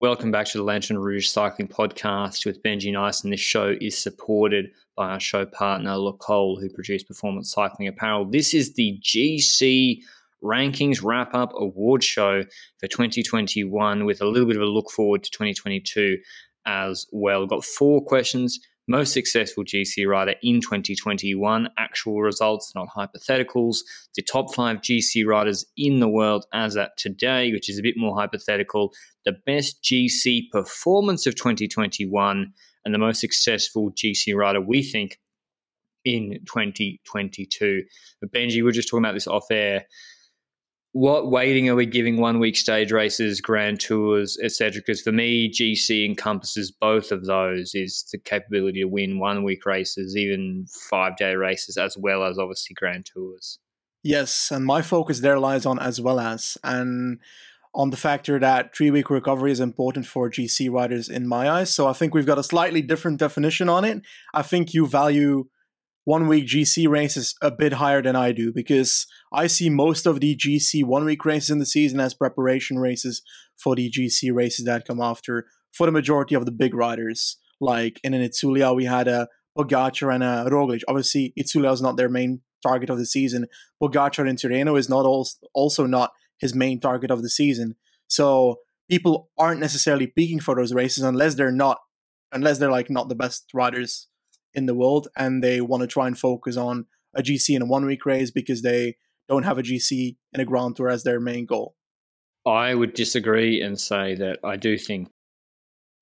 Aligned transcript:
Welcome 0.00 0.30
back 0.30 0.46
to 0.46 0.56
the 0.56 0.64
Lanterne 0.64 0.96
Rouge 0.96 1.28
Cycling 1.28 1.68
Podcast 1.68 2.46
with 2.46 2.62
Benji 2.62 2.90
Naesen, 2.90 3.24
and 3.24 3.32
this 3.34 3.40
show 3.40 3.76
is 3.82 3.98
supported 3.98 4.70
by 4.96 5.10
our 5.10 5.20
show 5.20 5.44
partner, 5.44 5.94
Le 5.98 6.14
Col, 6.14 6.58
who 6.58 6.70
produce 6.70 7.02
performance 7.02 7.52
cycling 7.52 7.86
apparel. 7.86 8.24
This 8.24 8.54
is 8.54 8.72
the 8.72 8.98
GC 9.02 10.00
Rankings 10.42 11.04
Wrap 11.04 11.34
Up 11.34 11.52
Award 11.54 12.02
Show 12.02 12.44
for 12.78 12.86
2021 12.86 14.06
with 14.06 14.22
a 14.22 14.26
little 14.26 14.48
bit 14.48 14.56
of 14.56 14.62
a 14.62 14.64
look 14.64 14.90
forward 14.90 15.22
to 15.22 15.30
2022 15.32 16.16
as 16.64 17.06
well. 17.12 17.40
We've 17.40 17.50
got 17.50 17.62
four 17.62 18.02
questions 18.02 18.58
most 18.90 19.12
successful 19.12 19.64
GC 19.64 20.06
rider 20.06 20.34
in 20.42 20.60
2021. 20.60 21.68
Actual 21.78 22.20
results, 22.20 22.72
not 22.74 22.88
hypotheticals. 22.94 23.78
The 24.16 24.22
top 24.22 24.54
five 24.54 24.78
GC 24.78 25.24
riders 25.24 25.64
in 25.76 26.00
the 26.00 26.08
world 26.08 26.44
as 26.52 26.76
at 26.76 26.96
today, 26.96 27.52
which 27.52 27.70
is 27.70 27.78
a 27.78 27.82
bit 27.82 27.94
more 27.96 28.18
hypothetical. 28.18 28.92
The 29.24 29.36
best 29.46 29.82
GC 29.82 30.50
performance 30.50 31.26
of 31.26 31.36
2021 31.36 32.52
and 32.84 32.94
the 32.94 32.98
most 32.98 33.20
successful 33.20 33.92
GC 33.92 34.34
rider 34.34 34.60
we 34.60 34.82
think 34.82 35.18
in 36.04 36.40
2022. 36.46 37.82
But 38.20 38.32
Benji, 38.32 38.62
we 38.62 38.68
are 38.68 38.72
just 38.72 38.88
talking 38.88 39.04
about 39.04 39.14
this 39.14 39.28
off 39.28 39.46
air 39.50 39.86
what 40.92 41.30
weighting 41.30 41.68
are 41.68 41.76
we 41.76 41.86
giving 41.86 42.20
one 42.20 42.40
week 42.40 42.56
stage 42.56 42.90
races, 42.90 43.40
grand 43.40 43.78
tours, 43.80 44.36
etc.? 44.42 44.80
Because 44.80 45.00
for 45.00 45.12
me, 45.12 45.50
GC 45.50 46.04
encompasses 46.04 46.72
both 46.72 47.12
of 47.12 47.26
those 47.26 47.74
is 47.74 48.04
the 48.10 48.18
capability 48.18 48.80
to 48.80 48.86
win 48.86 49.20
one 49.20 49.44
week 49.44 49.64
races, 49.66 50.16
even 50.16 50.66
five 50.90 51.16
day 51.16 51.36
races, 51.36 51.76
as 51.76 51.96
well 51.96 52.24
as 52.24 52.38
obviously 52.38 52.74
grand 52.74 53.06
tours. 53.06 53.58
Yes, 54.02 54.50
and 54.50 54.64
my 54.64 54.82
focus 54.82 55.20
there 55.20 55.38
lies 55.38 55.64
on 55.66 55.78
as 55.78 56.00
well 56.00 56.18
as 56.18 56.56
and 56.64 57.20
on 57.72 57.90
the 57.90 57.96
factor 57.96 58.38
that 58.38 58.74
three 58.74 58.90
week 58.90 59.10
recovery 59.10 59.52
is 59.52 59.60
important 59.60 60.06
for 60.06 60.28
GC 60.28 60.72
riders 60.72 61.08
in 61.08 61.28
my 61.28 61.48
eyes. 61.48 61.72
So 61.72 61.86
I 61.86 61.92
think 61.92 62.14
we've 62.14 62.26
got 62.26 62.38
a 62.38 62.42
slightly 62.42 62.82
different 62.82 63.18
definition 63.18 63.68
on 63.68 63.84
it. 63.84 64.02
I 64.34 64.42
think 64.42 64.74
you 64.74 64.88
value 64.88 65.48
one 66.04 66.28
week 66.28 66.46
GC 66.46 66.88
races 66.88 67.34
a 67.42 67.50
bit 67.50 67.74
higher 67.74 68.02
than 68.02 68.16
I 68.16 68.32
do 68.32 68.52
because 68.52 69.06
I 69.32 69.46
see 69.46 69.68
most 69.68 70.06
of 70.06 70.20
the 70.20 70.36
GC 70.36 70.84
one 70.84 71.04
week 71.04 71.24
races 71.24 71.50
in 71.50 71.58
the 71.58 71.66
season 71.66 72.00
as 72.00 72.14
preparation 72.14 72.78
races 72.78 73.22
for 73.58 73.76
the 73.76 73.90
GC 73.90 74.34
races 74.34 74.64
that 74.64 74.86
come 74.86 75.00
after 75.00 75.46
for 75.72 75.86
the 75.86 75.92
majority 75.92 76.34
of 76.34 76.46
the 76.46 76.52
big 76.52 76.74
riders. 76.74 77.36
Like 77.60 78.00
in 78.02 78.14
an 78.14 78.22
Itzulia, 78.22 78.74
we 78.74 78.86
had 78.86 79.08
a 79.08 79.28
Pogacar 79.56 80.14
and 80.14 80.24
a 80.24 80.46
Roglic. 80.50 80.82
Obviously, 80.88 81.34
Itzulia 81.38 81.72
is 81.72 81.82
not 81.82 81.96
their 81.96 82.08
main 82.08 82.40
target 82.62 82.90
of 82.90 82.98
the 82.98 83.06
season. 83.06 83.46
Pogacar 83.82 84.28
in 84.28 84.36
Tirreno 84.36 84.78
is 84.78 84.88
not 84.88 85.04
also 85.54 85.86
not 85.86 86.12
his 86.38 86.54
main 86.54 86.80
target 86.80 87.10
of 87.10 87.22
the 87.22 87.28
season. 87.28 87.76
So 88.08 88.60
people 88.88 89.28
aren't 89.38 89.60
necessarily 89.60 90.06
peaking 90.06 90.40
for 90.40 90.54
those 90.54 90.72
races 90.72 91.04
unless 91.04 91.34
they're 91.34 91.52
not, 91.52 91.78
unless 92.32 92.58
they're 92.58 92.70
like 92.70 92.88
not 92.88 93.08
the 93.10 93.14
best 93.14 93.50
riders 93.52 94.08
in 94.54 94.66
the 94.66 94.74
world 94.74 95.08
and 95.16 95.42
they 95.42 95.60
want 95.60 95.82
to 95.82 95.86
try 95.86 96.06
and 96.06 96.18
focus 96.18 96.56
on 96.56 96.86
a 97.14 97.22
GC 97.22 97.56
in 97.56 97.62
a 97.62 97.66
one 97.66 97.86
week 97.86 98.06
race 98.06 98.30
because 98.30 98.62
they 98.62 98.96
don't 99.28 99.44
have 99.44 99.58
a 99.58 99.62
GC 99.62 100.16
in 100.32 100.40
a 100.40 100.44
Grand 100.44 100.76
Tour 100.76 100.88
as 100.88 101.02
their 101.02 101.20
main 101.20 101.46
goal. 101.46 101.74
I 102.46 102.74
would 102.74 102.94
disagree 102.94 103.60
and 103.60 103.78
say 103.78 104.14
that 104.16 104.38
I 104.42 104.56
do 104.56 104.78
think 104.78 105.08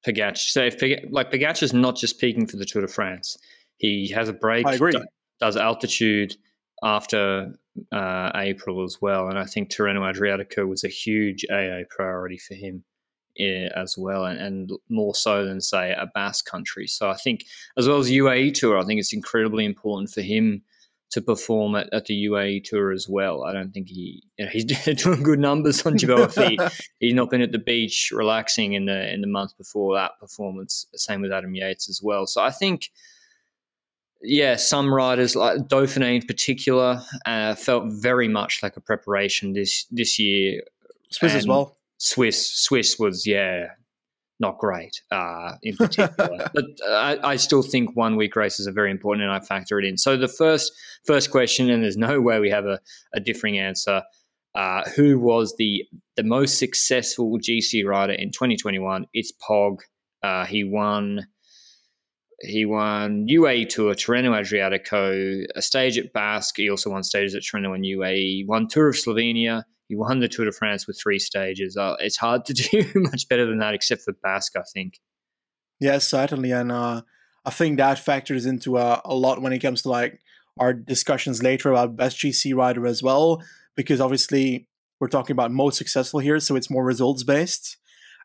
Pogacar. 0.07 0.39
So 0.39 0.63
if 0.65 0.81
like 1.11 1.31
Pogacar 1.31 1.63
is 1.63 1.73
not 1.73 1.97
just 1.97 2.21
peaking 2.21 2.47
for 2.47 2.57
the 2.57 2.65
Tour 2.65 2.83
de 2.83 2.89
France, 2.89 3.37
he 3.77 4.09
has 4.09 4.29
a 4.29 4.33
break. 4.33 4.67
I 4.67 4.75
agree. 4.75 4.95
Does 5.41 5.57
altitude 5.57 6.37
after 6.83 7.53
uh, 7.93 8.31
April 8.35 8.85
as 8.85 8.99
well, 9.01 9.29
and 9.29 9.39
I 9.39 9.45
think 9.45 9.71
Tirreno 9.71 10.01
Adriatico 10.01 10.67
was 10.67 10.85
a 10.85 10.89
huge 10.89 11.45
AA 11.51 11.83
priority 11.91 12.39
for 12.39 12.55
him 12.55 12.85
as 13.39 13.97
well, 13.97 14.25
and, 14.25 14.41
and, 14.41 14.73
more 14.89 15.15
so 15.15 15.45
than 15.45 15.61
say 15.61 15.93
a 15.93 16.07
Basque 16.15 16.47
country. 16.47 16.87
So 16.87 17.09
I 17.09 17.17
think, 17.17 17.45
as 17.77 17.89
well 17.89 17.99
as 17.99 18.11
UAE 18.11 18.55
tour, 18.55 18.79
I 18.79 18.85
think 18.85 19.01
it's 19.01 19.13
incredibly 19.13 19.65
important 19.65 20.11
for 20.11 20.23
him 20.23 20.63
to 21.11 21.23
perform 21.23 21.75
at, 21.75 21.89
at 21.93 22.05
the 22.07 22.27
UAE 22.27 22.65
tour 22.65 22.93
as 22.93 23.09
well. 23.09 23.45
I 23.45 23.53
don't 23.53 23.73
think 23.73 23.89
he 23.89 24.23
you 24.39 24.45
know, 24.45 24.51
he's 24.51 24.65
doing 25.03 25.23
good 25.23 25.39
numbers 25.39 25.87
on 25.87 25.97
Jebel 25.97 26.27
Hafeet. 26.27 26.87
he's 27.01 27.15
not 27.15 27.31
been 27.31 27.41
at 27.41 27.53
the 27.53 27.59
beach 27.59 28.11
relaxing 28.13 28.75
in 28.75 28.87
the 28.87 29.13
in 29.13 29.21
the 29.21 29.27
month 29.27 29.57
before 29.57 29.95
that 29.95 30.13
performance. 30.21 30.87
Same 30.95 31.23
with 31.23 31.33
Adam 31.33 31.55
Yates 31.55 31.89
as 31.89 32.03
well. 32.03 32.27
So 32.27 32.43
I 32.43 32.51
think. 32.51 32.91
Yeah, 34.21 34.57
some 34.57 34.93
riders 34.93 35.37
like 35.37 35.69
Dauphiné 35.69 36.17
in 36.17 36.27
particular 36.27 37.01
uh, 37.25 37.55
felt 37.55 37.85
very 37.87 38.27
much 38.27 38.65
like 38.65 38.77
a 38.77 38.81
preparation 38.81 39.53
this 39.53 39.85
this 39.93 40.19
year. 40.19 40.63
Swiss 41.13 41.35
as 41.35 41.47
well 41.47 41.78
Swiss 41.99 42.57
Swiss 42.57 42.99
was 42.99 43.27
yeah 43.27 43.67
not 44.41 44.59
great 44.59 45.03
uh, 45.11 45.55
in 45.63 45.77
particular, 45.77 46.49
but 46.55 46.65
I, 46.89 47.19
I, 47.25 47.37
still 47.37 47.63
think 47.63 47.97
one 47.97 48.17
week 48.17 48.37
races 48.37 48.69
are 48.69 48.73
very 48.73 48.91
important, 48.91 49.25
and 49.25 49.33
I 49.33 49.41
factor 49.41 49.79
it 49.79 49.85
in. 49.85 49.99
So 49.99 50.17
the 50.17 50.29
first 50.29 50.73
first 51.05 51.31
question, 51.31 51.71
and 51.71 51.83
there's 51.83 51.97
no 51.97 52.21
way 52.21 52.39
we 52.39 52.51
have 52.51 52.67
a, 52.67 52.79
a 53.15 53.21
differing 53.21 53.59
answer. 53.59 54.03
Uh, 54.55 54.83
who 54.97 55.19
was 55.19 55.55
the 55.59 55.85
the 56.17 56.23
most 56.23 56.59
successful 56.59 57.39
GC 57.39 57.85
rider 57.85 58.13
in 58.13 58.31
2021? 58.31 59.07
It's 59.13 59.33
Pog. 59.49 59.79
Uh, 60.23 60.45
he 60.47 60.65
won. 60.65 61.27
He 62.41 62.65
won 62.65 63.27
UAE 63.29 63.69
Tour, 63.69 63.95
Tirreno 63.95 64.31
Adriatico, 64.31 65.45
a 65.57 65.61
stage 65.61 65.99
at 65.99 66.13
Basque. 66.13 66.57
He 66.57 66.71
also 66.71 66.91
won 66.91 67.03
stages 67.03 67.35
at 67.35 67.43
Tirreno 67.43 67.75
and 67.75 67.85
UAE. 67.85 68.47
Won 68.47 68.69
Tour 68.69 68.91
of 68.91 68.95
Slovenia, 68.95 69.65
he 69.89 69.97
won 69.97 70.21
the 70.21 70.29
Tour 70.29 70.45
de 70.45 70.53
France 70.53 70.87
with 70.87 71.01
three 71.01 71.19
stages. 71.19 71.77
Uh, 71.77 71.97
it's 71.99 72.19
hard 72.19 72.45
to 72.45 72.53
do 72.55 72.85
much 72.95 73.29
better 73.29 73.47
than 73.47 73.59
that, 73.59 73.75
except 73.75 74.03
for 74.03 74.13
Basque, 74.23 74.57
I 74.57 74.63
think. 74.73 75.01
Yes, 75.81 76.07
certainly, 76.07 76.53
and 76.53 76.71
uh, 76.71 77.03
I 77.45 77.51
think 77.51 77.79
that 77.79 77.99
factors 77.99 78.47
into 78.47 78.77
uh, 78.77 79.01
a 79.05 79.15
lot 79.15 79.41
when 79.41 79.53
it 79.53 79.61
comes 79.61 79.83
to 79.83 79.89
like 79.89 80.21
our 80.59 80.75
discussions 80.75 81.43
later 81.43 81.71
about 81.71 81.97
best 81.97 82.19
GC 82.19 82.55
rider 82.55 82.87
as 82.87 83.03
well, 83.03 83.43
because 83.77 84.01
obviously 84.01 84.69
we're 85.01 85.09
talking 85.09 85.35
about 85.35 85.53
most 85.53 85.79
successful 85.79 86.21
here, 86.21 86.41
so 86.41 86.57
it's 86.57 86.71
more 86.71 86.85
results 86.85 87.23
based. 87.23 87.77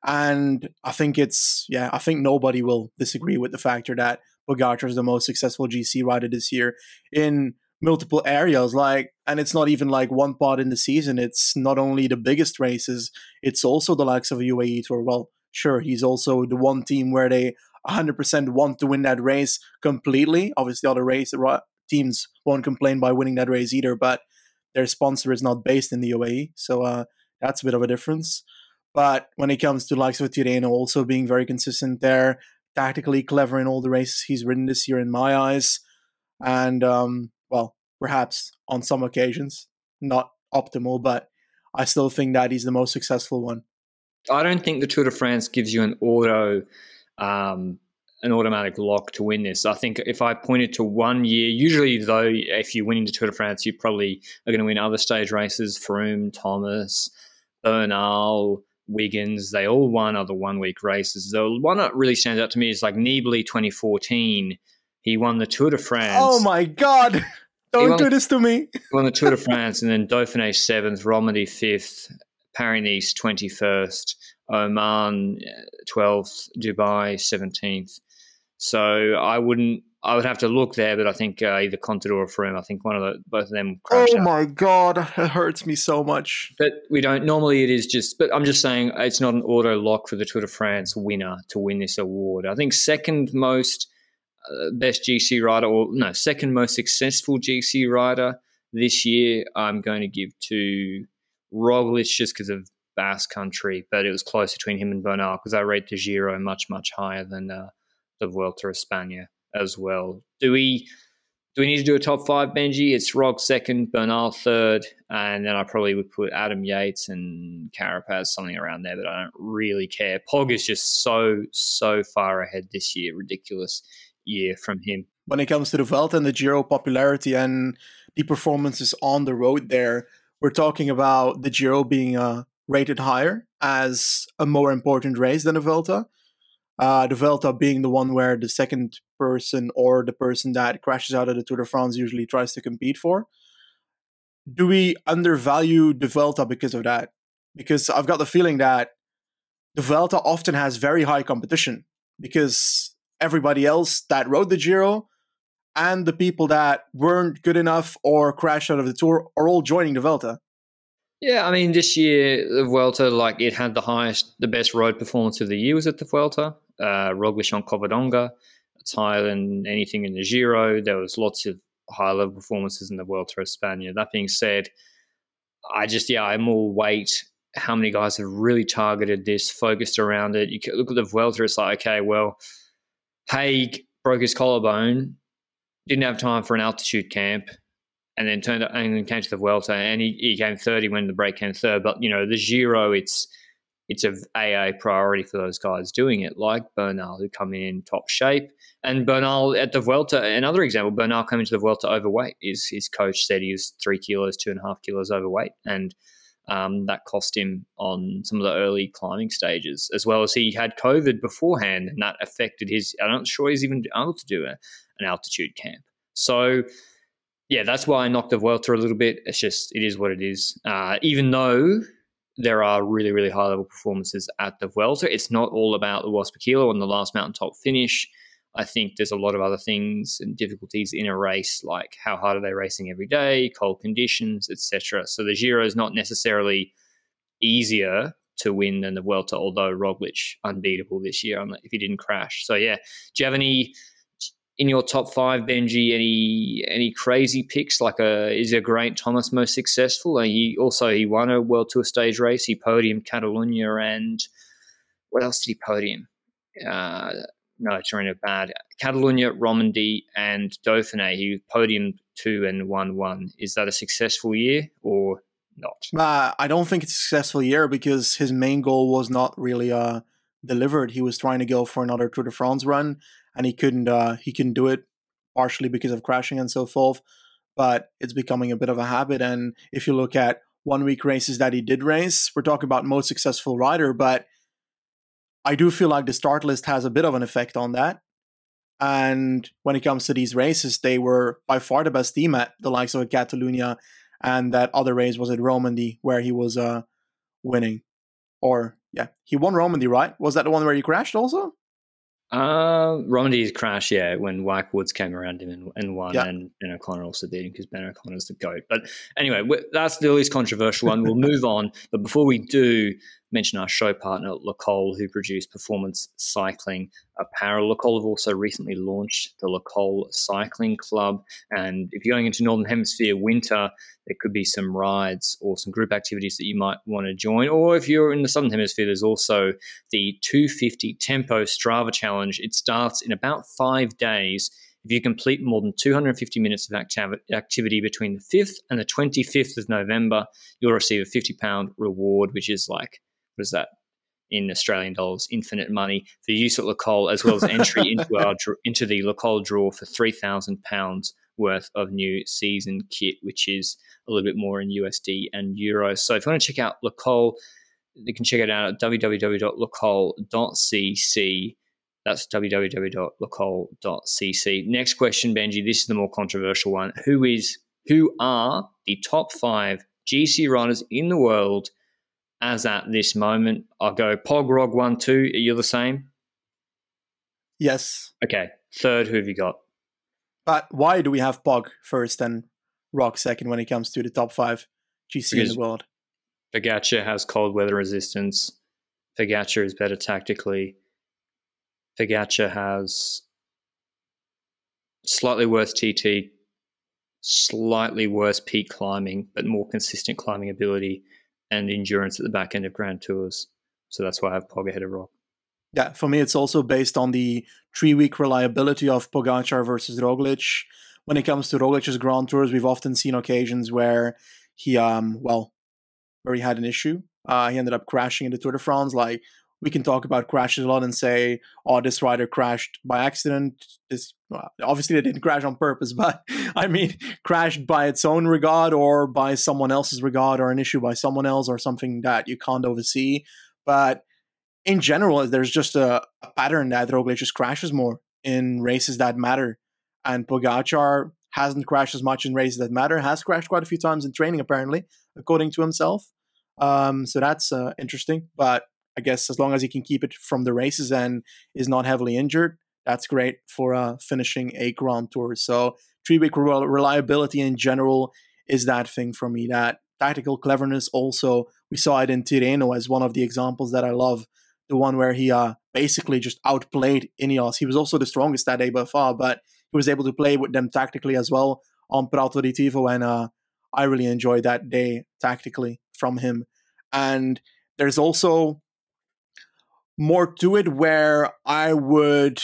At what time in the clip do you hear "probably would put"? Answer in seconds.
115.63-116.33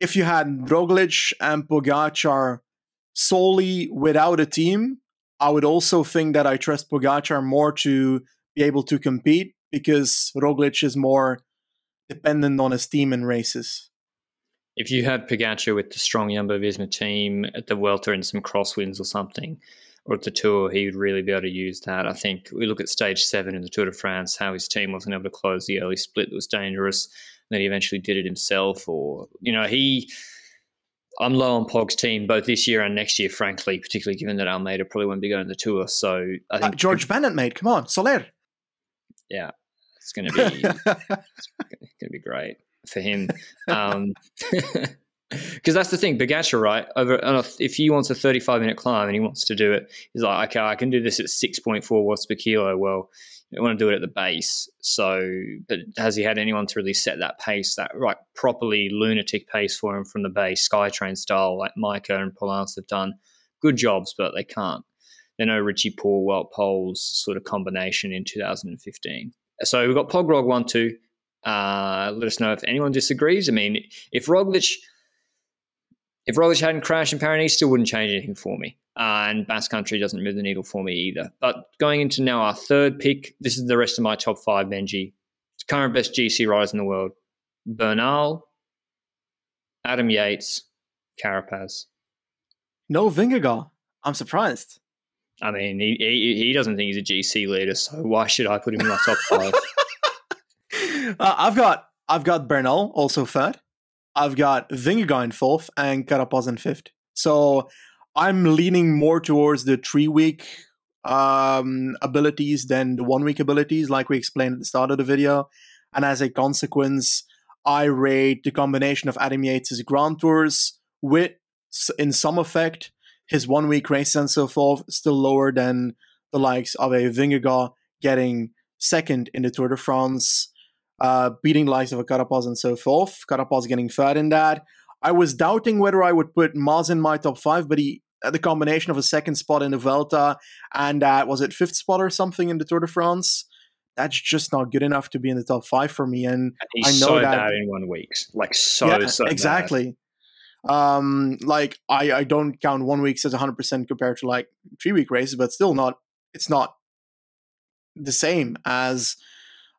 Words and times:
if 0.00 0.16
you 0.16 0.24
had 0.24 0.66
Roglic 0.66 1.32
and 1.40 1.66
Pogacar 1.68 2.60
solely 3.14 3.88
without 3.92 4.40
a 4.40 4.46
team, 4.46 4.98
I 5.38 5.50
would 5.50 5.64
also 5.64 6.04
think 6.04 6.34
that 6.34 6.46
I 6.46 6.56
trust 6.56 6.90
Pogacar 6.90 7.42
more 7.42 7.72
to 7.72 8.22
be 8.54 8.62
able 8.62 8.82
to 8.84 8.98
compete 8.98 9.54
because 9.70 10.32
Roglic 10.36 10.82
is 10.82 10.96
more 10.96 11.40
dependent 12.08 12.60
on 12.60 12.72
his 12.72 12.86
team 12.86 13.12
in 13.12 13.24
races. 13.24 13.90
If 14.76 14.90
you 14.90 15.04
had 15.04 15.28
Pogacar 15.28 15.74
with 15.74 15.90
the 15.90 15.98
strong 15.98 16.32
Jumbo 16.32 16.58
Visma 16.58 16.90
team 16.90 17.44
at 17.54 17.66
the 17.66 17.74
Vuelta 17.74 18.12
and 18.12 18.24
some 18.24 18.40
crosswinds 18.40 19.00
or 19.00 19.04
something, 19.04 19.60
at 20.10 20.22
the 20.22 20.30
Tour, 20.30 20.70
he 20.70 20.86
would 20.86 20.96
really 20.96 21.22
be 21.22 21.32
able 21.32 21.42
to 21.42 21.48
use 21.48 21.80
that. 21.82 22.06
I 22.06 22.12
think 22.12 22.48
we 22.52 22.66
look 22.66 22.80
at 22.80 22.88
stage 22.88 23.22
seven 23.22 23.54
in 23.54 23.62
the 23.62 23.68
Tour 23.68 23.84
de 23.84 23.92
France, 23.92 24.36
how 24.36 24.52
his 24.52 24.66
team 24.66 24.92
wasn't 24.92 25.14
able 25.14 25.24
to 25.24 25.30
close 25.30 25.66
the 25.66 25.80
early 25.80 25.96
split 25.96 26.30
that 26.30 26.34
was 26.34 26.46
dangerous. 26.46 27.06
And 27.06 27.54
then 27.54 27.60
he 27.60 27.66
eventually 27.66 28.00
did 28.00 28.16
it 28.16 28.24
himself, 28.24 28.88
or 28.88 29.28
you 29.40 29.52
know, 29.52 29.66
he. 29.66 30.10
I'm 31.20 31.34
low 31.34 31.56
on 31.56 31.66
Pog's 31.66 31.94
team 31.94 32.26
both 32.26 32.46
this 32.46 32.66
year 32.66 32.80
and 32.80 32.94
next 32.94 33.18
year, 33.18 33.28
frankly, 33.28 33.78
particularly 33.78 34.18
given 34.18 34.38
that 34.38 34.48
Almeida 34.48 34.86
probably 34.86 35.06
won't 35.06 35.20
be 35.20 35.28
going 35.28 35.44
to 35.44 35.48
the 35.48 35.54
tour. 35.54 35.86
So 35.86 36.24
I 36.50 36.58
think 36.58 36.72
uh, 36.72 36.76
George 36.76 37.06
Bennett, 37.06 37.34
mate, 37.34 37.54
come 37.54 37.68
on, 37.68 37.86
Soler. 37.86 38.26
Yeah, 39.28 39.50
it's 39.98 40.12
going 40.12 40.28
to 40.28 40.32
be 40.32 40.42
it's 40.64 41.48
going 42.00 42.00
to 42.00 42.10
be 42.10 42.18
great 42.18 42.56
for 42.88 43.00
him. 43.00 43.28
Um, 43.68 44.14
because 45.54 45.74
that's 45.74 45.90
the 45.90 45.96
thing, 45.96 46.18
Pogacar, 46.18 46.60
right? 46.60 46.86
Over 46.96 47.18
if 47.58 47.74
he 47.74 47.90
wants 47.90 48.10
a 48.10 48.14
35 48.14 48.60
minute 48.60 48.76
climb 48.76 49.08
and 49.08 49.14
he 49.14 49.20
wants 49.20 49.44
to 49.46 49.54
do 49.54 49.72
it, 49.72 49.92
he's 50.12 50.22
like, 50.22 50.50
okay, 50.50 50.60
I 50.60 50.74
can 50.74 50.90
do 50.90 51.02
this 51.02 51.20
at 51.20 51.26
6.4 51.26 52.04
watts 52.04 52.26
per 52.26 52.34
kilo. 52.34 52.76
Well, 52.76 53.10
you 53.50 53.62
want 53.62 53.78
to 53.78 53.84
do 53.84 53.90
it 53.90 53.94
at 53.94 54.00
the 54.00 54.08
base. 54.08 54.68
So, 54.80 55.30
but 55.68 55.80
has 55.98 56.16
he 56.16 56.22
had 56.22 56.38
anyone 56.38 56.66
to 56.66 56.78
really 56.78 56.94
set 56.94 57.18
that 57.18 57.38
pace, 57.38 57.74
that 57.74 57.90
right 57.94 58.16
properly 58.34 58.88
lunatic 58.90 59.46
pace 59.48 59.78
for 59.78 59.96
him 59.96 60.04
from 60.04 60.22
the 60.22 60.30
base, 60.30 60.66
Skytrain 60.66 61.16
style, 61.16 61.58
like 61.58 61.72
Majka 61.76 62.18
and 62.18 62.34
Polanc 62.34 62.74
have 62.76 62.86
done 62.86 63.14
good 63.60 63.76
jobs, 63.76 64.14
but 64.16 64.32
they 64.34 64.44
can't. 64.44 64.84
They 65.38 65.44
know 65.44 65.58
Richie 65.58 65.94
Porte, 65.96 66.26
Wout 66.26 66.52
Poels 66.56 66.98
sort 66.98 67.36
of 67.36 67.44
combination 67.44 68.12
in 68.12 68.24
2015. 68.24 69.32
So 69.62 69.86
we've 69.86 69.94
got 69.94 70.08
Pogrog 70.08 70.44
one 70.44 70.64
two. 70.64 70.96
Uh, 71.44 72.12
let 72.14 72.26
us 72.26 72.40
know 72.40 72.52
if 72.52 72.62
anyone 72.64 72.92
disagrees. 72.92 73.48
I 73.48 73.52
mean, 73.52 73.84
if 74.12 74.26
Roglic 74.26 74.74
if 76.26 76.36
Roglic 76.36 76.60
hadn't 76.60 76.82
crashed 76.82 77.12
in 77.12 77.18
Paris, 77.18 77.54
still 77.54 77.70
wouldn't 77.70 77.88
change 77.88 78.12
anything 78.12 78.34
for 78.34 78.56
me. 78.58 78.76
Uh, 78.96 79.26
and 79.28 79.46
Basque 79.46 79.70
Country 79.70 79.98
doesn't 79.98 80.22
move 80.22 80.36
the 80.36 80.42
needle 80.42 80.62
for 80.62 80.84
me 80.84 80.92
either. 80.92 81.32
But 81.40 81.70
going 81.78 82.00
into 82.00 82.22
now 82.22 82.42
our 82.42 82.54
third 82.54 82.98
pick, 82.98 83.34
this 83.40 83.56
is 83.56 83.66
the 83.66 83.78
rest 83.78 83.98
of 83.98 84.02
my 84.02 84.16
top 84.16 84.38
five, 84.38 84.66
Benji. 84.66 85.12
Current 85.68 85.94
best 85.94 86.12
GC 86.12 86.46
riders 86.48 86.72
in 86.72 86.78
the 86.78 86.84
world. 86.84 87.12
Bernal, 87.64 88.48
Adam 89.84 90.10
Yates, 90.10 90.62
Carapaz. 91.22 91.86
No 92.88 93.08
Vingegaard. 93.08 93.70
I'm 94.04 94.14
surprised. 94.14 94.80
I 95.40 95.50
mean, 95.50 95.80
he, 95.80 95.96
he, 95.98 96.44
he 96.44 96.52
doesn't 96.52 96.76
think 96.76 96.92
he's 96.92 96.96
a 96.96 97.12
GC 97.12 97.48
leader, 97.48 97.74
so 97.74 98.02
why 98.02 98.26
should 98.26 98.46
I 98.46 98.58
put 98.58 98.74
him 98.74 98.80
in 98.80 98.88
my 98.88 98.98
top 99.04 99.18
five? 99.28 99.54
uh, 101.18 101.34
I've 101.38 101.56
got 101.56 101.88
I've 102.08 102.24
got 102.24 102.48
Bernal 102.48 102.92
also 102.94 103.24
third. 103.24 103.58
I've 104.14 104.36
got 104.36 104.68
Vingegaard 104.70 105.24
in 105.24 105.32
fourth 105.32 105.70
and 105.76 106.06
Carapaz 106.06 106.48
in 106.48 106.56
fifth. 106.56 106.88
So 107.14 107.68
I'm 108.14 108.56
leaning 108.56 108.96
more 108.96 109.20
towards 109.20 109.64
the 109.64 109.76
three 109.76 110.08
week 110.08 110.46
um, 111.04 111.96
abilities 112.02 112.66
than 112.66 112.96
the 112.96 113.04
one 113.04 113.24
week 113.24 113.40
abilities, 113.40 113.90
like 113.90 114.08
we 114.08 114.18
explained 114.18 114.54
at 114.54 114.58
the 114.60 114.64
start 114.64 114.90
of 114.90 114.98
the 114.98 115.04
video. 115.04 115.48
And 115.94 116.04
as 116.04 116.20
a 116.20 116.30
consequence, 116.30 117.24
I 117.64 117.84
rate 117.84 118.44
the 118.44 118.50
combination 118.50 119.08
of 119.08 119.18
Adam 119.20 119.44
Yates' 119.44 119.82
Grand 119.82 120.20
Tours 120.20 120.78
with, 121.00 121.32
in 121.98 122.12
some 122.12 122.38
effect, 122.38 122.92
his 123.26 123.48
one 123.48 123.68
week 123.68 123.88
race 123.88 124.14
and 124.14 124.28
so 124.28 124.46
forth, 124.46 124.82
still 124.90 125.14
lower 125.14 125.52
than 125.52 125.94
the 126.32 126.38
likes 126.38 126.74
of 126.76 126.92
a 126.92 127.10
Vingegaard 127.10 127.72
getting 128.00 128.50
second 128.78 129.30
in 129.32 129.42
the 129.42 129.50
Tour 129.50 129.68
de 129.68 129.76
France 129.76 130.51
uh, 131.02 131.30
beating 131.42 131.66
likes 131.66 131.92
of 131.92 131.98
a 131.98 132.04
Carapaz 132.04 132.46
and 132.46 132.56
so 132.56 132.76
forth. 132.76 133.24
Carapaz 133.28 133.66
getting 133.66 133.88
third 133.88 134.16
in 134.16 134.28
that. 134.28 134.64
I 135.02 135.10
was 135.10 135.34
doubting 135.34 135.80
whether 135.80 136.00
I 136.02 136.12
would 136.12 136.32
put 136.32 136.54
Mas 136.54 136.88
in 136.88 137.00
my 137.00 137.16
top 137.16 137.38
five, 137.38 137.68
but 137.68 137.78
he 137.78 138.02
uh, 138.24 138.30
the 138.30 138.38
combination 138.38 138.92
of 138.92 138.96
a 138.96 139.02
second 139.02 139.34
spot 139.34 139.62
in 139.62 139.72
the 139.72 139.78
Vuelta 139.78 140.36
and 140.74 141.02
uh, 141.02 141.24
was 141.28 141.40
it 141.40 141.52
fifth 141.52 141.74
spot 141.74 142.00
or 142.00 142.08
something 142.08 142.50
in 142.50 142.58
the 142.58 142.64
Tour 142.64 142.78
de 142.78 142.86
France. 142.86 143.46
That's 143.96 144.18
just 144.18 144.52
not 144.52 144.70
good 144.70 144.84
enough 144.84 145.10
to 145.10 145.18
be 145.18 145.28
in 145.28 145.36
the 145.36 145.42
top 145.42 145.66
five 145.66 145.90
for 145.90 146.06
me. 146.06 146.24
And, 146.24 146.52
and 146.74 146.86
I 146.86 146.90
know 146.92 147.06
so 147.08 147.20
that 147.20 147.52
in 147.52 147.68
one 147.68 147.88
week, 147.88 148.10
like 148.32 148.54
so 148.54 148.86
yeah, 148.86 149.06
so 149.06 149.26
exactly. 149.26 149.96
Bad. 150.64 150.72
Um, 150.72 151.38
like 151.42 151.78
I 151.88 152.12
I 152.12 152.24
don't 152.24 152.60
count 152.60 152.84
one 152.84 153.02
week 153.02 153.18
as 153.24 153.32
hundred 153.32 153.56
percent 153.56 153.88
compared 153.88 154.18
to 154.18 154.28
like 154.28 154.46
three 154.80 154.92
week 154.92 155.10
races, 155.10 155.34
but 155.34 155.50
still 155.50 155.74
not. 155.74 155.98
It's 156.32 156.48
not 156.48 156.76
the 157.96 158.12
same 158.12 158.56
as 158.64 159.16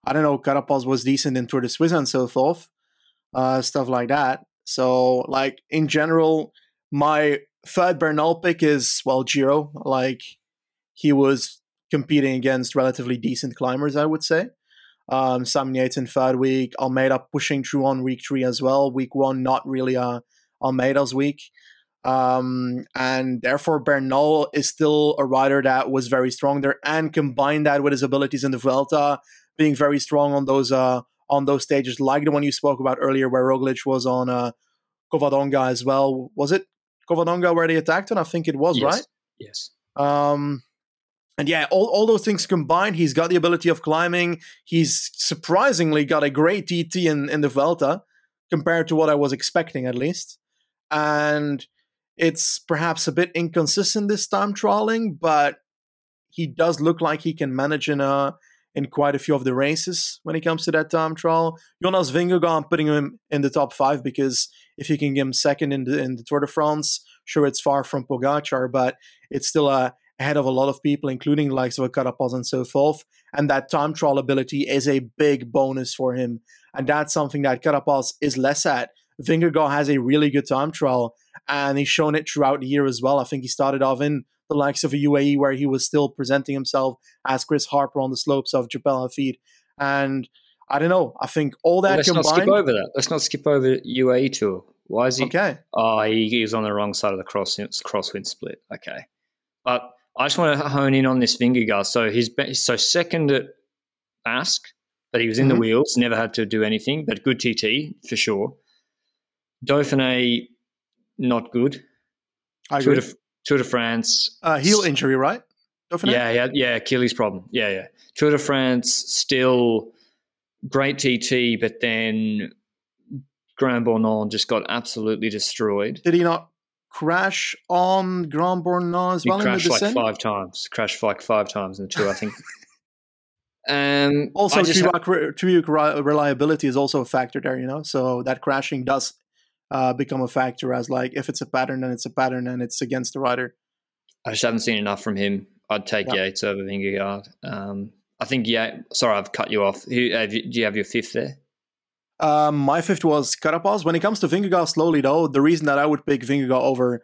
I 0.05 0.13
don't 0.13 0.24
know, 0.24 0.38
Carapaz 0.38 0.86
was 0.86 1.03
decent 1.03 1.38
in 1.38 1.48
Tour 1.48 1.62
de 1.62 1.69
Suisse 1.69 1.91
and 1.91 2.07
so 2.07 2.27
forth, 2.27 2.67
uh, 3.33 3.62
stuff 3.62 3.88
like 3.88 4.10
that. 4.10 4.45
So, 4.65 5.19
like 5.27 5.62
in 5.69 5.88
general, 5.88 6.53
my 6.91 7.39
third 7.65 8.00
Bernal 8.00 8.36
pick 8.36 8.63
is 8.63 9.01
well 9.05 9.24
Giro. 9.24 9.72
Like 9.74 10.22
he 10.93 11.12
was 11.12 11.62
competing 11.91 12.36
against 12.36 12.75
relatively 12.75 13.17
decent 13.17 13.55
climbers, 13.55 13.95
I 13.95 14.05
would 14.05 14.24
say. 14.24 14.50
Um, 15.10 15.45
Sam 15.45 15.75
Yates 15.75 15.98
in 15.98 16.07
third 16.07 16.38
week, 16.38 16.74
Almeida 16.79 17.19
pushing 17.31 17.63
through 17.63 17.86
on 17.86 18.03
week 18.03 18.22
three 18.25 18.43
as 18.43 18.62
well. 18.62 18.91
Week 18.91 19.13
one, 19.13 19.43
not 19.43 19.67
really 19.67 19.98
uh, 19.98 20.22
Almeida's 20.62 21.13
week. 21.13 21.41
Um, 22.05 22.86
and 22.95 23.41
therefore, 23.41 23.79
Bernal 23.79 24.50
is 24.53 24.67
still 24.67 25.15
a 25.17 25.25
rider 25.25 25.62
that 25.62 25.89
was 25.89 26.07
very 26.07 26.31
strong 26.31 26.62
there 26.62 26.79
and 26.86 27.13
combine 27.13 27.63
that 27.63 27.83
with 27.83 27.91
his 27.91 28.03
abilities 28.03 28.43
in 28.43 28.51
the 28.51 28.57
Vuelta 28.57 29.19
being 29.57 29.75
very 29.75 30.00
strong 30.00 30.33
on 30.33 30.45
those 30.45 30.72
uh, 30.72 31.01
on 31.29 31.45
those 31.45 31.63
stages, 31.63 32.00
like 32.00 32.25
the 32.25 32.31
one 32.31 32.43
you 32.43 32.51
spoke 32.51 32.79
about 32.79 32.98
earlier, 33.00 33.29
where 33.29 33.43
Roglic 33.43 33.86
was 33.86 34.05
on 34.05 34.29
uh, 34.29 34.51
Covadonga 35.12 35.69
as 35.69 35.83
well. 35.83 36.31
Was 36.36 36.51
it 36.51 36.65
Covadonga 37.10 37.55
where 37.55 37.67
they 37.67 37.75
attacked 37.75 38.12
him? 38.12 38.17
I 38.17 38.24
think 38.24 38.48
it 38.48 38.55
was, 38.55 38.77
yes. 38.77 38.83
right? 38.83 39.07
Yes. 39.39 39.72
Um, 39.95 40.63
and 41.38 41.50
yeah, 41.50 41.65
all, 41.72 41.88
all 41.88 42.05
those 42.05 42.24
things 42.24 42.45
combined, 42.45 42.95
he's 42.95 43.13
got 43.13 43.29
the 43.29 43.36
ability 43.36 43.69
of 43.69 43.81
climbing. 43.81 44.39
He's 44.65 45.10
surprisingly 45.15 46.05
got 46.05 46.24
a 46.24 46.29
great 46.29 46.67
TT 46.67 46.98
in, 46.98 47.29
in 47.29 47.41
the 47.41 47.50
Vuelta 47.50 48.03
compared 48.51 48.88
to 48.89 48.95
what 48.95 49.10
I 49.10 49.15
was 49.15 49.33
expecting, 49.33 49.88
at 49.88 49.95
least. 49.95 50.38
And 50.91 51.65
it's 52.17 52.60
perhaps 52.60 53.07
a 53.07 53.12
bit 53.12 53.31
inconsistent 53.33 54.10
this 54.10 54.27
time 54.27 54.53
trawling, 54.53 55.15
but 55.19 55.57
he 56.29 56.45
does 56.45 56.79
look 56.79 57.01
like 57.01 57.22
he 57.22 57.33
can 57.33 57.55
manage 57.55 57.89
in 57.89 58.00
a 58.00 58.36
in 58.75 58.88
quite 58.88 59.15
a 59.15 59.20
few 59.20 59.36
of 59.36 59.44
the 59.44 59.53
races 59.53 60.20
when 60.24 60.36
it 60.36 60.42
comes 60.42 60.65
to 60.65 60.72
that 60.72 60.89
time 60.89 61.15
trial. 61.15 61.58
Jonas 61.82 62.12
Vingegaard, 62.12 62.70
putting 62.70 62.88
him 62.88 63.20
in 63.30 63.42
the 63.42 63.50
top 63.50 63.74
five 63.74 64.03
because 64.03 64.50
if 64.77 64.89
you 64.89 64.98
can 64.98 65.13
get 65.13 65.22
him 65.22 65.34
second 65.34 65.72
in 65.72 65.84
the 65.84 66.00
in 66.00 66.15
the 66.15 66.24
Tour 66.24 66.39
de 66.39 66.48
France, 66.48 67.06
sure 67.25 67.46
it's 67.46 67.62
far 67.62 67.84
from 67.84 68.06
Pogacar, 68.06 68.72
but 68.72 68.98
it's 69.30 69.48
still 69.48 69.68
uh, 69.68 69.92
ahead 70.20 70.38
of 70.38 70.46
a 70.46 70.51
lot 70.51 70.70
of 70.70 70.82
people, 70.82 71.10
including 71.10 71.50
likes 71.50 71.77
of 71.77 71.92
Carapaz 71.92 72.34
and 72.34 72.46
so 72.46 72.63
forth. 72.63 73.03
And 73.36 73.50
that 73.50 73.70
time 73.70 73.94
trial 73.94 74.18
ability 74.18 74.62
is 74.62 74.88
a 74.88 75.08
big 75.18 75.51
bonus 75.51 75.94
for 75.94 76.13
him, 76.13 76.42
and 76.75 76.88
that's 76.88 77.13
something 77.13 77.44
that 77.44 77.63
Carapaz 77.63 78.13
is 78.22 78.38
less 78.38 78.65
at. 78.65 78.92
Vingegaard 79.22 79.72
has 79.72 79.89
a 79.89 80.00
really 80.00 80.30
good 80.30 80.48
time 80.48 80.72
trial, 80.72 81.15
and 81.48 81.77
he's 81.77 81.88
shown 81.88 82.15
it 82.15 82.27
throughout 82.30 82.62
the 82.62 82.68
year 82.68 82.86
as 82.86 83.01
well. 83.01 83.20
I 83.20 83.24
think 83.24 83.44
he 83.44 83.48
started 83.48 83.84
off 83.84 84.01
in 84.01 84.25
the 84.53 84.60
likes 84.60 84.83
of 84.83 84.93
a 84.93 84.98
UAE 84.98 85.38
where 85.38 85.53
he 85.53 85.65
was 85.65 85.86
still 85.86 86.10
presenting 86.10 86.53
himself 86.53 86.98
as 87.27 87.43
Chris 87.43 87.65
Harper 87.65 88.00
on 88.00 88.12
the 88.12 88.17
slopes 88.17 88.53
of 88.53 88.69
Jebel 88.69 89.07
Hafeet. 89.07 89.39
And 89.79 90.29
I 90.69 90.79
don't 90.79 90.89
know. 90.89 91.15
I 91.19 91.27
think 91.27 91.55
all 91.63 91.81
that 91.81 91.89
well, 91.89 91.98
let's 91.98 92.07
combined. 92.07 92.25
not 92.25 92.36
skip 92.36 92.48
over 92.50 92.72
that. 92.72 92.91
Let's 92.95 93.10
not 93.10 93.22
skip 93.22 93.48
over 93.48 93.77
UAE 93.77 94.38
tour. 94.38 94.63
Why 94.88 95.07
is 95.07 95.17
he? 95.17 95.25
Okay. 95.25 95.57
Oh, 95.74 96.01
he, 96.03 96.41
was 96.41 96.53
on 96.53 96.63
the 96.63 96.74
wrong 96.74 96.93
side 96.93 97.13
of 97.13 97.17
the 97.17 97.24
cross 97.24 97.57
crosswind 97.57 98.27
split. 98.27 98.62
Okay, 98.74 99.05
but 99.63 99.89
I 100.17 100.25
just 100.25 100.38
want 100.38 100.60
to 100.60 100.67
hone 100.67 100.93
in 100.93 101.05
on 101.05 101.19
this 101.19 101.36
finger 101.36 101.62
Vingegaard. 101.62 101.86
So 101.86 102.10
he's 102.10 102.29
so 102.63 102.75
second 102.75 103.31
at 103.31 103.45
Basque, 104.25 104.67
but 105.12 105.22
he 105.22 105.27
was 105.27 105.39
in 105.39 105.48
mm-hmm. 105.48 105.55
the 105.55 105.60
wheels, 105.60 105.95
never 105.98 106.15
had 106.15 106.33
to 106.36 106.45
do 106.45 106.63
anything, 106.63 107.05
but 107.05 107.24
good 107.24 107.39
TT 107.39 107.95
for 108.07 108.15
sure. 108.15 108.55
Dauphiné, 109.65 110.48
not 111.17 111.51
good. 111.51 111.83
I 112.69 112.79
agree. 112.79 112.95
Tour 112.95 113.01
de, 113.01 113.13
Tour 113.45 113.57
de 113.57 113.63
France. 113.63 114.38
Uh, 114.41 114.57
heel 114.57 114.81
injury, 114.81 115.15
right? 115.15 115.41
Yeah, 116.03 116.31
yeah, 116.31 116.47
yeah. 116.53 116.75
Achilles 116.75 117.13
problem. 117.13 117.45
Yeah, 117.51 117.69
yeah. 117.69 117.88
Tour 118.15 118.31
de 118.31 118.38
France, 118.38 118.93
still 118.93 119.91
great 120.67 120.97
TT, 120.97 121.59
but 121.59 121.81
then 121.81 122.51
Grand 123.57 123.85
Bornand 123.85 124.31
just 124.31 124.47
got 124.47 124.63
absolutely 124.69 125.29
destroyed. 125.29 126.01
Did 126.03 126.13
he 126.13 126.23
not 126.23 126.50
crash 126.89 127.55
on 127.69 128.23
Grand 128.29 128.63
Bornand 128.63 129.15
as 129.15 129.23
he 129.23 129.29
well? 129.29 129.39
He 129.39 129.45
crashed 129.45 129.69
like 129.69 129.93
five 129.93 130.17
times. 130.17 130.67
Crashed 130.71 131.03
like 131.03 131.21
five 131.21 131.50
times 131.50 131.79
in 131.79 131.85
the 131.85 131.89
tour, 131.89 132.09
I 132.09 132.13
think. 132.13 132.33
um, 133.69 134.31
also, 134.33 134.63
Triuc 134.63 135.65
ha- 135.65 136.01
reliability 136.01 136.67
is 136.67 136.75
also 136.75 137.01
a 137.01 137.05
factor 137.05 137.39
there, 137.39 137.59
you 137.59 137.67
know. 137.67 137.83
So 137.83 138.23
that 138.23 138.41
crashing 138.41 138.83
does 138.83 139.13
uh, 139.74 139.92
become 139.92 140.22
a 140.22 140.27
factor 140.27 140.74
as 140.74 140.89
like 140.89 141.13
if 141.15 141.27
it's 141.27 141.42
a 141.42 141.46
pattern, 141.46 141.84
and 141.84 141.92
it's 141.92 142.06
a 142.06 142.10
pattern, 142.10 142.48
and 142.48 142.62
it's 142.62 142.82
against 142.82 143.13
the 143.13 143.20
rider. 143.20 143.56
I 144.25 144.32
just 144.32 144.44
haven't 144.44 144.60
seen 144.60 144.77
enough 144.77 145.03
from 145.03 145.18
him. 145.18 145.48
I'd 145.70 145.88
take 145.88 146.08
yeah. 146.08 146.25
Yates 146.25 146.44
over 146.44 146.62
Vingegaard. 146.62 147.27
Um, 147.44 147.92
I 148.20 148.25
think 148.25 148.48
yeah. 148.48 148.77
Sorry, 148.94 149.18
I've 149.18 149.32
cut 149.32 149.51
you 149.51 149.63
off. 149.63 149.84
Who 149.86 150.10
do 150.27 150.42
you 150.42 150.63
have 150.63 150.75
your 150.75 150.86
fifth 150.86 151.13
there? 151.13 151.39
Um, 152.20 152.58
my 152.58 152.82
fifth 152.82 153.03
was 153.03 153.36
Carapaz. 153.36 153.84
When 153.84 153.96
it 153.96 154.01
comes 154.01 154.20
to 154.20 154.27
Vingegaard, 154.27 154.70
slowly 154.70 155.01
though, 155.01 155.27
the 155.27 155.42
reason 155.42 155.65
that 155.65 155.80
I 155.80 155.86
would 155.86 156.06
pick 156.06 156.22
Vingegaard 156.22 156.62
over 156.62 157.03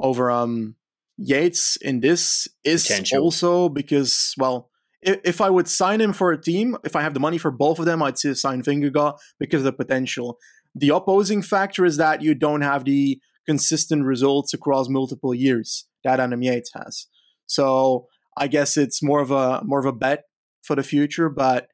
over 0.00 0.30
um, 0.30 0.74
Yates 1.16 1.76
in 1.76 2.00
this 2.00 2.48
is 2.64 2.86
Potential. 2.86 3.22
also 3.22 3.68
because 3.68 4.34
well, 4.36 4.70
if, 5.02 5.40
I 5.40 5.48
would 5.48 5.68
sign 5.68 6.00
him 6.00 6.12
for 6.12 6.32
a 6.32 6.40
team, 6.40 6.76
if 6.84 6.94
I 6.94 7.02
have 7.02 7.14
the 7.14 7.20
money 7.20 7.38
for 7.38 7.50
both 7.50 7.78
of 7.78 7.86
them, 7.86 8.02
I'd 8.02 8.18
sign 8.18 8.62
Vingegaard 8.62 9.18
because 9.38 9.60
of 9.60 9.64
the 9.64 9.72
potential. 9.72 10.38
The 10.74 10.90
opposing 10.90 11.42
factor 11.42 11.84
is 11.84 11.96
that 11.96 12.22
you 12.22 12.34
don't 12.34 12.62
have 12.62 12.84
the 12.84 13.20
consistent 13.46 14.04
results 14.04 14.54
across 14.54 14.88
multiple 14.88 15.34
years 15.34 15.86
that 16.04 16.20
Adam 16.20 16.42
Yates 16.42 16.70
has. 16.74 17.06
So 17.46 18.06
I 18.36 18.46
guess 18.46 18.76
it's 18.76 19.02
more 19.02 19.20
of 19.20 19.30
a 19.30 19.62
more 19.64 19.80
of 19.80 19.86
a 19.86 19.92
bet 19.92 20.24
for 20.62 20.76
the 20.76 20.82
future. 20.82 21.28
But 21.28 21.68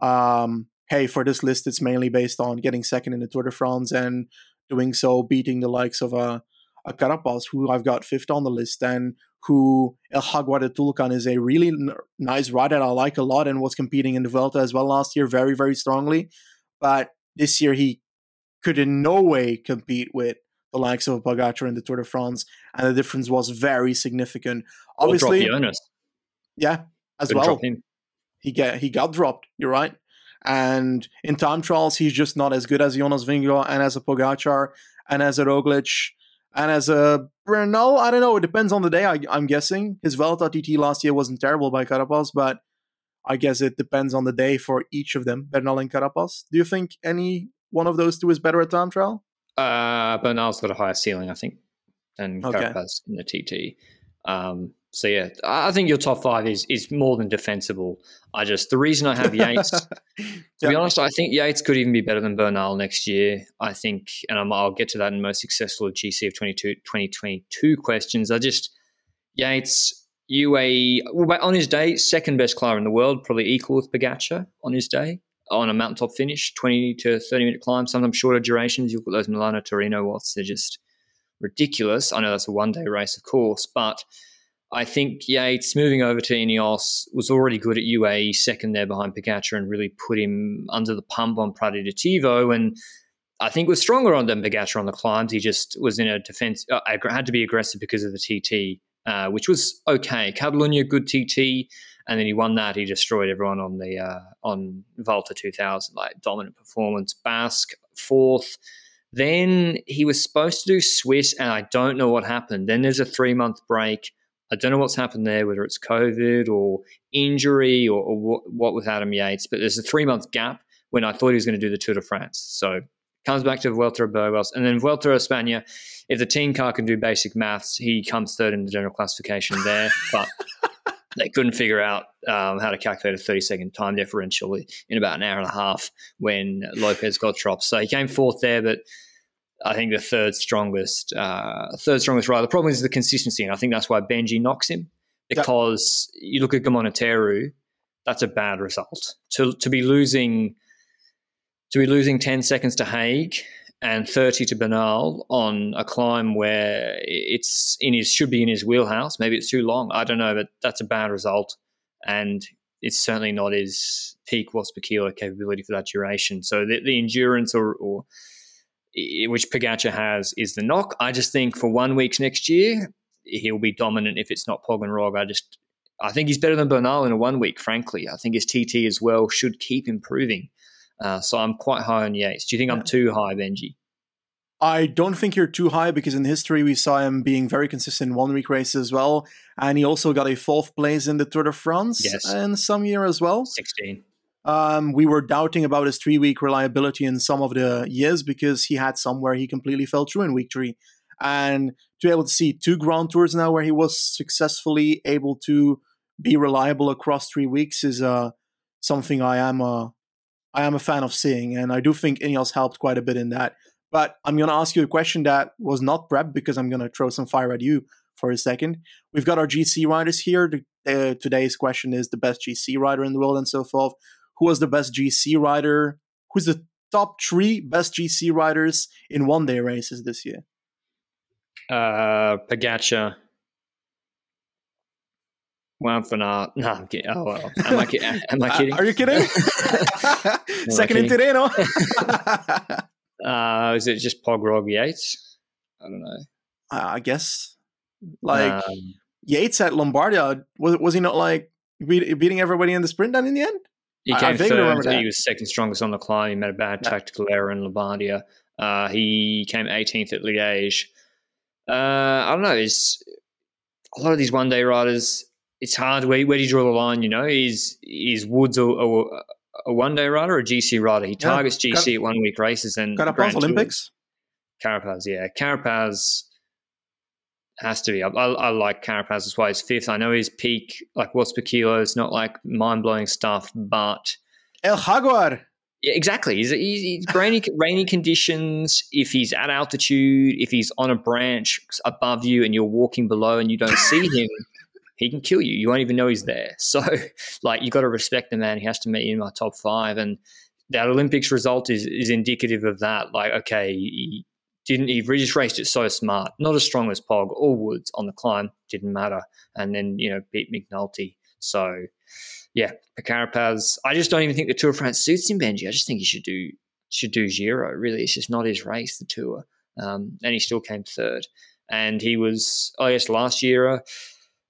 um, 0.00 0.66
hey, 0.88 1.06
for 1.06 1.24
this 1.24 1.42
list, 1.42 1.66
it's 1.66 1.82
mainly 1.82 2.08
based 2.08 2.40
on 2.40 2.56
getting 2.58 2.82
second 2.82 3.12
in 3.12 3.20
the 3.20 3.28
Tour 3.28 3.42
de 3.42 3.50
France 3.50 3.92
and 3.92 4.26
doing 4.68 4.94
so, 4.94 5.22
beating 5.22 5.60
the 5.60 5.68
likes 5.68 6.00
of 6.00 6.12
a, 6.12 6.42
a 6.86 6.92
Carapaz, 6.94 7.44
who 7.50 7.70
I've 7.70 7.84
got 7.84 8.04
fifth 8.04 8.30
on 8.30 8.44
the 8.44 8.50
list, 8.50 8.82
and 8.82 9.14
who 9.44 9.96
El 10.12 10.22
Jaguar 10.22 10.60
de 10.60 10.70
Tulcan 10.70 11.12
is 11.12 11.26
a 11.26 11.38
really 11.38 11.68
n- 11.68 11.90
nice 12.18 12.50
rider 12.50 12.76
that 12.76 12.82
I 12.82 12.90
like 12.90 13.18
a 13.18 13.22
lot 13.22 13.48
and 13.48 13.60
was 13.60 13.74
competing 13.74 14.14
in 14.14 14.22
the 14.22 14.28
Vuelta 14.28 14.58
as 14.58 14.72
well 14.72 14.86
last 14.86 15.16
year 15.16 15.26
very, 15.26 15.54
very 15.54 15.74
strongly. 15.74 16.30
But 16.80 17.10
this 17.36 17.60
year 17.60 17.74
he 17.74 18.00
could 18.62 18.78
in 18.78 19.02
no 19.02 19.22
way 19.22 19.56
compete 19.56 20.10
with 20.12 20.36
the 20.72 20.78
likes 20.78 21.08
of 21.08 21.22
Pogacar 21.22 21.68
in 21.68 21.74
the 21.74 21.82
Tour 21.82 21.96
de 21.96 22.04
France, 22.04 22.44
and 22.74 22.86
the 22.86 22.94
difference 22.94 23.28
was 23.28 23.50
very 23.50 23.94
significant. 23.94 24.64
Obviously, 24.98 25.48
yeah, 26.56 26.82
as 27.18 27.28
Couldn't 27.28 27.46
well. 27.46 27.60
He 28.40 28.52
get 28.52 28.78
he 28.78 28.90
got 28.90 29.12
dropped. 29.12 29.46
You're 29.58 29.70
right. 29.70 29.94
And 30.44 31.06
in 31.22 31.36
time 31.36 31.60
trials, 31.60 31.98
he's 31.98 32.14
just 32.14 32.36
not 32.36 32.52
as 32.52 32.66
good 32.66 32.80
as 32.80 32.96
Jonas 32.96 33.24
Vingegaard 33.24 33.66
and 33.68 33.82
as 33.82 33.96
a 33.96 34.00
Pogacar 34.00 34.68
and 35.08 35.22
as 35.22 35.38
a 35.38 35.44
Roglic 35.44 36.12
and 36.54 36.70
as 36.70 36.88
a 36.88 37.28
Bernal. 37.44 37.98
I 37.98 38.10
don't 38.10 38.22
know. 38.22 38.36
It 38.36 38.40
depends 38.40 38.72
on 38.72 38.80
the 38.82 38.88
day. 38.88 39.04
I, 39.04 39.18
am 39.30 39.46
guessing 39.46 39.98
his 40.02 40.14
Vuelta 40.14 40.48
TT 40.48 40.78
last 40.78 41.04
year 41.04 41.12
wasn't 41.12 41.40
terrible 41.40 41.70
by 41.70 41.84
Carapaz, 41.84 42.30
but 42.32 42.60
I 43.26 43.36
guess 43.36 43.60
it 43.60 43.76
depends 43.76 44.14
on 44.14 44.24
the 44.24 44.32
day 44.32 44.56
for 44.56 44.84
each 44.90 45.14
of 45.14 45.26
them, 45.26 45.46
Bernal 45.50 45.78
and 45.78 45.90
Carapaz. 45.90 46.44
Do 46.50 46.56
you 46.56 46.64
think 46.64 46.92
any 47.04 47.50
one 47.70 47.86
of 47.86 47.96
those 47.96 48.18
two 48.18 48.30
is 48.30 48.38
better 48.38 48.60
at 48.60 48.70
time 48.70 48.90
trial? 48.90 49.24
Uh, 49.56 50.18
Bernal's 50.18 50.60
got 50.60 50.70
a 50.70 50.74
higher 50.74 50.94
ceiling, 50.94 51.30
I 51.30 51.34
think, 51.34 51.56
than 52.16 52.44
okay. 52.44 52.58
Carapaz 52.58 53.02
in 53.06 53.16
the 53.16 53.24
TT. 53.24 53.76
Um, 54.24 54.72
so 54.92 55.06
yeah, 55.06 55.28
I 55.44 55.70
think 55.70 55.88
your 55.88 55.98
top 55.98 56.22
five 56.22 56.48
is 56.48 56.66
is 56.68 56.90
more 56.90 57.16
than 57.16 57.28
defensible. 57.28 58.00
I 58.34 58.44
just 58.44 58.70
the 58.70 58.78
reason 58.78 59.06
I 59.06 59.14
have 59.14 59.34
Yates, 59.34 59.70
to 60.16 60.24
yeah. 60.62 60.68
be 60.68 60.74
honest, 60.74 60.98
I 60.98 61.08
think 61.10 61.32
Yates 61.32 61.62
could 61.62 61.76
even 61.76 61.92
be 61.92 62.00
better 62.00 62.20
than 62.20 62.34
Bernal 62.34 62.74
next 62.76 63.06
year. 63.06 63.44
I 63.60 63.72
think, 63.72 64.08
and 64.28 64.38
i 64.38 64.42
will 64.42 64.72
get 64.72 64.88
to 64.90 64.98
that 64.98 65.12
in 65.12 65.22
most 65.22 65.40
successful 65.40 65.90
GC 65.90 66.26
of 66.26 66.36
22, 66.36 66.74
2022 66.74 67.76
questions. 67.76 68.32
I 68.32 68.38
just 68.38 68.70
Yates 69.34 70.08
UAE 70.30 71.02
well, 71.14 71.38
on 71.40 71.54
his 71.54 71.68
day, 71.68 71.94
second 71.94 72.36
best 72.36 72.56
climber 72.56 72.78
in 72.78 72.84
the 72.84 72.90
world, 72.90 73.22
probably 73.22 73.48
equal 73.48 73.76
with 73.76 73.92
Pogacar 73.92 74.46
on 74.64 74.72
his 74.72 74.88
day 74.88 75.20
on 75.50 75.68
a 75.68 75.74
mountaintop 75.74 76.10
finish, 76.16 76.54
20 76.54 76.94
to 76.94 77.20
30 77.20 77.44
minute 77.44 77.60
climb, 77.60 77.86
sometimes 77.86 78.16
shorter 78.16 78.40
durations. 78.40 78.92
You've 78.92 79.04
got 79.04 79.12
those 79.12 79.28
Milano 79.28 79.60
Torino 79.60 80.04
watts, 80.04 80.34
they're 80.34 80.44
just 80.44 80.78
ridiculous. 81.40 82.12
I 82.12 82.20
know 82.20 82.30
that's 82.30 82.48
a 82.48 82.52
one 82.52 82.72
day 82.72 82.84
race, 82.86 83.16
of 83.16 83.22
course, 83.22 83.66
but 83.66 84.04
I 84.72 84.84
think 84.84 85.22
Yates 85.26 85.74
moving 85.74 86.02
over 86.02 86.20
to 86.20 86.34
Ineos 86.34 87.08
was 87.12 87.28
already 87.30 87.58
good 87.58 87.76
at 87.76 87.84
UAE, 87.84 88.34
second 88.36 88.72
there 88.72 88.86
behind 88.86 89.14
Pogacar, 89.14 89.56
and 89.56 89.68
really 89.68 89.92
put 90.06 90.18
him 90.18 90.66
under 90.70 90.94
the 90.94 91.02
pump 91.02 91.38
on 91.38 91.52
Prati 91.52 91.82
di 91.82 91.92
Tivo. 91.92 92.54
And 92.54 92.76
I 93.40 93.48
think 93.48 93.68
was 93.68 93.80
stronger 93.80 94.14
on 94.14 94.26
than 94.26 94.42
Pogacar 94.42 94.78
on 94.78 94.86
the 94.86 94.92
climbs. 94.92 95.32
He 95.32 95.40
just 95.40 95.76
was 95.80 95.98
in 95.98 96.06
a 96.06 96.20
defense, 96.20 96.64
uh, 96.70 96.80
had 97.08 97.26
to 97.26 97.32
be 97.32 97.42
aggressive 97.42 97.80
because 97.80 98.04
of 98.04 98.12
the 98.12 98.18
TT, 98.18 98.80
uh, 99.06 99.28
which 99.30 99.48
was 99.48 99.80
okay. 99.88 100.32
Catalunya, 100.36 100.88
good 100.88 101.08
TT 101.08 101.68
and 102.08 102.18
then 102.18 102.26
he 102.26 102.32
won 102.32 102.54
that. 102.56 102.76
He 102.76 102.84
destroyed 102.84 103.28
everyone 103.28 103.60
on 103.60 103.78
the 103.78 103.98
uh, 103.98 104.20
on 104.42 104.84
Vallter 104.98 105.34
2000, 105.34 105.94
like 105.94 106.20
dominant 106.20 106.56
performance. 106.56 107.14
Basque 107.14 107.74
fourth. 107.96 108.56
Then 109.12 109.78
he 109.86 110.04
was 110.04 110.22
supposed 110.22 110.64
to 110.64 110.72
do 110.72 110.80
Swiss, 110.80 111.34
and 111.38 111.50
I 111.50 111.62
don't 111.72 111.96
know 111.96 112.08
what 112.08 112.24
happened. 112.24 112.68
Then 112.68 112.82
there's 112.82 113.00
a 113.00 113.04
three 113.04 113.34
month 113.34 113.58
break. 113.66 114.12
I 114.52 114.56
don't 114.56 114.72
know 114.72 114.78
what's 114.78 114.96
happened 114.96 115.26
there, 115.26 115.46
whether 115.46 115.62
it's 115.62 115.78
COVID 115.78 116.48
or 116.48 116.80
injury 117.12 117.86
or, 117.86 118.02
or 118.02 118.18
what, 118.18 118.52
what, 118.52 118.74
with 118.74 118.88
Adam 118.88 119.12
Yates. 119.12 119.46
But 119.46 119.60
there's 119.60 119.78
a 119.78 119.82
three 119.82 120.04
month 120.04 120.30
gap 120.30 120.62
when 120.90 121.04
I 121.04 121.12
thought 121.12 121.28
he 121.28 121.34
was 121.34 121.46
going 121.46 121.58
to 121.58 121.60
do 121.60 121.70
the 121.70 121.78
Tour 121.78 121.94
de 121.94 122.02
France. 122.02 122.38
So 122.38 122.80
comes 123.24 123.42
back 123.42 123.60
to 123.60 123.70
Vuelta 123.70 124.04
a 124.04 124.08
Burgos, 124.08 124.52
and 124.52 124.64
then 124.64 124.78
Vuelta 124.78 125.12
a 125.12 125.16
España. 125.16 125.62
If 126.08 126.18
the 126.18 126.26
team 126.26 126.54
car 126.54 126.72
can 126.72 126.84
do 126.84 126.96
basic 126.96 127.36
maths, 127.36 127.76
he 127.76 128.02
comes 128.02 128.34
third 128.36 128.54
in 128.54 128.64
the 128.64 128.70
general 128.70 128.92
classification 128.92 129.62
there. 129.64 129.90
But 130.12 130.28
they 131.16 131.28
couldn't 131.28 131.52
figure 131.52 131.80
out 131.80 132.04
um, 132.28 132.58
how 132.60 132.70
to 132.70 132.78
calculate 132.78 133.18
a 133.18 133.22
30 133.22 133.40
second 133.40 133.74
time 133.74 133.96
differential 133.96 134.54
in 134.54 134.98
about 134.98 135.16
an 135.16 135.22
hour 135.22 135.38
and 135.38 135.48
a 135.48 135.52
half 135.52 135.90
when 136.18 136.62
Lopez 136.76 137.18
got 137.18 137.36
dropped. 137.36 137.64
So 137.64 137.78
he 137.78 137.88
came 137.88 138.08
fourth 138.08 138.40
there, 138.40 138.62
but 138.62 138.80
I 139.64 139.74
think 139.74 139.92
the 139.92 140.00
third 140.00 140.34
strongest, 140.34 141.12
uh, 141.12 141.76
third 141.78 142.00
strongest 142.00 142.28
rider. 142.28 142.42
The 142.42 142.48
problem 142.48 142.70
is 142.70 142.80
the 142.80 142.88
consistency, 142.88 143.44
and 143.44 143.52
I 143.52 143.56
think 143.56 143.72
that's 143.72 143.90
why 143.90 144.00
Benji 144.00 144.40
knocks 144.40 144.68
him 144.68 144.90
because 145.28 146.10
yep. 146.14 146.22
you 146.32 146.40
look 146.40 146.54
at 146.54 146.62
Gamoniteiru, 146.62 147.52
that's 148.06 148.22
a 148.22 148.28
bad 148.28 148.60
result. 148.60 149.14
To 149.34 149.52
to 149.52 149.70
be 149.70 149.82
losing, 149.82 150.54
to 151.72 151.78
be 151.78 151.86
losing 151.86 152.18
ten 152.18 152.42
seconds 152.42 152.76
to 152.76 152.84
Haig 152.84 153.36
and 153.82 154.08
30 154.08 154.44
to 154.46 154.54
Bernal 154.54 155.26
on 155.30 155.72
a 155.76 155.84
climb 155.84 156.34
where 156.34 156.96
it's 157.02 157.76
in 157.80 157.94
his 157.94 158.12
should 158.12 158.30
be 158.30 158.42
in 158.42 158.48
his 158.48 158.64
wheelhouse. 158.64 159.18
Maybe 159.18 159.36
it's 159.36 159.50
too 159.50 159.62
long. 159.62 159.90
I 159.92 160.04
don't 160.04 160.18
know, 160.18 160.34
but 160.34 160.48
that's 160.62 160.80
a 160.80 160.84
bad 160.84 161.10
result, 161.10 161.56
and 162.06 162.42
it's 162.82 162.98
certainly 162.98 163.32
not 163.32 163.52
his 163.52 164.16
peak 164.26 164.54
watts 164.54 164.72
per 164.72 164.80
kilo 164.80 165.10
capability 165.10 165.62
for 165.62 165.74
that 165.74 165.86
duration. 165.86 166.42
So 166.42 166.66
the, 166.66 166.80
the 166.84 166.98
endurance 166.98 167.54
or, 167.54 167.74
or 167.74 168.04
which 169.26 169.50
Pogacar 169.50 169.92
has 169.92 170.34
is 170.36 170.54
the 170.54 170.62
knock. 170.62 170.96
I 171.00 171.12
just 171.12 171.32
think 171.32 171.56
for 171.56 171.68
one 171.68 171.94
week 171.96 172.18
next 172.20 172.48
year 172.48 172.92
he'll 173.24 173.58
be 173.58 173.72
dominant 173.72 174.18
if 174.18 174.30
it's 174.30 174.48
not 174.48 174.64
Pog 174.64 174.82
and 174.82 174.92
Rog. 174.92 175.16
I 175.16 175.24
just 175.24 175.58
I 176.02 176.12
think 176.12 176.28
he's 176.28 176.38
better 176.38 176.56
than 176.56 176.68
Bernal 176.68 177.04
in 177.04 177.12
a 177.12 177.16
one 177.16 177.38
week, 177.38 177.60
frankly. 177.60 178.08
I 178.08 178.16
think 178.16 178.34
his 178.34 178.46
TT 178.46 178.86
as 178.86 179.00
well 179.02 179.28
should 179.28 179.60
keep 179.60 179.86
improving. 179.86 180.48
Uh, 181.00 181.20
so 181.20 181.38
I'm 181.38 181.54
quite 181.54 181.82
high 181.82 182.04
on 182.04 182.14
Yates. 182.14 182.46
Do 182.46 182.56
you 182.56 182.58
think 182.58 182.70
yeah. 182.70 182.76
I'm 182.76 182.82
too 182.82 183.12
high, 183.12 183.34
Benji? 183.34 183.76
I 184.60 184.86
don't 184.86 185.14
think 185.14 185.36
you're 185.36 185.46
too 185.46 185.70
high 185.70 185.90
because 185.90 186.14
in 186.14 186.24
history 186.24 186.62
we 186.62 186.74
saw 186.74 186.98
him 187.00 187.22
being 187.22 187.48
very 187.48 187.66
consistent 187.66 188.10
in 188.10 188.14
one 188.14 188.34
week 188.34 188.50
races 188.50 188.74
as 188.74 188.92
well. 188.92 189.26
And 189.58 189.78
he 189.78 189.84
also 189.84 190.12
got 190.12 190.28
a 190.28 190.34
fourth 190.34 190.76
place 190.76 191.06
in 191.06 191.16
the 191.16 191.24
Tour 191.24 191.44
de 191.44 191.52
France 191.52 192.04
yes. 192.04 192.30
in 192.30 192.56
some 192.56 192.84
year 192.84 193.04
as 193.04 193.20
well. 193.22 193.46
16. 193.46 194.04
Um, 194.44 194.92
we 194.92 195.06
were 195.06 195.22
doubting 195.22 195.64
about 195.64 195.86
his 195.86 195.98
three 195.98 196.18
week 196.18 196.42
reliability 196.42 197.04
in 197.06 197.20
some 197.20 197.40
of 197.42 197.54
the 197.54 197.86
years 197.88 198.22
because 198.22 198.64
he 198.64 198.74
had 198.74 198.98
some 198.98 199.20
where 199.20 199.34
he 199.34 199.46
completely 199.46 199.86
fell 199.86 200.04
through 200.04 200.22
in 200.22 200.34
week 200.34 200.50
three. 200.52 200.76
And 201.22 201.72
to 202.00 202.06
be 202.06 202.10
able 202.10 202.24
to 202.24 202.30
see 202.30 202.52
two 202.52 202.76
Grand 202.76 203.10
Tours 203.10 203.34
now 203.34 203.50
where 203.50 203.62
he 203.62 203.70
was 203.70 203.98
successfully 204.00 205.00
able 205.04 205.36
to 205.44 205.80
be 206.20 206.36
reliable 206.36 206.90
across 206.90 207.28
three 207.28 207.46
weeks 207.46 207.84
is 207.84 208.02
uh, 208.02 208.30
something 208.80 209.22
I 209.22 209.36
am 209.36 209.60
a, 209.60 209.92
I 210.54 210.64
am 210.64 210.74
a 210.74 210.78
fan 210.78 211.02
of 211.02 211.14
seeing. 211.14 211.56
And 211.56 211.72
I 211.72 211.80
do 211.80 211.92
think 211.92 212.20
Ineos 212.20 212.52
helped 212.52 212.78
quite 212.78 212.98
a 212.98 213.02
bit 213.02 213.16
in 213.16 213.30
that. 213.30 213.56
But 213.92 214.16
I'm 214.24 214.36
going 214.36 214.48
to 214.48 214.54
ask 214.54 214.76
you 214.76 214.82
a 214.82 214.88
question 214.88 215.24
that 215.24 215.52
was 215.58 215.82
not 215.82 216.08
prepped 216.08 216.32
because 216.32 216.56
I'm 216.56 216.70
going 216.70 216.80
to 216.80 216.88
throw 216.88 217.10
some 217.10 217.26
fire 217.26 217.52
at 217.52 217.60
you 217.60 217.84
for 218.16 218.30
a 218.30 218.38
second. 218.38 218.78
We've 219.12 219.24
got 219.24 219.38
our 219.38 219.46
GC 219.46 219.86
riders 219.86 220.20
here. 220.20 220.48
The, 220.48 220.64
uh, 220.86 221.14
today's 221.20 221.56
question 221.56 221.92
is 221.92 222.08
the 222.08 222.16
best 222.16 222.42
GC 222.46 222.78
rider 222.78 223.04
in 223.04 223.12
the 223.12 223.18
world 223.18 223.36
and 223.36 223.48
so 223.48 223.64
forth. 223.64 223.94
Who 224.38 224.46
was 224.46 224.60
the 224.60 224.68
best 224.68 224.94
GC 224.94 225.38
rider? 225.38 225.98
Who's 226.32 226.44
the 226.44 226.64
top 226.92 227.20
three 227.20 227.60
best 227.60 227.94
GC 227.94 228.32
riders 228.32 228.88
in 229.08 229.26
one 229.26 229.46
day 229.46 229.60
races 229.60 230.04
this 230.04 230.24
year? 230.24 230.44
Uh, 231.68 232.38
Pogacar. 232.50 233.14
One 235.80 236.04
for 236.04 236.16
not. 236.18 236.56
No, 236.56 236.72
I'm 236.72 236.86
kidding. 236.86 237.10
Oh, 237.10 237.24
well. 237.24 237.52
Am 237.64 237.78
I, 237.78 237.88
am 238.30 238.42
I 238.42 238.56
kidding? 238.56 238.74
are 238.74 238.84
you 238.84 238.94
kidding? 238.94 239.22
Second 240.68 240.96
in 240.98 241.08
today, 241.08 241.32
no? 241.32 241.50
Uh, 243.24 243.74
is 243.76 243.86
it 243.86 243.96
just 243.96 244.22
Pogrog 244.24 244.70
Yates? 244.70 245.38
I 245.80 245.84
don't 245.84 246.00
know. 246.00 246.18
Uh, 246.70 246.84
I 246.84 247.00
guess 247.00 247.56
like 248.22 248.52
um, 248.52 248.94
Yates 249.24 249.60
at 249.60 249.72
Lombardia 249.72 250.44
was 250.58 250.78
was 250.78 250.94
he 250.94 251.00
not 251.00 251.16
like 251.16 251.50
beat, 251.86 252.18
beating 252.18 252.40
everybody 252.40 252.72
in 252.72 252.82
the 252.82 252.88
sprint 252.88 253.12
then 253.12 253.26
in 253.26 253.34
the 253.34 253.42
end? 253.42 253.60
He 254.04 254.14
came 254.14 254.24
I, 254.24 254.28
I 254.30 254.36
third. 254.36 254.86
He 254.86 255.04
was 255.04 255.22
second 255.22 255.46
strongest 255.46 255.82
on 255.82 255.90
the 255.90 255.98
climb. 255.98 256.30
He 256.30 256.36
made 256.36 256.50
a 256.50 256.54
bad 256.54 256.80
yeah. 256.82 256.90
tactical 256.90 257.26
error 257.30 257.50
in 257.50 257.60
Lombardia. 257.60 258.22
Uh, 258.58 258.88
he 258.88 259.46
came 259.48 259.66
18th 259.66 260.12
at 260.12 260.22
Liège. 260.22 260.84
Uh, 261.68 261.72
I 261.72 262.30
don't 262.32 262.42
know. 262.42 262.54
Is 262.54 263.02
a 263.96 264.00
lot 264.00 264.12
of 264.12 264.18
these 264.18 264.32
one 264.32 264.48
day 264.48 264.62
riders. 264.62 265.24
It's 265.60 265.76
hard. 265.76 266.04
Where, 266.04 266.26
where 266.26 266.38
do 266.38 266.44
you 266.44 266.50
draw 266.50 266.64
the 266.64 266.70
line? 266.70 267.02
You 267.02 267.08
know, 267.08 267.24
is 267.24 267.78
is 267.82 268.26
Woods 268.26 268.56
a, 268.58 268.64
a, 268.64 269.22
a 269.66 269.72
one 269.72 269.94
day 269.94 270.08
rider 270.08 270.34
or 270.34 270.38
a 270.38 270.44
GC 270.44 270.80
rider. 270.80 271.06
He 271.06 271.16
targets 271.16 271.62
yeah, 271.64 271.74
GC 271.74 271.96
at 271.96 272.02
one 272.02 272.20
week 272.20 272.38
races 272.38 272.76
and 272.76 272.98
Carapaz 272.98 273.34
Olympics. 273.34 273.90
Carapaz, 274.64 275.06
yeah, 275.06 275.26
Carapaz 275.38 276.24
has 277.58 277.82
to 277.82 277.92
be. 277.92 278.02
I, 278.02 278.08
I, 278.08 278.26
I 278.32 278.48
like 278.50 278.84
Carapaz 278.84 279.26
as 279.26 279.36
well. 279.36 279.48
He's 279.48 279.60
fifth. 279.60 279.88
I 279.88 279.96
know 279.96 280.12
his 280.12 280.28
peak, 280.28 280.84
like 280.94 281.14
what's 281.14 281.32
per 281.32 281.42
kilo, 281.42 281.80
is 281.80 281.96
not 281.96 282.12
like 282.12 282.36
mind 282.44 282.82
blowing 282.82 283.06
stuff, 283.06 283.50
but 283.54 284.16
El 284.62 284.76
Jaguar. 284.76 285.40
Yeah, 285.82 285.94
exactly. 285.94 286.36
He's, 286.36 286.50
he's, 286.50 286.80
he's 286.82 287.14
rainy, 287.14 287.42
rainy 287.56 287.84
conditions. 287.84 288.84
If 288.92 289.12
he's 289.12 289.32
at 289.32 289.48
altitude, 289.48 290.36
if 290.38 290.50
he's 290.50 290.70
on 290.76 290.90
a 290.90 290.94
branch 290.94 291.60
above 291.84 292.24
you 292.24 292.44
and 292.44 292.54
you're 292.54 292.64
walking 292.64 293.08
below 293.08 293.38
and 293.38 293.50
you 293.50 293.56
don't 293.56 293.78
see 293.78 294.02
him, 294.02 294.28
he 295.00 295.10
can 295.10 295.22
kill 295.22 295.40
you. 295.40 295.56
You 295.56 295.68
won't 295.68 295.80
even 295.80 295.96
know 295.96 296.08
he's 296.08 296.24
there. 296.24 296.54
So, 296.58 296.82
like, 297.42 297.62
you 297.62 297.70
got 297.70 297.80
to 297.80 297.88
respect 297.88 298.30
the 298.30 298.36
man. 298.36 298.58
He 298.58 298.66
has 298.66 298.78
to 298.80 298.90
meet 298.90 299.06
you 299.06 299.14
in 299.14 299.18
my 299.18 299.30
top 299.36 299.56
five. 299.56 299.96
And 299.96 300.18
that 300.68 300.86
Olympics 300.86 301.32
result 301.32 301.70
is, 301.70 301.86
is 301.86 302.10
indicative 302.10 302.64
of 302.64 302.80
that. 302.80 303.12
Like, 303.12 303.32
okay, 303.32 303.72
he 303.72 304.26
didn't, 304.66 304.88
he 304.88 305.00
just 305.02 305.34
raced 305.34 305.58
it 305.58 305.64
so 305.64 305.88
smart. 305.88 306.32
Not 306.38 306.54
as 306.54 306.64
strong 306.64 306.90
as 306.90 307.00
Pog 307.00 307.30
or 307.30 307.56
Woods 307.56 307.90
on 307.94 308.06
the 308.06 308.12
climb, 308.12 308.50
didn't 308.68 308.92
matter. 308.92 309.22
And 309.56 309.74
then, 309.74 309.98
you 309.98 310.10
know, 310.10 310.20
beat 310.32 310.52
McNulty. 310.52 311.16
So, 311.38 311.86
yeah, 312.52 312.72
Carapaz. 313.00 313.78
I 313.84 313.94
just 313.94 314.10
don't 314.10 314.22
even 314.22 314.36
think 314.36 314.48
the 314.48 314.54
Tour 314.54 314.70
of 314.70 314.76
France 314.76 315.00
suits 315.00 315.30
him, 315.30 315.40
Benji. 315.40 315.66
I 315.66 315.72
just 315.72 315.86
think 315.86 315.98
he 315.98 316.04
should 316.04 316.24
do 316.24 316.50
should 316.90 317.12
do 317.12 317.26
Giro. 317.26 317.70
Really, 317.72 318.02
it's 318.02 318.14
just 318.14 318.30
not 318.30 318.44
his 318.44 318.66
race, 318.66 318.98
the 318.98 319.06
Tour. 319.06 319.46
Um, 319.80 320.18
and 320.22 320.34
he 320.34 320.40
still 320.40 320.60
came 320.60 320.84
third. 320.84 321.26
And 321.70 322.02
he 322.02 322.16
was, 322.16 322.74
I 322.78 322.92
guess, 322.92 323.08
last 323.08 323.42
year. 323.42 323.82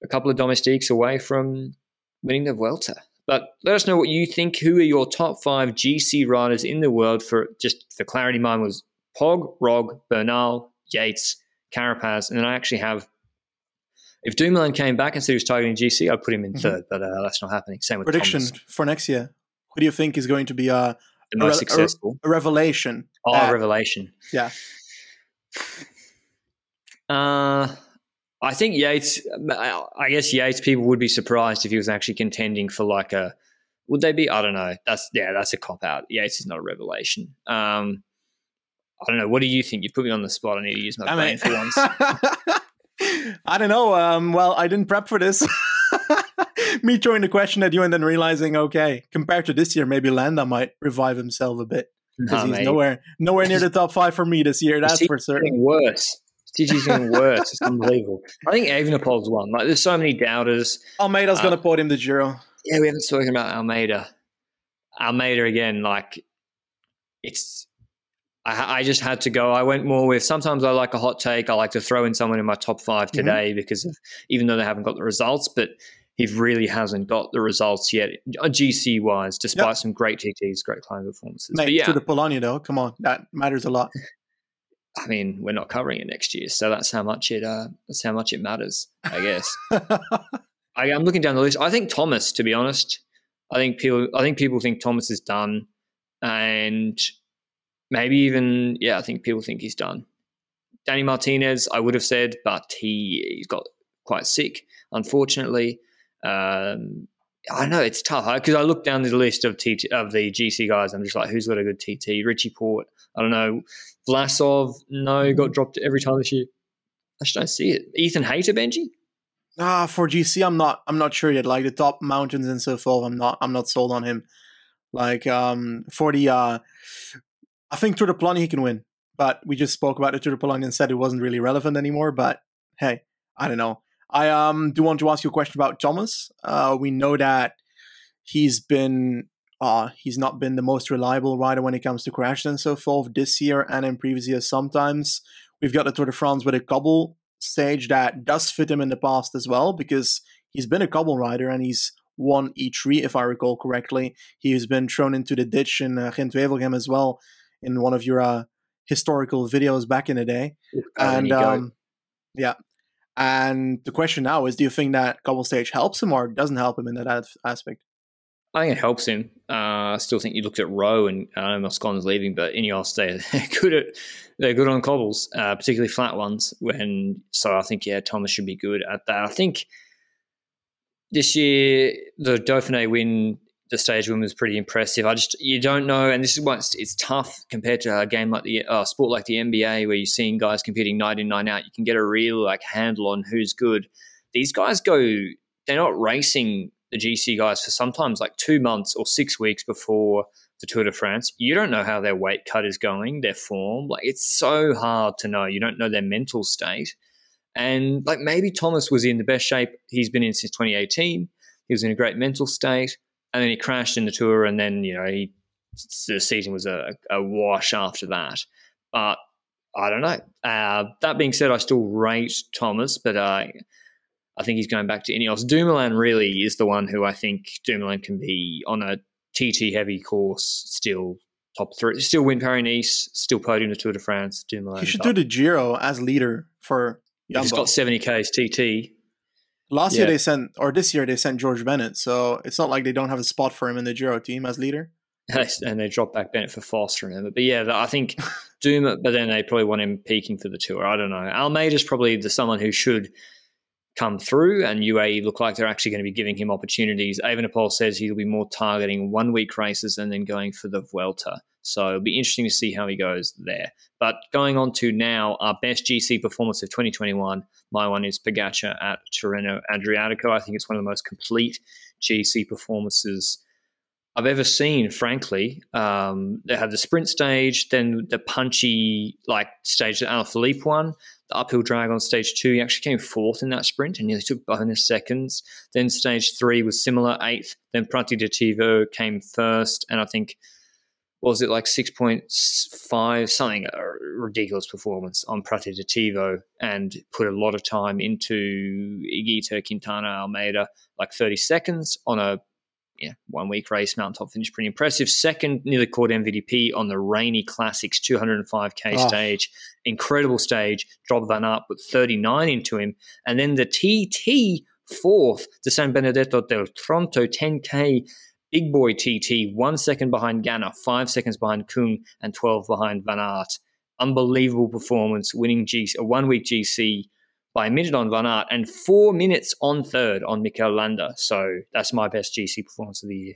A 0.03 0.09
couple 0.09 0.31
of 0.31 0.37
domestiques 0.37 0.91
away 0.91 1.19
from 1.19 1.75
winning 2.23 2.45
the 2.45 2.55
Vuelta. 2.55 2.95
But 3.27 3.55
let 3.63 3.75
us 3.75 3.87
know 3.87 3.97
what 3.97 4.09
you 4.09 4.27
think. 4.27 4.59
Who 4.59 4.77
are 4.79 4.83
your 4.83 5.07
top 5.07 5.43
five 5.43 5.71
GC 5.71 6.27
riders 6.27 6.65
in 6.65 6.81
the 6.81 6.91
world? 6.91 7.23
For 7.23 7.49
just 7.61 7.87
for 7.97 8.05
clarity, 8.05 8.39
mine 8.39 8.61
was 8.61 8.83
Pog, 9.17 9.57
Rog, 9.61 10.01
Bernal, 10.09 10.73
Yates, 10.93 11.37
Carapaz, 11.75 12.31
and 12.31 12.39
then 12.39 12.45
I 12.45 12.55
actually 12.55 12.79
have. 12.79 13.07
If 14.23 14.37
Dumoulin 14.37 14.73
came 14.73 14.97
back 14.97 15.15
and 15.15 15.25
said 15.25 15.33
he 15.33 15.37
was 15.37 15.45
targeting 15.45 15.77
GC, 15.77 16.13
I'd 16.13 16.23
put 16.23 16.35
him 16.35 16.45
in 16.45 16.53
mm-hmm. 16.53 16.61
third, 16.61 16.85
but 16.91 17.03
uh, 17.03 17.23
that's 17.23 17.41
not 17.41 17.51
happening. 17.51 17.81
Same 17.81 18.01
with 18.01 18.07
prediction 18.07 18.41
Thomas. 18.41 18.61
for 18.67 18.85
next 18.85 19.09
year. 19.09 19.33
Who 19.75 19.81
do 19.81 19.85
you 19.85 19.93
think 19.93 20.19
is 20.19 20.27
going 20.27 20.47
to 20.47 20.55
be 20.55 20.69
uh, 20.69 20.95
the 21.31 21.39
most 21.39 21.55
a, 21.55 21.59
successful? 21.59 22.19
A, 22.25 22.27
a 22.27 22.31
revelation. 22.31 23.09
Oh, 23.25 23.33
uh, 23.33 23.53
revelation. 23.53 24.13
Yeah. 24.33 24.51
Uh, 27.09 27.67
I 28.43 28.55
think 28.55 28.75
Yates. 28.75 29.21
I 29.51 30.09
guess 30.09 30.33
Yates 30.33 30.61
people 30.61 30.85
would 30.85 30.99
be 30.99 31.09
surprised 31.09 31.65
if 31.65 31.71
he 31.71 31.77
was 31.77 31.89
actually 31.89 32.15
contending 32.15 32.69
for 32.69 32.85
like 32.85 33.13
a. 33.13 33.35
Would 33.89 34.01
they 34.01 34.13
be? 34.13 34.31
I 34.31 34.41
don't 34.41 34.55
know. 34.55 34.75
That's 34.87 35.11
yeah, 35.13 35.33
that's 35.33 35.53
a 35.53 35.57
cop 35.57 35.85
out. 35.85 36.05
Yates 36.09 36.41
is 36.41 36.47
not 36.47 36.59
a 36.59 36.63
revelation. 36.63 37.35
Um, 37.47 38.03
I 39.03 39.11
don't 39.11 39.19
know. 39.19 39.29
What 39.29 39.41
do 39.41 39.47
you 39.47 39.63
think? 39.63 39.83
You 39.83 39.91
put 39.95 40.05
me 40.05 40.11
on 40.11 40.23
the 40.23 40.31
spot. 40.31 40.59
I 40.59 40.63
need 40.63 40.75
to 40.75 40.81
use 40.81 40.99
my 40.99 41.13
I 41.13 41.15
brain 41.17 41.27
mean, 41.29 41.39
for 41.39 41.53
once. 41.53 41.75
I 43.47 43.59
don't 43.59 43.69
know. 43.69 43.95
Um, 43.95 44.33
well, 44.33 44.55
I 44.55 44.69
didn't 44.69 44.87
prep 44.87 45.09
for 45.09 45.19
this. 45.19 45.47
me 46.83 46.99
throwing 46.99 47.23
the 47.23 47.29
question 47.29 47.63
at 47.63 47.73
you 47.73 47.83
and 47.83 47.93
then 47.93 48.05
realizing, 48.05 48.57
okay, 48.57 49.05
compared 49.11 49.47
to 49.47 49.55
this 49.55 49.75
year, 49.75 49.87
maybe 49.87 50.11
Landa 50.11 50.45
might 50.45 50.73
revive 50.81 51.17
himself 51.17 51.61
a 51.61 51.67
bit 51.67 51.89
because 52.19 52.45
he's 52.45 52.53
mate. 52.53 52.65
nowhere 52.65 53.03
nowhere 53.19 53.47
near 53.47 53.59
the 53.59 53.71
top 53.71 53.93
five 53.93 54.15
for 54.15 54.25
me 54.25 54.43
this 54.43 54.63
year. 54.63 54.81
That's 54.81 55.05
for 55.07 55.19
certain. 55.19 55.59
Worse. 55.59 56.21
TG's 56.59 56.89
even 56.89 57.13
worse. 57.13 57.53
It's 57.53 57.63
unbelievable. 57.63 58.23
I 58.47 58.53
think 58.53 58.69
Evenepoel's 58.69 59.31
won. 59.31 59.51
Like, 59.51 59.67
there's 59.67 59.83
so 59.83 59.97
many 59.97 60.13
doubters. 60.13 60.79
Almeida's 60.99 61.39
uh, 61.39 61.43
going 61.43 61.57
to 61.57 61.63
put 61.63 61.81
him 61.81 61.89
the 61.89 61.97
Giro. 61.97 62.37
Yeah, 62.65 62.81
we 62.81 62.87
haven't 62.87 63.03
spoken 63.03 63.29
about 63.29 63.55
Almeida. 63.55 64.09
Almeida 65.01 65.45
again, 65.45 65.83
like 65.83 66.25
it's. 67.23 67.67
I, 68.45 68.79
I, 68.79 68.83
just 68.83 69.03
had 69.03 69.21
to 69.23 69.31
go. 69.31 69.53
I 69.53 69.63
went 69.63 69.85
more 69.85 70.07
with. 70.07 70.23
Sometimes 70.23 70.65
I 70.65 70.71
like 70.71 70.95
a 70.95 70.99
hot 70.99 71.21
take. 71.21 71.51
I 71.51 71.55
like 71.55 71.73
to 71.73 71.81
throw 71.81 72.05
in 72.05 72.15
someone 72.15 72.39
in 72.39 72.47
my 72.47 72.55
top 72.55 72.81
five 72.81 73.09
mm-hmm. 73.09 73.19
today 73.19 73.51
mm-hmm. 73.51 73.57
because 73.57 73.85
of 73.85 73.97
even 74.31 74.47
though 74.47 74.57
they 74.57 74.65
haven't 74.65 74.85
got 74.85 74.97
the 74.97 75.05
results, 75.05 75.49
but 75.49 75.71
he 76.21 76.27
really 76.35 76.67
hasn't 76.67 77.07
got 77.07 77.33
the 77.33 77.41
results 77.41 77.93
yet, 77.93 78.11
GC 78.29 79.01
wise, 79.01 79.39
despite 79.39 79.69
yep. 79.69 79.77
some 79.77 79.93
great 79.93 80.19
TTs, 80.19 80.63
great 80.63 80.83
climbing 80.83 81.07
performances. 81.07 81.51
Mate, 81.55 81.65
but 81.65 81.73
yeah. 81.73 81.87
to 81.87 81.95
the 81.95 82.01
Polonia 82.01 82.41
though, 82.41 82.59
come 82.59 82.79
on, 82.79 82.95
that 83.01 83.23
matters 83.33 83.65
a 83.65 83.71
lot. 83.71 83.91
I 84.97 85.07
mean, 85.07 85.39
we're 85.41 85.53
not 85.53 85.69
covering 85.69 86.01
it 86.01 86.07
next 86.07 86.35
year, 86.35 86.49
so 86.49 86.69
that's 86.69 86.91
how 86.91 87.03
much 87.03 87.31
it 87.31 87.45
uh, 87.45 87.69
that's 87.89 88.03
how 88.03 88.13
much 88.13 88.33
it 88.33 88.41
matters, 88.41 88.89
I 89.05 89.21
guess. 89.21 89.57
I, 90.77 90.89
am 90.91 91.05
looking 91.05 91.23
down 91.23 91.37
the 91.37 91.41
list. 91.41 91.57
I 91.61 91.71
think 91.71 91.91
Thomas, 91.91 92.33
to 92.33 92.43
be 92.43 92.55
honest, 92.55 93.01
I 93.53 93.57
think 93.57 93.79
people, 93.79 94.09
I 94.15 94.23
think 94.23 94.37
people 94.37 94.59
think 94.59 94.81
Thomas 94.81 95.11
is 95.11 95.21
done, 95.21 95.67
and 96.23 96.99
maybe 97.91 98.19
even 98.19 98.79
yeah, 98.81 98.99
I 98.99 99.03
think 99.03 99.23
people 99.23 99.43
think 99.43 99.61
he's 99.61 99.77
done. 99.77 100.07
Danny 100.87 101.03
Martinez, 101.03 101.69
I 101.73 101.79
would 101.81 101.95
have 101.95 102.05
said, 102.05 102.37
but 102.45 102.75
he 102.79 103.35
he's 103.37 103.47
got 103.47 103.67
quite 104.05 104.27
sick, 104.27 104.67
unfortunately. 104.91 105.79
Um, 106.25 107.07
I 107.51 107.67
know 107.67 107.81
it's 107.81 108.03
tough 108.03 108.33
because 108.35 108.55
I 108.55 108.63
look 108.63 108.85
down 108.85 109.03
the 109.03 109.17
list 109.17 109.45
of 109.45 109.57
TT, 109.57 109.87
of 109.93 110.13
the 110.13 110.31
GC 110.31 110.69
guys. 110.69 110.93
I'm 110.93 111.05
just 111.05 111.17
like, 111.17 111.31
who's 111.31 111.47
got 111.47 111.59
a 111.59 111.65
good 111.65 111.81
TT? 111.81 112.25
Richie 112.25 112.51
Porte. 112.51 112.87
I 113.17 113.23
don't 113.23 113.31
know. 113.31 113.63
Vlasov, 114.11 114.75
no, 114.89 115.33
got 115.35 115.53
dropped 115.53 115.79
every 115.85 116.01
time 116.01 116.19
this 116.19 116.33
year. 116.33 116.47
I 117.21 117.25
just 117.25 117.37
don't 117.37 117.49
see 117.49 117.71
it. 117.71 117.83
Ethan 117.95 118.25
Hayter, 118.25 118.53
Benji. 118.53 118.87
Ah, 119.59 119.87
for 119.87 120.09
GC, 120.09 120.45
I'm 120.45 120.57
not. 120.57 120.83
I'm 120.87 120.99
not 120.99 121.13
sure 121.13 121.31
yet. 121.31 121.45
Like 121.45 121.65
the 121.65 121.71
top 121.71 122.01
mountains 122.01 122.47
and 122.47 122.63
so 122.63 122.77
forth, 122.77 123.05
I'm 123.05 123.17
not. 123.17 123.39
I'm 123.41 123.53
not 123.53 123.69
sold 123.69 123.93
on 123.93 124.05
him. 124.05 124.25
Like 124.93 125.27
um 125.27 125.85
for 125.93 126.13
the, 126.13 126.29
uh 126.31 126.59
I 127.71 127.77
think 127.77 127.97
Tour 127.97 128.07
de 128.09 128.15
Pologne 128.15 128.37
he 128.37 128.49
can 128.49 128.63
win, 128.63 128.85
but 129.17 129.41
we 129.47 129.55
just 129.57 129.73
spoke 129.75 129.99
about 129.99 130.13
the 130.13 130.19
Tour 130.19 130.33
de 130.33 130.37
Pologne 130.39 130.65
and 130.65 130.75
said 130.75 130.91
it 130.91 130.95
wasn't 130.95 131.23
really 131.23 131.41
relevant 131.41 131.77
anymore. 131.77 132.11
But 132.11 132.41
hey, 132.79 133.03
I 133.37 133.49
don't 133.49 133.59
know. 133.59 133.83
I 134.09 134.31
um 134.31 134.73
do 134.73 134.83
want 134.83 135.01
to 135.01 135.11
ask 135.11 135.23
you 135.25 135.31
a 135.31 135.33
question 135.33 135.61
about 135.61 135.79
Thomas. 135.79 136.31
Uh, 136.43 136.77
we 136.81 136.91
know 136.91 137.17
that 137.17 137.53
he's 138.23 138.61
been 138.61 139.29
uh, 139.61 139.91
he's 139.97 140.17
not 140.17 140.39
been 140.39 140.57
the 140.57 140.63
most 140.63 140.91
reliable 140.91 141.39
rider 141.39 141.61
when 141.61 141.75
it 141.75 141.81
comes 141.81 142.03
to 142.05 142.11
crashes 142.11 142.47
and 142.47 142.61
so 142.61 142.77
forth 142.77 143.13
this 143.15 143.41
year 143.41 143.67
and 143.69 143.85
in 143.85 143.97
previous 143.97 144.27
years. 144.27 144.49
Sometimes 144.49 145.21
we've 145.61 145.73
got 145.73 145.85
the 145.85 145.93
Tour 145.93 146.07
de 146.07 146.13
France 146.13 146.45
with 146.45 146.55
a 146.55 146.61
couple 146.61 147.17
stage 147.41 147.89
that 147.89 148.25
does 148.25 148.51
fit 148.51 148.71
him 148.71 148.81
in 148.81 148.89
the 148.89 148.97
past 148.97 149.35
as 149.35 149.47
well 149.47 149.73
because 149.73 150.23
he's 150.51 150.67
been 150.67 150.83
a 150.83 150.87
cobble 150.87 151.19
rider 151.19 151.49
and 151.49 151.63
he's 151.63 151.93
won 152.17 152.53
E3, 152.59 153.03
if 153.03 153.17
I 153.17 153.23
recall 153.23 153.57
correctly. 153.57 154.15
He's 154.39 154.67
been 154.67 154.89
thrown 154.89 155.15
into 155.15 155.35
the 155.35 155.45
ditch 155.45 155.81
in 155.81 155.99
uh, 155.99 156.11
Gent-Wevelgem 156.11 156.75
as 156.75 156.89
well 156.89 157.19
in 157.63 157.81
one 157.81 157.95
of 157.95 158.05
your 158.05 158.21
uh, 158.21 158.45
historical 158.87 159.49
videos 159.49 159.87
back 159.87 160.09
in 160.09 160.17
the 160.17 160.25
day. 160.25 160.57
and 160.99 161.33
um, 161.33 161.73
yeah. 162.35 162.55
And 163.17 163.81
the 163.85 163.93
question 163.93 164.25
now 164.25 164.47
is 164.47 164.57
do 164.57 164.65
you 164.65 164.71
think 164.71 164.93
that 164.93 165.23
cobble 165.23 165.45
stage 165.45 165.71
helps 165.73 166.03
him 166.03 166.13
or 166.13 166.29
doesn't 166.29 166.57
help 166.57 166.79
him 166.79 166.89
in 166.89 166.95
that 166.95 167.27
aspect? 167.45 167.81
I 168.53 168.63
think 168.63 168.77
it 168.77 168.81
helps 168.81 169.07
him. 169.07 169.31
Uh, 169.49 169.95
I 169.95 169.97
still 169.99 170.19
think 170.19 170.35
you 170.35 170.43
looked 170.43 170.59
at 170.59 170.69
Rowe 170.69 171.07
and 171.07 171.29
I 171.37 171.53
know 171.57 171.61
Moscon's 171.61 172.05
leaving, 172.05 172.35
but 172.35 172.55
Ineos 172.55 172.95
they're, 172.97 173.19
they're 173.33 173.61
good 173.61 173.73
at 173.73 173.87
they're 174.39 174.55
good 174.55 174.69
on 174.69 174.81
cobbles, 174.81 175.29
uh, 175.37 175.55
particularly 175.55 175.89
flat 175.89 176.17
ones. 176.17 176.55
When 176.61 177.23
so 177.31 177.57
I 177.57 177.63
think 177.63 177.87
yeah, 177.87 178.01
Thomas 178.01 178.31
should 178.31 178.47
be 178.47 178.57
good 178.57 178.83
at 178.91 179.07
that. 179.07 179.25
I 179.25 179.29
think 179.29 179.67
this 181.13 181.37
year 181.37 181.95
the 182.19 182.37
Dauphiné 182.39 182.89
win, 182.91 183.39
the 183.71 183.79
stage 183.79 184.09
win 184.09 184.21
was 184.21 184.35
pretty 184.35 184.57
impressive. 184.57 185.07
I 185.07 185.15
just 185.15 185.41
you 185.41 185.61
don't 185.61 185.87
know, 185.87 186.11
and 186.11 186.25
this 186.25 186.37
is 186.37 186.45
why 186.45 186.57
it's, 186.57 186.75
it's 186.75 186.97
tough 186.97 187.45
compared 187.51 187.83
to 187.83 188.01
a 188.01 188.07
game 188.07 188.31
like 188.31 188.43
the 188.43 188.65
uh, 188.65 188.85
sport 188.85 189.11
like 189.11 189.27
the 189.27 189.35
NBA 189.35 189.87
where 189.87 189.97
you're 189.97 190.07
seeing 190.07 190.39
guys 190.39 190.63
competing 190.63 190.99
night 190.99 191.21
in 191.21 191.29
night 191.29 191.49
out. 191.49 191.65
You 191.65 191.71
can 191.75 191.85
get 191.85 191.97
a 191.97 192.05
real 192.05 192.43
like 192.43 192.63
handle 192.63 193.09
on 193.09 193.23
who's 193.31 193.53
good. 193.53 193.87
These 194.33 194.53
guys 194.53 194.81
go. 194.81 194.99
They're 195.67 195.77
not 195.77 196.01
racing 196.01 196.73
the 196.91 196.99
GC 196.99 197.39
guys 197.39 197.63
for 197.63 197.71
sometimes 197.71 198.21
like 198.21 198.37
two 198.37 198.61
months 198.61 198.95
or 198.95 199.07
six 199.07 199.39
weeks 199.39 199.65
before 199.65 200.25
the 200.61 200.67
Tour 200.67 200.85
de 200.85 200.93
France. 200.93 201.33
You 201.39 201.55
don't 201.55 201.71
know 201.71 201.85
how 201.85 202.01
their 202.01 202.17
weight 202.17 202.41
cut 202.51 202.67
is 202.67 202.79
going, 202.79 203.21
their 203.21 203.35
form. 203.35 203.89
Like 203.89 204.03
it's 204.05 204.25
so 204.25 204.75
hard 204.75 205.15
to 205.19 205.29
know. 205.29 205.47
You 205.47 205.61
don't 205.61 205.79
know 205.79 205.89
their 205.89 206.03
mental 206.03 206.45
state. 206.45 206.95
And 207.55 208.05
like 208.07 208.21
maybe 208.21 208.51
Thomas 208.51 208.91
was 208.91 209.05
in 209.05 209.19
the 209.19 209.25
best 209.25 209.45
shape 209.45 209.71
he's 209.89 210.11
been 210.11 210.23
in 210.23 210.33
since 210.33 210.51
2018. 210.53 211.29
He 211.67 211.75
was 211.75 211.83
in 211.83 211.91
a 211.91 211.97
great 211.97 212.17
mental 212.17 212.47
state, 212.47 212.97
and 213.33 213.43
then 213.43 213.51
he 213.51 213.57
crashed 213.57 213.97
in 213.97 214.05
the 214.05 214.13
tour, 214.13 214.45
and 214.45 214.59
then 214.59 214.85
you 214.85 214.95
know 214.95 215.07
he 215.07 215.33
the 216.09 216.21
season 216.21 216.53
was 216.53 216.67
a, 216.67 216.91
a 217.11 217.23
wash 217.23 217.73
after 217.73 218.07
that. 218.07 218.41
But 218.93 219.19
I 219.77 219.91
don't 219.91 220.01
know. 220.01 220.19
Uh, 220.43 220.85
that 221.01 221.19
being 221.19 221.33
said, 221.33 221.51
I 221.51 221.59
still 221.59 221.83
rate 221.83 222.33
Thomas, 222.53 222.99
but 222.99 223.17
uh, 223.17 223.47
I 224.41 224.43
think 224.43 224.57
he's 224.57 224.67
going 224.67 224.87
back 224.87 225.05
to 225.05 225.13
Ineos. 225.13 225.47
Dumoulin 225.47 225.93
really 225.93 226.31
is 226.41 226.57
the 226.57 226.67
one 226.67 226.89
who 226.89 227.05
I 227.05 227.13
think 227.13 227.45
Dumoulin 227.65 228.01
can 228.01 228.19
be 228.19 228.65
on 228.67 228.83
a 228.83 228.97
TT 229.35 229.75
heavy 229.75 230.01
course 230.01 230.65
still 230.67 231.17
top 231.59 231.77
three, 231.79 232.01
still 232.01 232.23
win 232.23 232.41
Paris 232.41 232.65
Nice, 232.65 233.11
still 233.13 233.39
podium 233.39 233.71
the 233.71 233.77
Tour 233.77 233.93
de 233.93 233.99
France. 233.99 234.45
Dumoulin. 234.49 234.81
He 234.81 234.87
should 234.87 235.03
do 235.03 235.13
the 235.13 235.25
Giro 235.25 235.77
as 235.77 236.01
leader 236.01 236.49
for 236.61 237.03
Jumbo. 237.31 237.43
He's 237.43 237.53
got 237.53 237.69
70 237.69 237.99
Ks 237.99 238.31
TT. 238.31 238.93
Last 239.71 239.93
yeah. 239.93 239.99
year 239.99 240.07
they 240.07 240.19
sent, 240.19 240.53
or 240.57 240.73
this 240.73 240.95
year 240.95 241.07
they 241.07 241.17
sent 241.17 241.39
George 241.39 241.65
Bennett, 241.65 241.97
so 241.97 242.41
it's 242.45 242.59
not 242.59 242.71
like 242.71 242.85
they 242.85 242.93
don't 242.93 243.09
have 243.09 243.21
a 243.21 243.25
spot 243.25 243.53
for 243.53 243.69
him 243.69 243.77
in 243.77 243.85
the 243.85 243.95
Giro 243.95 244.19
team 244.19 244.47
as 244.47 244.59
leader. 244.59 244.91
and 245.63 245.79
they 245.79 245.89
dropped 245.89 246.15
back 246.15 246.33
Bennett 246.33 246.51
for 246.51 246.61
Foster, 246.61 247.07
remember? 247.07 247.31
But 247.31 247.45
yeah, 247.45 247.65
I 247.69 247.87
think 247.87 248.17
Doom, 248.61 248.85
but 249.03 249.13
then 249.13 249.29
they 249.29 249.43
probably 249.43 249.65
want 249.65 249.81
him 249.81 249.99
peaking 250.05 250.39
for 250.39 250.49
the 250.49 250.59
tour. 250.59 250.85
I 250.85 250.97
don't 250.97 251.11
know. 251.11 251.17
Almeida's 251.17 251.85
probably 251.85 252.17
the 252.17 252.31
someone 252.31 252.59
who 252.59 252.73
should 252.73 253.13
come 254.01 254.19
through, 254.19 254.65
and 254.65 254.81
UAE 254.81 255.23
look 255.25 255.41
like 255.41 255.57
they're 255.57 255.67
actually 255.67 255.91
going 255.91 256.03
to 256.03 256.11
be 256.11 256.11
giving 256.11 256.35
him 256.35 256.51
opportunities. 256.51 257.21
Evenepoel 257.23 257.71
says 257.71 257.99
he'll 257.99 258.15
be 258.15 258.25
more 258.25 258.49
targeting 258.49 259.11
one 259.11 259.31
week 259.31 259.59
races 259.59 259.99
and 259.99 260.11
then 260.11 260.25
going 260.25 260.53
for 260.53 260.69
the 260.69 260.81
Vuelta. 260.81 261.43
So 261.61 261.89
it'll 261.89 262.01
be 262.01 262.17
interesting 262.17 262.47
to 262.47 262.51
see 262.51 262.73
how 262.73 262.89
he 262.89 262.97
goes 262.97 263.35
there. 263.37 263.73
But 263.99 264.15
going 264.33 264.57
on 264.57 264.73
to 264.77 264.91
now, 264.91 265.37
our 265.41 265.59
best 265.61 265.85
GC 265.85 266.23
performance 266.23 266.63
of 266.63 266.71
2021. 266.71 267.43
My 267.73 267.87
one 267.87 268.07
is 268.07 268.19
Pogacar 268.19 268.83
at 268.83 269.01
Tirreno 269.13 269.61
Adriatico. 269.71 270.31
I 270.31 270.41
think 270.41 270.57
it's 270.57 270.67
one 270.67 270.79
of 270.79 270.83
the 270.83 270.89
most 270.89 271.05
complete 271.05 271.61
GC 272.01 272.49
performances 272.49 273.45
I've 274.17 274.27
ever 274.27 274.45
seen, 274.45 274.91
frankly. 274.91 275.63
Um, 275.73 276.43
they 276.45 276.57
had 276.57 276.71
the 276.71 276.79
sprint 276.79 277.09
stage, 277.09 277.69
then 277.69 278.07
the 278.11 278.19
punchy 278.19 279.17
like 279.29 279.49
stage 279.63 280.01
that 280.01 280.09
Alaphilippe 280.09 280.65
won, 280.65 280.95
the 281.29 281.37
uphill 281.37 281.63
drag 281.63 281.91
on 281.91 282.01
stage 282.01 282.35
two. 282.35 282.53
He 282.53 282.61
actually 282.61 282.91
came 282.91 282.99
fourth 282.99 283.43
in 283.43 283.51
that 283.51 283.65
sprint 283.65 283.99
and 283.99 284.09
nearly 284.09 284.23
took 284.23 284.45
bonus 284.47 284.87
seconds. 284.87 285.45
Then 285.75 285.89
stage 285.89 286.37
three 286.37 286.63
was 286.63 286.83
similar, 286.83 287.17
eighth. 287.23 287.55
Then 287.73 287.87
Prati 287.87 288.17
di 288.17 288.27
Tivo 288.27 288.85
came 288.91 289.21
first, 289.21 289.87
and 289.89 290.01
I 290.01 290.05
think 290.07 290.37
was 291.23 291.43
it 291.43 291.51
like 291.51 291.67
6.5 291.67 293.31
something 293.31 293.67
a 293.73 293.83
ridiculous 294.17 294.67
performance 294.67 295.23
on 295.29 295.43
Prati 295.43 295.73
di 295.73 295.85
Tivo 295.85 296.41
and 296.61 296.97
put 297.13 297.29
a 297.29 297.31
lot 297.31 297.55
of 297.55 297.63
time 297.63 298.01
into 298.01 299.01
Higuita 299.05 299.65
Quintana 299.67 300.09
Almeida 300.09 300.69
like 300.99 301.13
30 301.13 301.37
seconds 301.37 301.99
on 302.07 302.19
a 302.19 302.41
yeah, 303.01 303.13
one 303.29 303.49
week 303.49 303.71
race, 303.71 303.97
mountaintop 303.97 304.31
finish, 304.31 304.53
pretty 304.53 304.67
impressive. 304.67 305.09
Second, 305.09 305.63
nearly 305.65 305.87
caught 305.87 306.11
MVP 306.11 306.71
on 306.75 306.89
the 306.89 306.99
Rainy 306.99 307.43
Classics 307.43 307.99
205k 307.99 308.95
oh. 308.95 309.09
stage. 309.09 309.51
Incredible 309.85 310.39
stage. 310.39 310.87
Drop 311.07 311.27
Van 311.27 311.45
Aert 311.45 311.63
with 311.69 311.83
39 311.91 312.49
into 312.49 312.77
him. 312.77 312.95
And 313.27 313.39
then 313.39 313.55
the 313.55 313.65
TT 313.65 314.65
fourth 315.03 315.47
to 315.63 315.71
San 315.71 315.93
Benedetto 315.93 316.43
del 316.43 316.67
Tronto 316.67 317.27
10k 317.27 318.05
big 318.53 318.73
boy 318.73 318.93
TT, 318.93 319.55
one 319.55 319.77
second 319.77 320.11
behind 320.11 320.45
Ganna, 320.45 320.75
five 320.85 321.09
seconds 321.09 321.37
behind 321.37 321.69
Kung, 321.69 321.99
and 322.21 322.35
12 322.35 322.67
behind 322.67 323.05
Van 323.05 323.19
Aert. 323.19 323.59
Unbelievable 323.99 324.69
performance, 324.69 325.35
winning 325.35 325.67
G- 325.67 325.89
a 325.99 326.05
one 326.05 326.27
week 326.27 326.45
GC 326.45 327.05
by 327.55 327.67
a 327.67 327.71
minute 327.71 327.95
on 327.95 328.11
Van 328.11 328.27
Aert 328.27 328.47
and 328.51 328.69
four 328.69 329.13
minutes 329.13 329.55
on 329.61 329.83
third 329.83 330.23
on 330.25 330.43
Mikel 330.43 330.75
Landa. 330.75 331.13
So 331.17 331.61
that's 331.73 331.93
my 331.93 332.09
best 332.09 332.37
GC 332.37 332.65
performance 332.65 333.03
of 333.03 333.09
the 333.09 333.17
year. 333.17 333.35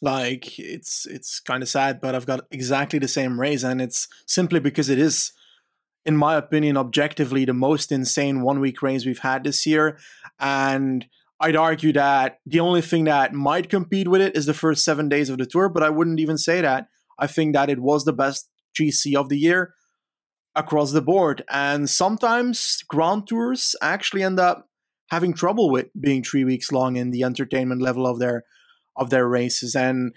Like 0.00 0.58
it's 0.58 1.06
it's 1.06 1.40
kind 1.40 1.62
of 1.62 1.68
sad, 1.68 2.00
but 2.00 2.14
I've 2.14 2.26
got 2.26 2.40
exactly 2.50 2.98
the 2.98 3.08
same 3.08 3.38
race, 3.38 3.62
and 3.62 3.80
it's 3.80 4.08
simply 4.26 4.58
because 4.58 4.88
it 4.88 4.98
is, 4.98 5.32
in 6.04 6.16
my 6.16 6.34
opinion, 6.34 6.76
objectively 6.76 7.44
the 7.44 7.54
most 7.54 7.92
insane 7.92 8.42
one 8.42 8.58
week 8.58 8.82
race 8.82 9.06
we've 9.06 9.20
had 9.20 9.44
this 9.44 9.64
year. 9.64 9.98
And 10.40 11.06
I'd 11.38 11.54
argue 11.54 11.92
that 11.92 12.38
the 12.44 12.60
only 12.60 12.82
thing 12.82 13.04
that 13.04 13.32
might 13.32 13.68
compete 13.68 14.08
with 14.08 14.20
it 14.20 14.36
is 14.36 14.46
the 14.46 14.54
first 14.54 14.84
seven 14.84 15.08
days 15.08 15.30
of 15.30 15.38
the 15.38 15.46
tour, 15.46 15.68
but 15.68 15.84
I 15.84 15.90
wouldn't 15.90 16.20
even 16.20 16.38
say 16.38 16.60
that. 16.60 16.88
I 17.18 17.28
think 17.28 17.54
that 17.54 17.70
it 17.70 17.80
was 17.80 18.04
the 18.04 18.12
best 18.12 18.48
GC 18.76 19.14
of 19.14 19.28
the 19.28 19.38
year 19.38 19.74
across 20.54 20.92
the 20.92 21.02
board. 21.02 21.42
And 21.50 21.88
sometimes 21.88 22.82
Grand 22.88 23.26
Tours 23.26 23.74
actually 23.80 24.22
end 24.22 24.38
up 24.38 24.68
having 25.10 25.34
trouble 25.34 25.70
with 25.70 25.88
being 25.98 26.22
three 26.22 26.44
weeks 26.44 26.72
long 26.72 26.96
in 26.96 27.10
the 27.10 27.22
entertainment 27.22 27.82
level 27.82 28.06
of 28.06 28.18
their 28.18 28.44
of 28.96 29.10
their 29.10 29.28
races. 29.28 29.74
And 29.74 30.14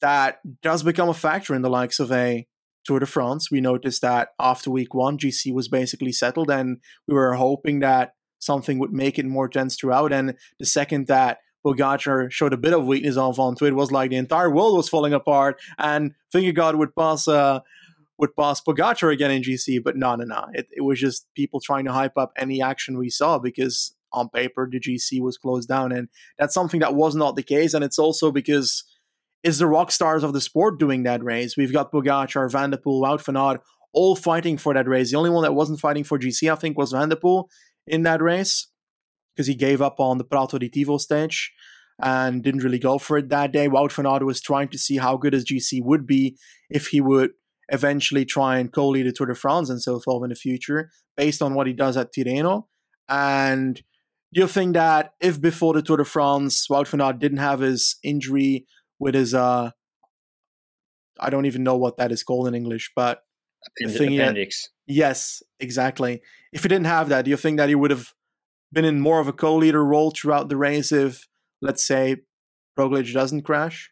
that 0.00 0.40
does 0.62 0.82
become 0.82 1.08
a 1.08 1.14
factor 1.14 1.54
in 1.54 1.62
the 1.62 1.70
likes 1.70 2.00
of 2.00 2.10
a 2.12 2.46
Tour 2.84 3.00
de 3.00 3.06
France. 3.06 3.50
We 3.50 3.60
noticed 3.60 4.02
that 4.02 4.28
after 4.40 4.70
week 4.70 4.94
one, 4.94 5.18
GC 5.18 5.52
was 5.52 5.68
basically 5.68 6.12
settled, 6.12 6.50
and 6.50 6.78
we 7.06 7.14
were 7.14 7.34
hoping 7.34 7.80
that 7.80 8.12
something 8.38 8.78
would 8.78 8.92
make 8.92 9.18
it 9.18 9.26
more 9.26 9.48
tense 9.48 9.76
throughout. 9.76 10.12
And 10.12 10.34
the 10.58 10.66
second 10.66 11.06
that 11.08 11.38
Pogacar 11.66 12.30
showed 12.30 12.52
a 12.52 12.56
bit 12.56 12.72
of 12.72 12.86
weakness 12.86 13.16
on 13.16 13.34
Ventoux, 13.34 13.68
it 13.68 13.74
was 13.74 13.92
like 13.92 14.10
the 14.10 14.16
entire 14.16 14.50
world 14.50 14.76
was 14.76 14.88
falling 14.88 15.12
apart, 15.12 15.60
and 15.76 16.14
thinking 16.32 16.54
God 16.54 16.76
would 16.76 16.94
pass 16.96 17.28
uh, 17.28 17.60
would 18.18 18.34
pass 18.36 18.60
Pogacar 18.60 19.12
again 19.12 19.30
in 19.30 19.42
GC, 19.42 19.82
but 19.82 19.96
no, 19.96 20.16
no, 20.16 20.24
no. 20.24 20.46
It, 20.52 20.68
it 20.72 20.82
was 20.82 20.98
just 20.98 21.26
people 21.34 21.60
trying 21.60 21.84
to 21.84 21.92
hype 21.92 22.16
up 22.16 22.32
any 22.36 22.60
action 22.60 22.98
we 22.98 23.10
saw 23.10 23.38
because 23.38 23.94
on 24.12 24.28
paper 24.28 24.68
the 24.70 24.80
GC 24.80 25.20
was 25.20 25.38
closed 25.38 25.68
down, 25.68 25.92
and 25.92 26.08
that's 26.38 26.54
something 26.54 26.80
that 26.80 26.94
was 26.94 27.14
not 27.14 27.36
the 27.36 27.42
case. 27.42 27.74
And 27.74 27.84
it's 27.84 27.98
also 27.98 28.32
because 28.32 28.84
is 29.44 29.58
the 29.58 29.66
rock 29.66 29.92
stars 29.92 30.24
of 30.24 30.32
the 30.32 30.40
sport 30.40 30.78
doing 30.78 31.04
that 31.04 31.22
race? 31.22 31.56
We've 31.56 31.72
got 31.72 31.92
Pogacar, 31.92 32.50
Van 32.50 32.70
der 32.70 32.78
Poel, 32.78 33.00
Wout 33.00 33.24
van 33.24 33.36
Aert, 33.36 33.60
all 33.92 34.16
fighting 34.16 34.58
for 34.58 34.74
that 34.74 34.88
race. 34.88 35.10
The 35.10 35.16
only 35.16 35.30
one 35.30 35.44
that 35.44 35.54
wasn't 35.54 35.80
fighting 35.80 36.04
for 36.04 36.18
GC, 36.18 36.50
I 36.50 36.56
think, 36.56 36.76
was 36.76 36.92
Van 36.92 37.08
der 37.08 37.16
Poel 37.16 37.44
in 37.86 38.02
that 38.02 38.20
race 38.20 38.66
because 39.34 39.46
he 39.46 39.54
gave 39.54 39.80
up 39.80 40.00
on 40.00 40.18
the 40.18 40.24
Prato 40.24 40.58
di 40.58 40.68
Tivo 40.68 41.00
stage 41.00 41.52
and 42.00 42.42
didn't 42.42 42.62
really 42.62 42.78
go 42.78 42.98
for 42.98 43.18
it 43.18 43.28
that 43.28 43.52
day. 43.52 43.68
Wout 43.68 43.92
van 43.92 44.06
Aert 44.06 44.24
was 44.24 44.40
trying 44.40 44.68
to 44.68 44.78
see 44.78 44.96
how 44.96 45.16
good 45.16 45.32
his 45.32 45.44
GC 45.44 45.82
would 45.84 46.06
be 46.06 46.36
if 46.68 46.88
he 46.88 47.00
would 47.00 47.30
eventually 47.70 48.24
try 48.24 48.58
and 48.58 48.72
co-lead 48.72 49.06
the 49.06 49.12
Tour 49.12 49.26
de 49.26 49.34
France 49.34 49.70
and 49.70 49.82
so 49.82 50.00
forth 50.00 50.24
in 50.24 50.30
the 50.30 50.34
future 50.34 50.90
based 51.16 51.42
on 51.42 51.54
what 51.54 51.66
he 51.66 51.72
does 51.72 51.96
at 51.96 52.12
Tirreno. 52.12 52.64
And 53.08 53.76
do 54.32 54.40
you 54.40 54.46
think 54.46 54.74
that 54.74 55.12
if 55.20 55.40
before 55.40 55.74
the 55.74 55.82
Tour 55.82 55.98
de 55.98 56.04
France, 56.04 56.66
Wout 56.68 56.88
van 56.88 57.00
Aert 57.00 57.18
didn't 57.18 57.38
have 57.38 57.60
his 57.60 57.96
injury 58.02 58.66
with 58.98 59.14
his, 59.14 59.34
uh, 59.34 59.70
I 61.20 61.30
don't 61.30 61.46
even 61.46 61.62
know 61.62 61.76
what 61.76 61.96
that 61.96 62.12
is 62.12 62.22
called 62.22 62.48
in 62.48 62.54
English, 62.54 62.92
but 62.94 63.22
Append- 63.80 64.14
appendix. 64.14 64.68
Yes, 64.86 65.42
exactly. 65.60 66.22
If 66.52 66.62
he 66.62 66.68
didn't 66.68 66.86
have 66.86 67.08
that, 67.08 67.24
do 67.24 67.30
you 67.30 67.36
think 67.36 67.58
that 67.58 67.68
he 67.68 67.74
would 67.74 67.90
have 67.90 68.12
been 68.72 68.84
in 68.84 69.00
more 69.00 69.20
of 69.20 69.28
a 69.28 69.32
co-leader 69.32 69.84
role 69.84 70.10
throughout 70.10 70.48
the 70.48 70.56
race 70.56 70.92
if, 70.92 71.26
let's 71.60 71.86
say, 71.86 72.16
Roglic 72.78 73.12
doesn't 73.12 73.42
crash? 73.42 73.90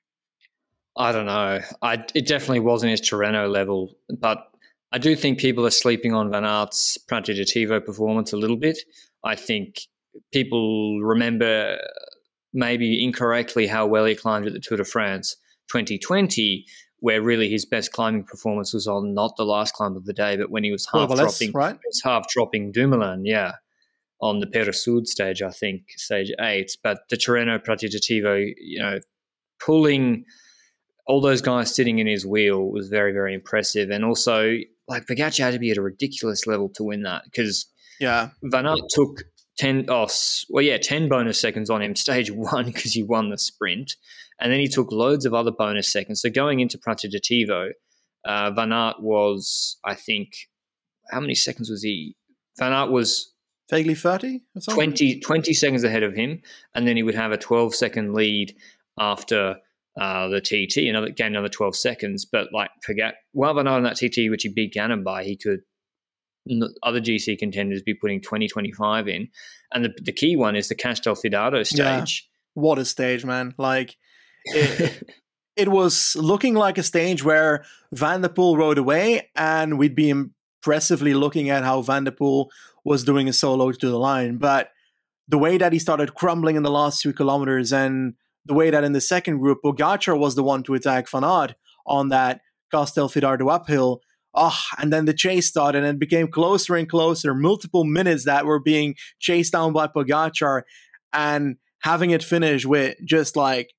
I 0.96 1.12
don't 1.12 1.26
know. 1.26 1.60
I 1.82 2.04
it 2.14 2.26
definitely 2.26 2.60
wasn't 2.60 2.90
his 2.90 3.00
Tirreno 3.02 3.50
level, 3.50 3.96
but 4.18 4.38
I 4.92 4.98
do 4.98 5.14
think 5.14 5.38
people 5.38 5.66
are 5.66 5.70
sleeping 5.70 6.14
on 6.14 6.30
Van 6.30 6.44
Aert's 6.44 6.96
Prati 6.96 7.34
di 7.34 7.44
Tivo 7.44 7.84
performance 7.84 8.32
a 8.32 8.36
little 8.36 8.56
bit. 8.56 8.78
I 9.24 9.34
think 9.34 9.80
people 10.32 11.00
remember 11.02 11.78
maybe 12.52 13.04
incorrectly 13.04 13.66
how 13.66 13.86
well 13.86 14.06
he 14.06 14.14
climbed 14.14 14.46
at 14.46 14.54
the 14.54 14.60
Tour 14.60 14.78
de 14.78 14.84
France 14.84 15.36
2020, 15.70 16.64
where 17.00 17.20
really 17.20 17.50
his 17.50 17.66
best 17.66 17.92
climbing 17.92 18.24
performance 18.24 18.72
was 18.72 18.86
on 18.86 19.12
not 19.12 19.36
the 19.36 19.44
last 19.44 19.74
climb 19.74 19.96
of 19.96 20.06
the 20.06 20.14
day, 20.14 20.36
but 20.36 20.50
when 20.50 20.64
he 20.64 20.72
was 20.72 20.88
half 20.92 21.14
dropping, 21.14 21.52
right? 21.52 21.76
was 21.84 22.00
half 22.02 22.26
dropping 22.28 22.72
Dumoulin, 22.72 23.26
yeah, 23.26 23.52
on 24.20 24.40
the 24.40 24.46
Peyresourde 24.46 25.06
stage, 25.06 25.42
I 25.42 25.50
think 25.50 25.82
stage 25.96 26.32
eight. 26.40 26.76
But 26.82 27.00
the 27.10 27.16
Tirreno 27.16 27.62
Prati 27.62 27.88
di 27.88 27.98
Tivo, 27.98 28.50
you 28.58 28.78
know, 28.78 29.00
pulling 29.60 30.24
all 31.06 31.20
those 31.20 31.40
guys 31.40 31.74
sitting 31.74 31.98
in 31.98 32.06
his 32.06 32.26
wheel 32.26 32.70
was 32.70 32.88
very, 32.88 33.12
very 33.12 33.32
impressive. 33.32 33.90
And 33.90 34.04
also, 34.04 34.56
like, 34.88 35.06
Pogacar 35.06 35.38
had 35.38 35.52
to 35.52 35.58
be 35.58 35.70
at 35.70 35.76
a 35.76 35.82
ridiculous 35.82 36.46
level 36.46 36.68
to 36.70 36.84
win 36.84 37.02
that 37.02 37.22
because 37.24 37.66
yeah, 38.00 38.30
Van 38.42 38.66
Aert 38.66 38.80
took 38.90 39.22
10, 39.58 39.86
oh, 39.88 40.08
well, 40.48 40.64
yeah, 40.64 40.78
10 40.78 41.08
bonus 41.08 41.40
seconds 41.40 41.70
on 41.70 41.82
him 41.82 41.94
stage 41.96 42.30
one 42.30 42.66
because 42.66 42.92
he 42.92 43.02
won 43.02 43.30
the 43.30 43.38
sprint. 43.38 43.96
And 44.40 44.52
then 44.52 44.60
he 44.60 44.68
took 44.68 44.92
loads 44.92 45.24
of 45.24 45.32
other 45.32 45.50
bonus 45.50 45.90
seconds. 45.90 46.20
So 46.20 46.28
going 46.28 46.60
into 46.60 46.78
Prati 46.78 47.08
di 47.08 47.20
Tivo, 47.20 47.70
uh, 48.24 48.50
Van 48.50 48.72
Aert 48.72 49.00
was, 49.00 49.78
I 49.84 49.94
think, 49.94 50.32
how 51.10 51.20
many 51.20 51.34
seconds 51.34 51.70
was 51.70 51.82
he? 51.82 52.16
Van 52.58 52.72
Aert 52.72 52.90
was 52.90 53.32
vaguely 53.70 53.94
30 53.94 54.42
20, 54.68 55.20
20 55.20 55.54
seconds 55.54 55.84
ahead 55.84 56.02
of 56.02 56.14
him. 56.14 56.42
And 56.74 56.86
then 56.86 56.96
he 56.96 57.02
would 57.02 57.14
have 57.14 57.32
a 57.32 57.38
12 57.38 57.74
second 57.74 58.12
lead 58.12 58.54
after 58.98 59.56
uh, 60.00 60.28
the 60.28 60.40
TT, 60.40 60.88
another 60.88 61.10
gain 61.10 61.28
another 61.28 61.48
12 61.48 61.76
seconds. 61.76 62.24
But 62.24 62.48
like 62.52 62.70
forget, 62.82 63.14
while 63.32 63.54
Van 63.54 63.66
Aert 63.66 63.76
on 63.76 63.82
that 63.84 63.96
TT, 63.96 64.30
which 64.30 64.42
he 64.42 64.48
beat 64.48 64.74
Ganna 64.74 65.02
by, 65.02 65.24
he 65.24 65.36
could 65.36 65.60
other 66.82 67.00
GC 67.00 67.38
contenders 67.38 67.82
be 67.82 67.94
putting 67.94 68.20
2025 68.20 69.08
in. 69.08 69.28
And 69.72 69.84
the, 69.84 69.94
the 70.02 70.12
key 70.12 70.36
one 70.36 70.56
is 70.56 70.68
the 70.68 70.74
Castelfidardo 70.74 71.66
stage. 71.66 72.28
Yeah. 72.28 72.62
What 72.62 72.78
a 72.78 72.84
stage, 72.84 73.24
man. 73.24 73.54
Like, 73.58 73.96
it, 74.44 75.02
it 75.56 75.68
was 75.68 76.16
looking 76.16 76.54
like 76.54 76.78
a 76.78 76.82
stage 76.82 77.24
where 77.24 77.64
Van 77.92 78.20
der 78.20 78.28
Poel 78.28 78.56
rode 78.56 78.78
away, 78.78 79.28
and 79.34 79.78
we'd 79.78 79.94
be 79.96 80.10
impressively 80.10 81.14
looking 81.14 81.50
at 81.50 81.64
how 81.64 81.82
Van 81.82 82.04
der 82.04 82.12
Poel 82.12 82.46
was 82.84 83.04
doing 83.04 83.28
a 83.28 83.32
solo 83.32 83.72
to 83.72 83.88
the 83.88 83.98
line. 83.98 84.36
But 84.38 84.70
the 85.28 85.38
way 85.38 85.58
that 85.58 85.72
he 85.72 85.78
started 85.78 86.14
crumbling 86.14 86.56
in 86.56 86.62
the 86.62 86.70
last 86.70 87.02
two 87.02 87.12
kilometers 87.12 87.72
and 87.72 88.14
the 88.46 88.54
way 88.54 88.70
that 88.70 88.84
in 88.84 88.92
the 88.92 89.00
second 89.00 89.38
group, 89.38 89.58
Pogacar 89.64 90.18
was 90.18 90.34
the 90.34 90.42
one 90.42 90.62
to 90.64 90.74
attack 90.74 91.08
Aert 91.12 91.54
on 91.86 92.08
that 92.10 92.40
Castelfidardo 92.72 93.52
uphill. 93.52 94.00
Oh, 94.34 94.58
and 94.78 94.92
then 94.92 95.06
the 95.06 95.14
chase 95.14 95.48
started 95.48 95.78
and 95.78 95.96
it 95.96 95.98
became 95.98 96.28
closer 96.28 96.76
and 96.76 96.88
closer, 96.88 97.34
multiple 97.34 97.84
minutes 97.84 98.24
that 98.26 98.44
were 98.44 98.60
being 98.60 98.94
chased 99.18 99.52
down 99.52 99.72
by 99.72 99.86
Pogacar 99.86 100.62
and 101.12 101.56
having 101.80 102.10
it 102.10 102.22
finish 102.22 102.66
with 102.66 102.96
just 103.04 103.36
like 103.36 103.72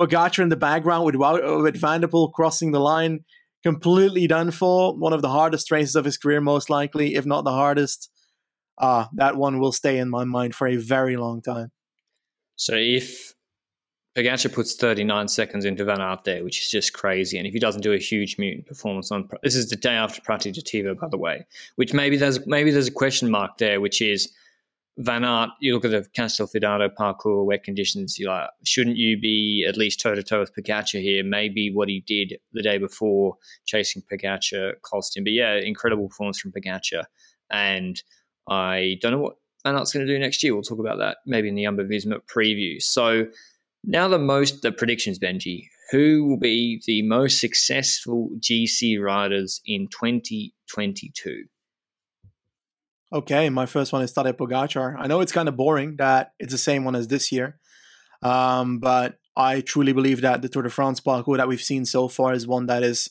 Pogacar 0.00 0.42
in 0.42 0.50
the 0.50 0.56
background 0.56 1.04
with, 1.04 1.16
with 1.16 1.76
Van 1.80 2.00
der 2.00 2.06
Poel 2.06 2.32
crossing 2.32 2.70
the 2.70 2.78
line, 2.78 3.24
completely 3.64 4.28
done 4.28 4.52
for. 4.52 4.96
One 4.96 5.12
of 5.12 5.22
the 5.22 5.30
hardest 5.30 5.70
races 5.70 5.96
of 5.96 6.04
his 6.04 6.16
career, 6.16 6.40
most 6.40 6.70
likely, 6.70 7.16
if 7.16 7.26
not 7.26 7.44
the 7.44 7.50
hardest. 7.50 8.10
Uh, 8.80 9.06
that 9.14 9.36
one 9.36 9.58
will 9.58 9.72
stay 9.72 9.98
in 9.98 10.08
my 10.08 10.24
mind 10.24 10.54
for 10.54 10.68
a 10.68 10.76
very 10.76 11.16
long 11.16 11.42
time. 11.42 11.72
So 12.54 12.74
if 12.76 13.34
Pogacar 14.18 14.52
puts 14.52 14.74
39 14.74 15.28
seconds 15.28 15.64
into 15.64 15.84
Van 15.84 16.18
there, 16.24 16.42
which 16.42 16.60
is 16.60 16.70
just 16.70 16.92
crazy. 16.92 17.38
And 17.38 17.46
if 17.46 17.52
he 17.52 17.60
doesn't 17.60 17.82
do 17.82 17.92
a 17.92 17.98
huge 17.98 18.36
mutant 18.36 18.66
performance 18.66 19.12
on 19.12 19.28
this 19.44 19.54
is 19.54 19.70
the 19.70 19.76
day 19.76 19.94
after 19.94 20.20
Prati 20.22 20.50
di 20.50 20.60
Tivo, 20.60 20.98
by 20.98 21.06
the 21.08 21.16
way, 21.16 21.46
which 21.76 21.94
maybe 21.94 22.16
there's 22.16 22.44
maybe 22.46 22.72
there's 22.72 22.88
a 22.88 22.92
question 22.92 23.30
mark 23.30 23.58
there, 23.58 23.80
which 23.80 24.02
is 24.02 24.32
Van 24.96 25.24
Aert. 25.24 25.50
You 25.60 25.74
look 25.74 25.84
at 25.84 25.92
the 25.92 26.04
Castelfidardo 26.18 26.90
parkour, 26.98 27.44
wet 27.44 27.62
conditions. 27.62 28.18
you're 28.18 28.32
like, 28.32 28.50
shouldn't 28.64 28.96
you 28.96 29.20
be 29.20 29.64
at 29.68 29.76
least 29.76 30.00
toe 30.00 30.16
to 30.16 30.22
toe 30.22 30.40
with 30.40 30.52
Pogacar 30.52 31.00
here? 31.00 31.22
Maybe 31.22 31.70
what 31.72 31.88
he 31.88 32.00
did 32.00 32.38
the 32.52 32.62
day 32.62 32.78
before 32.78 33.36
chasing 33.66 34.02
Pogacar 34.02 34.72
cost 34.82 35.16
him. 35.16 35.22
But 35.22 35.32
yeah, 35.32 35.54
incredible 35.54 36.08
performance 36.08 36.40
from 36.40 36.50
Pogacar, 36.50 37.04
and 37.50 38.02
I 38.48 38.98
don't 39.00 39.12
know 39.12 39.20
what 39.20 39.36
Van 39.64 39.76
Aert's 39.76 39.92
going 39.92 40.04
to 40.04 40.12
do 40.12 40.18
next 40.18 40.42
year. 40.42 40.54
We'll 40.54 40.62
talk 40.64 40.80
about 40.80 40.98
that 40.98 41.18
maybe 41.24 41.48
in 41.48 41.54
the 41.54 41.64
Jumbo 41.64 41.84
Visma 41.84 42.20
preview. 42.26 42.82
So 42.82 43.26
now, 43.84 44.08
the 44.08 44.18
most 44.18 44.62
the 44.62 44.72
predictions, 44.72 45.18
Benji. 45.18 45.68
Who 45.90 46.26
will 46.26 46.38
be 46.38 46.82
the 46.86 47.02
most 47.02 47.40
successful 47.40 48.30
GC 48.40 49.00
riders 49.00 49.62
in 49.64 49.88
2022? 49.88 51.44
Okay, 53.10 53.48
my 53.48 53.64
first 53.64 53.92
one 53.92 54.02
is 54.02 54.12
Tadej 54.12 54.34
Pogacar. 54.34 54.96
I 54.98 55.06
know 55.06 55.20
it's 55.20 55.32
kind 55.32 55.48
of 55.48 55.56
boring 55.56 55.96
that 55.96 56.32
it's 56.38 56.52
the 56.52 56.58
same 56.58 56.84
one 56.84 56.94
as 56.94 57.08
this 57.08 57.32
year, 57.32 57.58
um, 58.22 58.80
but 58.80 59.16
I 59.34 59.62
truly 59.62 59.94
believe 59.94 60.20
that 60.20 60.42
the 60.42 60.48
Tour 60.50 60.64
de 60.64 60.70
France 60.70 61.00
parcours 61.00 61.38
that 61.38 61.48
we've 61.48 61.62
seen 61.62 61.86
so 61.86 62.08
far 62.08 62.34
is 62.34 62.46
one 62.46 62.66
that 62.66 62.82
is 62.82 63.08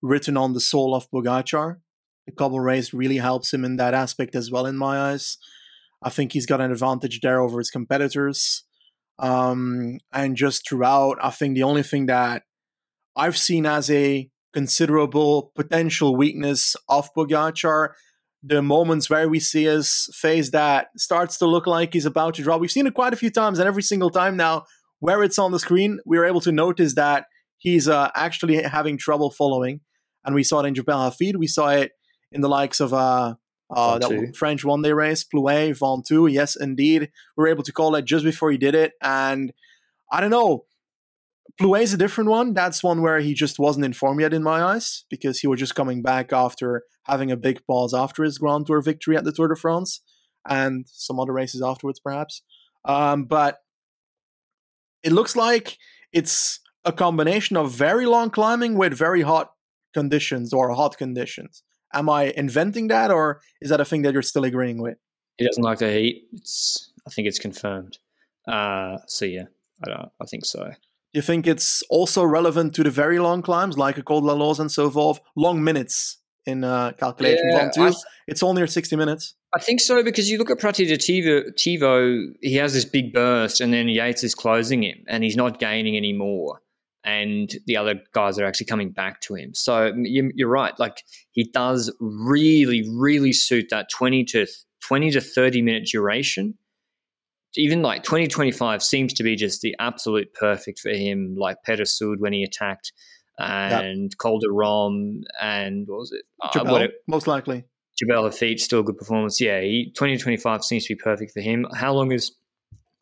written 0.00 0.38
on 0.38 0.54
the 0.54 0.60
soul 0.60 0.94
of 0.94 1.10
Pogacar. 1.10 1.80
The 2.26 2.32
cobble 2.32 2.60
race 2.60 2.94
really 2.94 3.18
helps 3.18 3.52
him 3.52 3.66
in 3.66 3.76
that 3.76 3.92
aspect 3.92 4.34
as 4.34 4.50
well, 4.50 4.64
in 4.64 4.78
my 4.78 4.98
eyes. 5.10 5.36
I 6.02 6.08
think 6.08 6.32
he's 6.32 6.46
got 6.46 6.62
an 6.62 6.72
advantage 6.72 7.20
there 7.20 7.40
over 7.40 7.58
his 7.58 7.70
competitors. 7.70 8.64
Um, 9.18 9.98
and 10.12 10.36
just 10.36 10.68
throughout, 10.68 11.18
I 11.22 11.30
think 11.30 11.54
the 11.54 11.62
only 11.62 11.82
thing 11.82 12.06
that 12.06 12.42
I've 13.16 13.36
seen 13.36 13.66
as 13.66 13.90
a 13.90 14.28
considerable 14.52 15.52
potential 15.54 16.16
weakness 16.16 16.76
of 16.88 17.12
Pogacar, 17.14 17.90
the 18.42 18.62
moments 18.62 19.08
where 19.08 19.28
we 19.28 19.40
see 19.40 19.64
his 19.64 20.08
face 20.14 20.50
that 20.50 20.88
starts 20.96 21.38
to 21.38 21.46
look 21.46 21.66
like 21.66 21.92
he's 21.92 22.06
about 22.06 22.34
to 22.34 22.42
drop. 22.42 22.60
We've 22.60 22.70
seen 22.70 22.86
it 22.86 22.94
quite 22.94 23.12
a 23.12 23.16
few 23.16 23.30
times, 23.30 23.58
and 23.58 23.66
every 23.66 23.82
single 23.82 24.10
time 24.10 24.36
now, 24.36 24.64
where 25.00 25.22
it's 25.22 25.38
on 25.38 25.52
the 25.52 25.58
screen, 25.58 25.98
we 26.06 26.18
are 26.18 26.24
able 26.24 26.40
to 26.42 26.52
notice 26.52 26.94
that 26.94 27.26
he's 27.58 27.88
uh, 27.88 28.10
actually 28.14 28.62
having 28.62 28.98
trouble 28.98 29.30
following. 29.30 29.80
And 30.24 30.34
we 30.34 30.44
saw 30.44 30.60
it 30.60 30.66
in 30.66 30.74
Jebel 30.74 31.10
Hafeet. 31.10 31.36
We 31.36 31.46
saw 31.46 31.68
it 31.68 31.92
in 32.32 32.40
the 32.40 32.48
likes 32.48 32.80
of 32.80 32.94
uh, 32.94 33.34
uh, 33.70 33.98
that 33.98 34.36
French 34.36 34.64
one 34.64 34.82
day 34.82 34.92
race, 34.92 35.24
Plouay, 35.24 35.70
Ventoux. 35.70 36.30
Yes, 36.30 36.56
indeed. 36.56 37.10
We 37.36 37.42
were 37.42 37.48
able 37.48 37.62
to 37.64 37.72
call 37.72 37.94
it 37.94 38.04
just 38.04 38.24
before 38.24 38.50
he 38.50 38.58
did 38.58 38.74
it. 38.74 38.92
And 39.02 39.52
I 40.10 40.20
don't 40.20 40.30
know. 40.30 40.64
Plouay 41.60 41.82
is 41.82 41.94
a 41.94 41.98
different 41.98 42.30
one. 42.30 42.52
That's 42.52 42.82
one 42.82 43.00
where 43.00 43.20
he 43.20 43.32
just 43.32 43.58
wasn't 43.58 43.84
informed 43.84 44.20
yet 44.20 44.34
in 44.34 44.42
my 44.42 44.62
eyes 44.62 45.04
because 45.08 45.40
he 45.40 45.46
was 45.46 45.60
just 45.60 45.74
coming 45.74 46.02
back 46.02 46.32
after 46.32 46.82
having 47.04 47.30
a 47.30 47.36
big 47.36 47.64
pause 47.66 47.94
after 47.94 48.24
his 48.24 48.38
Grand 48.38 48.66
Tour 48.66 48.82
victory 48.82 49.16
at 49.16 49.24
the 49.24 49.32
Tour 49.32 49.48
de 49.48 49.56
France 49.56 50.00
and 50.48 50.86
some 50.88 51.20
other 51.20 51.32
races 51.32 51.62
afterwards, 51.62 52.00
perhaps. 52.00 52.42
Um, 52.84 53.24
but 53.24 53.58
it 55.02 55.12
looks 55.12 55.36
like 55.36 55.78
it's 56.12 56.60
a 56.84 56.92
combination 56.92 57.56
of 57.56 57.72
very 57.72 58.06
long 58.06 58.30
climbing 58.30 58.76
with 58.76 58.92
very 58.92 59.22
hot 59.22 59.52
conditions 59.92 60.52
or 60.52 60.70
hot 60.70 60.98
conditions. 60.98 61.62
Am 61.94 62.10
I 62.10 62.32
inventing 62.36 62.88
that, 62.88 63.10
or 63.10 63.40
is 63.60 63.70
that 63.70 63.80
a 63.80 63.84
thing 63.84 64.02
that 64.02 64.12
you're 64.12 64.22
still 64.22 64.44
agreeing 64.44 64.82
with? 64.82 64.98
He 65.38 65.46
doesn't 65.46 65.62
like 65.62 65.78
the 65.78 65.90
heat. 65.90 66.24
It's 66.32 66.92
I 67.06 67.10
think 67.10 67.28
it's 67.28 67.38
confirmed. 67.38 67.98
Uh, 68.46 68.98
so 69.06 69.24
yeah, 69.24 69.44
I 69.84 69.90
don't. 69.90 70.10
I 70.20 70.26
think 70.26 70.44
so. 70.44 70.70
You 71.12 71.22
think 71.22 71.46
it's 71.46 71.82
also 71.90 72.24
relevant 72.24 72.74
to 72.74 72.82
the 72.82 72.90
very 72.90 73.18
long 73.20 73.40
climbs, 73.42 73.78
like 73.78 73.96
a 73.96 74.02
Col 74.02 74.20
de 74.20 74.26
la 74.26 74.32
Loze 74.32 74.58
and 74.58 74.70
so 74.70 74.90
forth, 74.90 75.20
long 75.36 75.62
minutes 75.62 76.18
in 76.46 76.64
uh, 76.64 76.92
calculation 76.98 77.48
yeah, 77.48 77.70
th- 77.70 77.94
it's 78.26 78.42
only 78.42 78.66
60 78.66 78.96
minutes. 78.96 79.34
I 79.54 79.60
think 79.60 79.80
so 79.80 80.02
because 80.02 80.30
you 80.30 80.38
look 80.38 80.50
at 80.50 80.58
Praticativo, 80.58 81.54
Tivo, 81.54 82.32
he 82.40 82.56
has 82.56 82.74
this 82.74 82.84
big 82.84 83.12
burst, 83.12 83.60
and 83.60 83.72
then 83.72 83.88
Yates 83.88 84.24
is 84.24 84.34
closing 84.34 84.82
him, 84.82 85.04
and 85.06 85.22
he's 85.22 85.36
not 85.36 85.60
gaining 85.60 85.96
any 85.96 86.12
more 86.12 86.60
and 87.04 87.54
the 87.66 87.76
other 87.76 88.00
guys 88.12 88.38
are 88.38 88.44
actually 88.44 88.66
coming 88.66 88.90
back 88.90 89.20
to 89.22 89.34
him. 89.34 89.54
So 89.54 89.92
you're 89.96 90.48
right. 90.48 90.78
Like 90.78 91.02
he 91.32 91.44
does 91.44 91.94
really, 92.00 92.88
really 92.96 93.32
suit 93.32 93.66
that 93.70 93.88
20 93.90 94.24
to 94.24 94.46
20 94.80 95.10
to 95.12 95.20
30 95.20 95.62
minute 95.62 95.86
duration. 95.86 96.54
Even 97.56 97.82
like 97.82 98.02
2025 98.02 98.82
seems 98.82 99.12
to 99.14 99.22
be 99.22 99.36
just 99.36 99.60
the 99.60 99.76
absolute 99.78 100.32
perfect 100.34 100.80
for 100.80 100.90
him. 100.90 101.36
Like 101.38 101.58
Peyresourde 101.66 102.18
when 102.18 102.32
he 102.32 102.42
attacked 102.42 102.92
and 103.38 104.02
yep. 104.02 104.18
Col 104.18 104.40
and 105.40 105.86
what 105.86 105.98
was 105.98 106.12
it? 106.12 106.24
Jebel, 106.52 106.76
uh, 106.76 106.88
most 107.06 107.26
likely. 107.26 107.64
Jebel 107.98 108.24
Hafeet, 108.24 108.58
still 108.58 108.80
a 108.80 108.84
good 108.84 108.98
performance. 108.98 109.40
Yeah, 109.40 109.60
he, 109.60 109.92
2025 109.94 110.64
seems 110.64 110.86
to 110.86 110.94
be 110.94 111.00
perfect 111.00 111.32
for 111.32 111.40
him. 111.40 111.66
How 111.74 111.92
long 111.92 112.12
is 112.12 112.32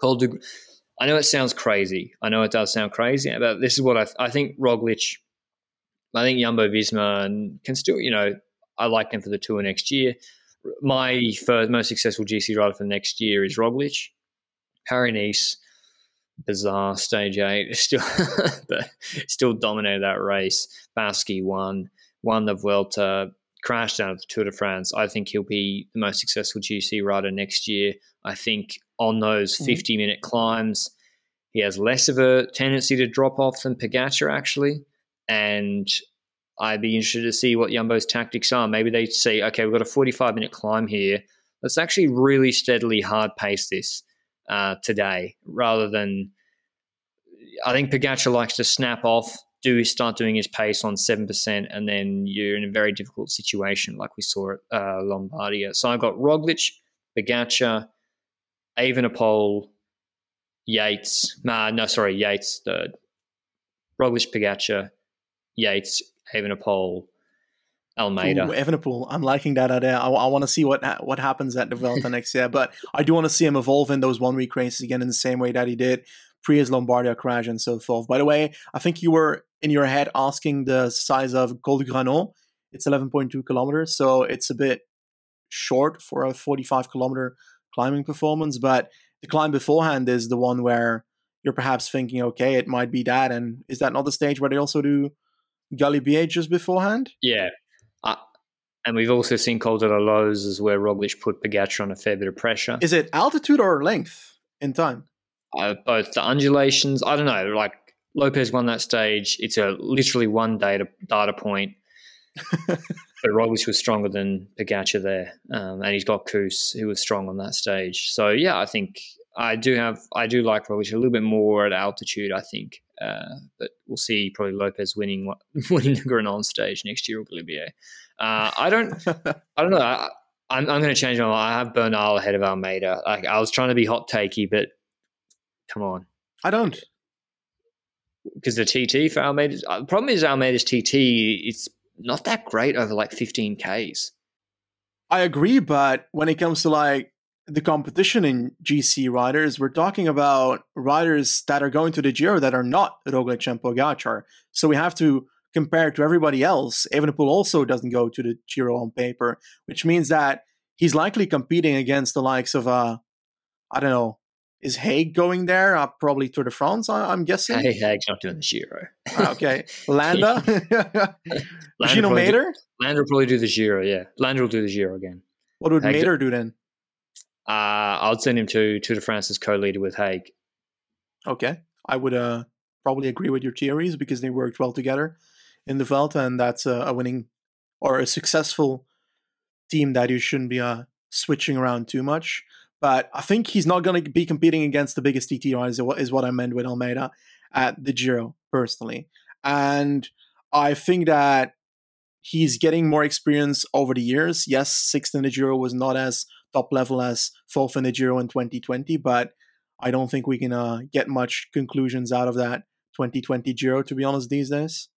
Col 0.00 0.16
de 0.16 0.28
I 1.00 1.06
know 1.06 1.16
it 1.16 1.24
sounds 1.24 1.52
crazy. 1.52 2.14
I 2.22 2.28
know 2.28 2.42
it 2.42 2.50
does 2.50 2.72
sound 2.72 2.92
crazy, 2.92 3.34
but 3.38 3.60
this 3.60 3.74
is 3.74 3.82
what 3.82 3.96
I, 3.96 4.06
I 4.24 4.30
think 4.30 4.58
Roglic, 4.58 5.16
I 6.14 6.22
think 6.22 6.40
Jumbo 6.40 6.68
Visma 6.68 7.62
can 7.64 7.74
still, 7.74 7.98
you 7.98 8.10
know, 8.10 8.34
I 8.78 8.86
like 8.86 9.10
them 9.10 9.22
for 9.22 9.30
the 9.30 9.38
tour 9.38 9.62
next 9.62 9.90
year. 9.90 10.14
My 10.80 11.20
first, 11.46 11.70
most 11.70 11.88
successful 11.88 12.24
GC 12.24 12.56
rider 12.56 12.74
for 12.74 12.84
next 12.84 13.20
year 13.20 13.44
is 13.44 13.58
Roglic. 13.58 14.08
Paris-Nice, 14.86 15.56
bizarre 16.46 16.96
stage 16.96 17.38
eight, 17.38 17.74
still, 17.76 18.02
still 19.26 19.52
dominated 19.54 20.02
that 20.02 20.20
race. 20.20 20.68
Baski 20.96 21.42
won, 21.42 21.90
won 22.22 22.44
the 22.46 22.54
Vuelta, 22.54 23.30
crashed 23.62 24.00
out 24.00 24.10
of 24.10 24.18
the 24.18 24.26
Tour 24.28 24.44
de 24.44 24.52
France. 24.52 24.92
I 24.92 25.06
think 25.06 25.28
he'll 25.28 25.42
be 25.42 25.88
the 25.94 26.00
most 26.00 26.20
successful 26.20 26.60
GC 26.60 27.02
rider 27.04 27.30
next 27.30 27.68
year. 27.68 27.94
I 28.24 28.34
think 28.34 28.78
on 28.98 29.20
those 29.20 29.54
mm-hmm. 29.54 29.66
50 29.66 29.96
minute 29.96 30.20
climbs, 30.20 30.90
he 31.52 31.60
has 31.60 31.78
less 31.78 32.08
of 32.08 32.18
a 32.18 32.46
tendency 32.46 32.96
to 32.96 33.06
drop 33.06 33.38
off 33.38 33.62
than 33.62 33.76
Pogacar 33.76 34.32
actually. 34.32 34.84
And 35.28 35.88
I'd 36.58 36.82
be 36.82 36.94
interested 36.94 37.22
to 37.22 37.32
see 37.32 37.56
what 37.56 37.70
Jumbo's 37.70 38.06
tactics 38.06 38.52
are. 38.52 38.68
Maybe 38.68 38.90
they 38.90 39.06
say, 39.06 39.42
okay, 39.42 39.64
we've 39.64 39.72
got 39.72 39.82
a 39.82 39.86
45 39.86 40.34
minute 40.34 40.50
climb 40.50 40.86
here. 40.86 41.22
Let's 41.62 41.78
actually 41.78 42.08
really 42.08 42.52
steadily 42.52 43.00
hard 43.00 43.30
pace 43.36 43.68
this 43.68 44.02
uh, 44.48 44.76
today 44.82 45.36
rather 45.44 45.88
than. 45.88 46.30
I 47.66 47.72
think 47.72 47.90
Pogacar 47.90 48.32
likes 48.32 48.56
to 48.56 48.64
snap 48.64 49.04
off, 49.04 49.36
do 49.62 49.84
start 49.84 50.16
doing 50.16 50.34
his 50.34 50.48
pace 50.48 50.84
on 50.84 50.94
7%, 50.94 51.66
and 51.70 51.88
then 51.88 52.24
you're 52.26 52.56
in 52.56 52.64
a 52.64 52.70
very 52.70 52.92
difficult 52.92 53.30
situation 53.30 53.96
like 53.96 54.16
we 54.16 54.22
saw 54.22 54.52
at 54.52 54.58
uh, 54.72 55.00
Lombardia. 55.02 55.74
So 55.74 55.88
I've 55.88 56.00
got 56.00 56.14
Roglic, 56.14 56.70
Pogacar, 57.16 57.88
Evenepoel, 58.78 59.68
Yates. 60.66 61.40
Nah, 61.44 61.70
no, 61.70 61.86
sorry, 61.86 62.16
Yates 62.16 62.60
third. 62.64 62.92
Roglic, 64.00 64.34
Pogacar, 64.34 64.90
Yates, 65.56 66.02
Evenepoel, 66.34 67.06
Almeida. 67.96 68.48
Ooh. 68.48 69.06
I'm 69.08 69.22
liking 69.22 69.54
that 69.54 69.70
idea. 69.70 69.96
I, 69.96 70.08
I 70.08 70.26
want 70.26 70.42
to 70.42 70.48
see 70.48 70.64
what 70.64 70.82
what 71.04 71.18
happens 71.18 71.56
at 71.56 71.70
the 71.70 72.08
next 72.10 72.34
year, 72.34 72.48
but 72.48 72.72
I 72.94 73.02
do 73.02 73.14
want 73.14 73.26
to 73.26 73.30
see 73.30 73.44
him 73.44 73.56
evolve 73.56 73.90
in 73.90 74.00
those 74.00 74.18
one 74.18 74.34
week 74.34 74.56
races 74.56 74.80
again 74.80 75.02
in 75.02 75.08
the 75.08 75.14
same 75.14 75.38
way 75.38 75.52
that 75.52 75.68
he 75.68 75.76
did 75.76 76.04
pre 76.42 76.58
his 76.58 76.70
Lombardia 76.70 77.16
crash 77.16 77.46
and 77.46 77.60
so 77.60 77.78
forth. 77.78 78.08
By 78.08 78.18
the 78.18 78.24
way, 78.24 78.52
I 78.74 78.78
think 78.78 79.02
you 79.02 79.10
were 79.10 79.44
in 79.60 79.70
your 79.70 79.86
head 79.86 80.08
asking 80.14 80.64
the 80.64 80.90
size 80.90 81.34
of 81.34 81.62
Col 81.62 81.78
du 81.78 81.84
Granon. 81.84 82.32
It's 82.72 82.86
11.2 82.86 83.44
kilometers, 83.44 83.96
so 83.96 84.22
it's 84.22 84.48
a 84.50 84.54
bit 84.54 84.80
short 85.50 86.00
for 86.00 86.24
a 86.24 86.32
45 86.32 86.90
kilometer 86.90 87.36
climbing 87.74 88.04
performance, 88.04 88.58
but 88.58 88.90
the 89.20 89.28
climb 89.28 89.50
beforehand 89.50 90.08
is 90.08 90.28
the 90.28 90.36
one 90.36 90.62
where 90.62 91.04
you're 91.42 91.54
perhaps 91.54 91.88
thinking, 91.88 92.22
okay, 92.22 92.54
it 92.54 92.68
might 92.68 92.90
be 92.90 93.02
that. 93.04 93.32
And 93.32 93.64
is 93.68 93.78
that 93.80 93.92
not 93.92 94.04
the 94.04 94.12
stage 94.12 94.40
where 94.40 94.50
they 94.50 94.56
also 94.56 94.80
do 94.82 95.10
Galibier 95.74 96.28
just 96.28 96.50
beforehand? 96.50 97.10
Yeah. 97.20 97.48
Uh, 98.02 98.16
and 98.86 98.96
we've 98.96 99.10
also 99.10 99.36
seen 99.36 99.58
Col 99.58 99.78
de 99.78 99.88
la 99.88 99.98
Loze 99.98 100.46
as 100.46 100.60
where 100.60 100.78
Roglic 100.78 101.20
put 101.20 101.42
Pogacar 101.42 101.82
on 101.82 101.92
a 101.92 101.96
fair 101.96 102.16
bit 102.16 102.28
of 102.28 102.36
pressure. 102.36 102.78
Is 102.80 102.92
it 102.92 103.08
altitude 103.12 103.60
or 103.60 103.82
length 103.82 104.38
in 104.60 104.72
time? 104.72 105.04
Uh, 105.58 105.74
both 105.84 106.12
the 106.12 106.24
undulations. 106.24 107.02
I 107.02 107.16
don't 107.16 107.26
know. 107.26 107.46
Like 107.54 107.72
Lopez 108.14 108.52
won 108.52 108.66
that 108.66 108.80
stage. 108.80 109.36
It's 109.40 109.58
a 109.58 109.76
literally 109.78 110.26
one 110.26 110.58
data 110.58 110.86
data 111.08 111.32
point. 111.32 111.72
but 112.66 112.80
Roglic 113.26 113.66
was 113.66 113.78
stronger 113.78 114.08
than 114.08 114.48
Pogacar 114.58 115.02
there, 115.02 115.34
um, 115.52 115.82
and 115.82 115.92
he's 115.92 116.04
got 116.04 116.26
Kuss, 116.26 116.70
who 116.70 116.86
was 116.86 117.00
strong 117.00 117.28
on 117.28 117.36
that 117.36 117.54
stage. 117.54 118.10
So 118.10 118.30
yeah, 118.30 118.58
I 118.58 118.66
think 118.66 119.00
I 119.36 119.56
do 119.56 119.74
have 119.74 120.00
I 120.14 120.26
do 120.26 120.42
like 120.42 120.66
Roglic 120.66 120.92
a 120.92 120.96
little 120.96 121.10
bit 121.10 121.22
more 121.22 121.66
at 121.66 121.72
altitude. 121.72 122.32
I 122.32 122.40
think, 122.40 122.82
uh, 123.00 123.36
but 123.58 123.70
we'll 123.86 123.96
see. 123.96 124.30
Probably 124.34 124.54
Lopez 124.54 124.96
winning 124.96 125.32
winning 125.70 125.94
the 125.94 126.02
Granon 126.02 126.44
stage 126.44 126.82
next 126.84 127.08
year 127.08 127.20
or 127.20 127.24
Galibier. 127.24 127.68
Uh, 128.18 128.50
I 128.56 128.70
don't 128.70 128.94
I 129.56 129.62
don't 129.62 129.70
know. 129.70 129.78
I, 129.78 130.04
am 130.04 130.10
I'm, 130.50 130.70
I'm 130.70 130.82
going 130.82 130.94
to 130.94 131.00
change 131.00 131.18
my 131.18 131.26
mind. 131.26 131.54
I 131.54 131.58
have 131.58 131.74
Bernal 131.74 132.16
ahead 132.16 132.34
of 132.34 132.42
Almeida. 132.42 133.02
Like 133.06 133.26
I 133.26 133.38
was 133.40 133.50
trying 133.50 133.68
to 133.68 133.74
be 133.74 133.84
hot 133.84 134.08
takey, 134.08 134.48
but 134.50 134.68
come 135.72 135.82
on. 135.82 136.06
I 136.44 136.50
don't 136.50 136.78
because 138.34 138.56
the 138.56 138.64
TT 138.64 139.12
for 139.12 139.20
Almeida. 139.20 139.58
Uh, 139.66 139.80
the 139.80 139.86
problem 139.86 140.08
is 140.08 140.24
Almeida's 140.24 140.64
TT. 140.64 140.94
It's 140.94 141.68
not 141.98 142.24
that 142.24 142.44
great 142.44 142.76
over 142.76 142.94
like 142.94 143.12
15 143.12 143.56
Ks. 143.56 144.12
I 145.10 145.20
agree, 145.20 145.58
but 145.58 146.06
when 146.12 146.28
it 146.28 146.38
comes 146.38 146.62
to 146.62 146.70
like 146.70 147.12
the 147.46 147.60
competition 147.60 148.24
in 148.24 148.52
GC 148.62 149.10
riders, 149.10 149.58
we're 149.58 149.68
talking 149.68 150.08
about 150.08 150.62
riders 150.74 151.42
that 151.48 151.62
are 151.62 151.70
going 151.70 151.92
to 151.92 152.02
the 152.02 152.12
Giro 152.12 152.40
that 152.40 152.54
are 152.54 152.62
not 152.62 152.96
Roglic 153.06 153.50
and 153.50 153.60
Pogacar. 153.60 154.22
So 154.52 154.68
we 154.68 154.76
have 154.76 154.94
to 154.96 155.26
compare 155.52 155.90
to 155.90 156.02
everybody 156.02 156.42
else. 156.42 156.86
Evenepoel 156.94 157.26
also 157.26 157.64
doesn't 157.64 157.90
go 157.90 158.08
to 158.08 158.22
the 158.22 158.38
Giro 158.48 158.76
on 158.76 158.90
paper, 158.90 159.38
which 159.66 159.84
means 159.84 160.08
that 160.08 160.44
he's 160.76 160.94
likely 160.94 161.26
competing 161.26 161.76
against 161.76 162.14
the 162.14 162.22
likes 162.22 162.54
of, 162.54 162.66
uh, 162.66 162.96
I 163.70 163.80
don't 163.80 163.90
know, 163.90 164.18
is 164.62 164.76
Haig 164.76 165.12
going 165.12 165.46
there? 165.46 165.76
Uh, 165.76 165.88
probably 165.98 166.28
Tour 166.28 166.44
de 166.44 166.50
France, 166.50 166.88
I, 166.88 167.12
am 167.12 167.24
guessing. 167.24 167.58
Hey, 167.58 167.72
Haig's 167.72 168.04
not 168.08 168.20
doing 168.20 168.36
the 168.36 168.40
Giro. 168.40 168.86
Ah, 169.10 169.32
okay. 169.32 169.64
Landa? 169.88 170.42
Gino 171.86 172.10
Mäder? 172.10 172.52
Landa 172.80 173.00
will 173.00 173.06
probably 173.06 173.26
do 173.26 173.38
the 173.38 173.48
Giro, 173.48 173.82
yeah. 173.82 174.04
Landa 174.18 174.42
will 174.42 174.48
do 174.48 174.62
the 174.62 174.72
Giro 174.72 174.94
again. 174.94 175.22
What 175.58 175.72
would 175.72 175.84
Haig 175.84 176.18
do 176.18 176.30
then? 176.30 176.54
Uh, 177.48 177.98
I'd 178.02 178.20
send 178.20 178.38
him 178.38 178.46
to 178.48 178.78
Tour 178.80 178.94
de 178.94 179.00
France 179.00 179.30
as 179.30 179.38
co-leader 179.38 179.80
with 179.80 179.96
Haig. 179.96 180.30
Okay. 181.26 181.60
I 181.86 181.96
would 181.96 182.14
uh, 182.14 182.44
probably 182.84 183.08
agree 183.08 183.30
with 183.30 183.42
your 183.42 183.52
theories 183.52 183.96
because 183.96 184.20
they 184.20 184.30
worked 184.30 184.60
well 184.60 184.72
together 184.72 185.16
in 185.66 185.78
the 185.78 185.84
Vuelta, 185.84 186.20
and 186.20 186.38
that's 186.38 186.66
a, 186.66 186.82
a 186.82 186.92
winning 186.92 187.26
or 187.80 187.98
a 187.98 188.06
successful 188.06 188.86
team 189.70 189.92
that 189.94 190.10
you 190.10 190.18
shouldn't 190.18 190.50
be 190.50 190.60
uh, 190.60 190.84
switching 191.10 191.56
around 191.56 191.88
too 191.88 192.02
much. 192.02 192.44
But 192.82 193.08
I 193.14 193.20
think 193.22 193.46
he's 193.46 193.64
not 193.64 193.84
going 193.84 194.02
to 194.02 194.10
be 194.10 194.26
competing 194.26 194.64
against 194.64 194.96
the 194.96 195.02
biggest 195.02 195.28
TT 195.28 195.54
riders, 195.54 195.78
is 195.78 196.12
what 196.12 196.24
I 196.24 196.32
meant 196.32 196.54
with 196.54 196.66
Almeida 196.66 197.12
at 197.54 197.82
the 197.82 197.92
Giro, 197.92 198.34
personally. 198.50 199.08
And 199.44 200.08
I 200.52 200.74
think 200.74 201.06
that 201.06 201.54
he's 202.22 202.58
getting 202.58 202.90
more 202.90 203.04
experience 203.04 203.64
over 203.72 203.94
the 203.94 204.02
years. 204.02 204.48
Yes, 204.48 204.72
sixth 204.72 205.14
in 205.14 205.22
the 205.22 205.30
Giro 205.30 205.56
was 205.56 205.72
not 205.72 205.96
as 205.96 206.26
top 206.52 206.72
level 206.72 207.00
as 207.00 207.30
fourth 207.48 207.76
in 207.76 207.84
the 207.84 207.92
Giro 207.92 208.18
in 208.18 208.26
2020, 208.26 208.96
but 208.96 209.30
I 209.78 209.92
don't 209.92 210.10
think 210.10 210.26
we 210.26 210.38
can 210.38 210.52
uh, 210.52 210.80
get 210.92 211.06
much 211.06 211.50
conclusions 211.52 212.10
out 212.10 212.26
of 212.26 212.34
that 212.34 212.64
2020 212.96 213.54
Giro, 213.54 213.82
to 213.82 213.94
be 213.94 214.02
honest, 214.02 214.28
these 214.28 214.50
days. 214.50 214.88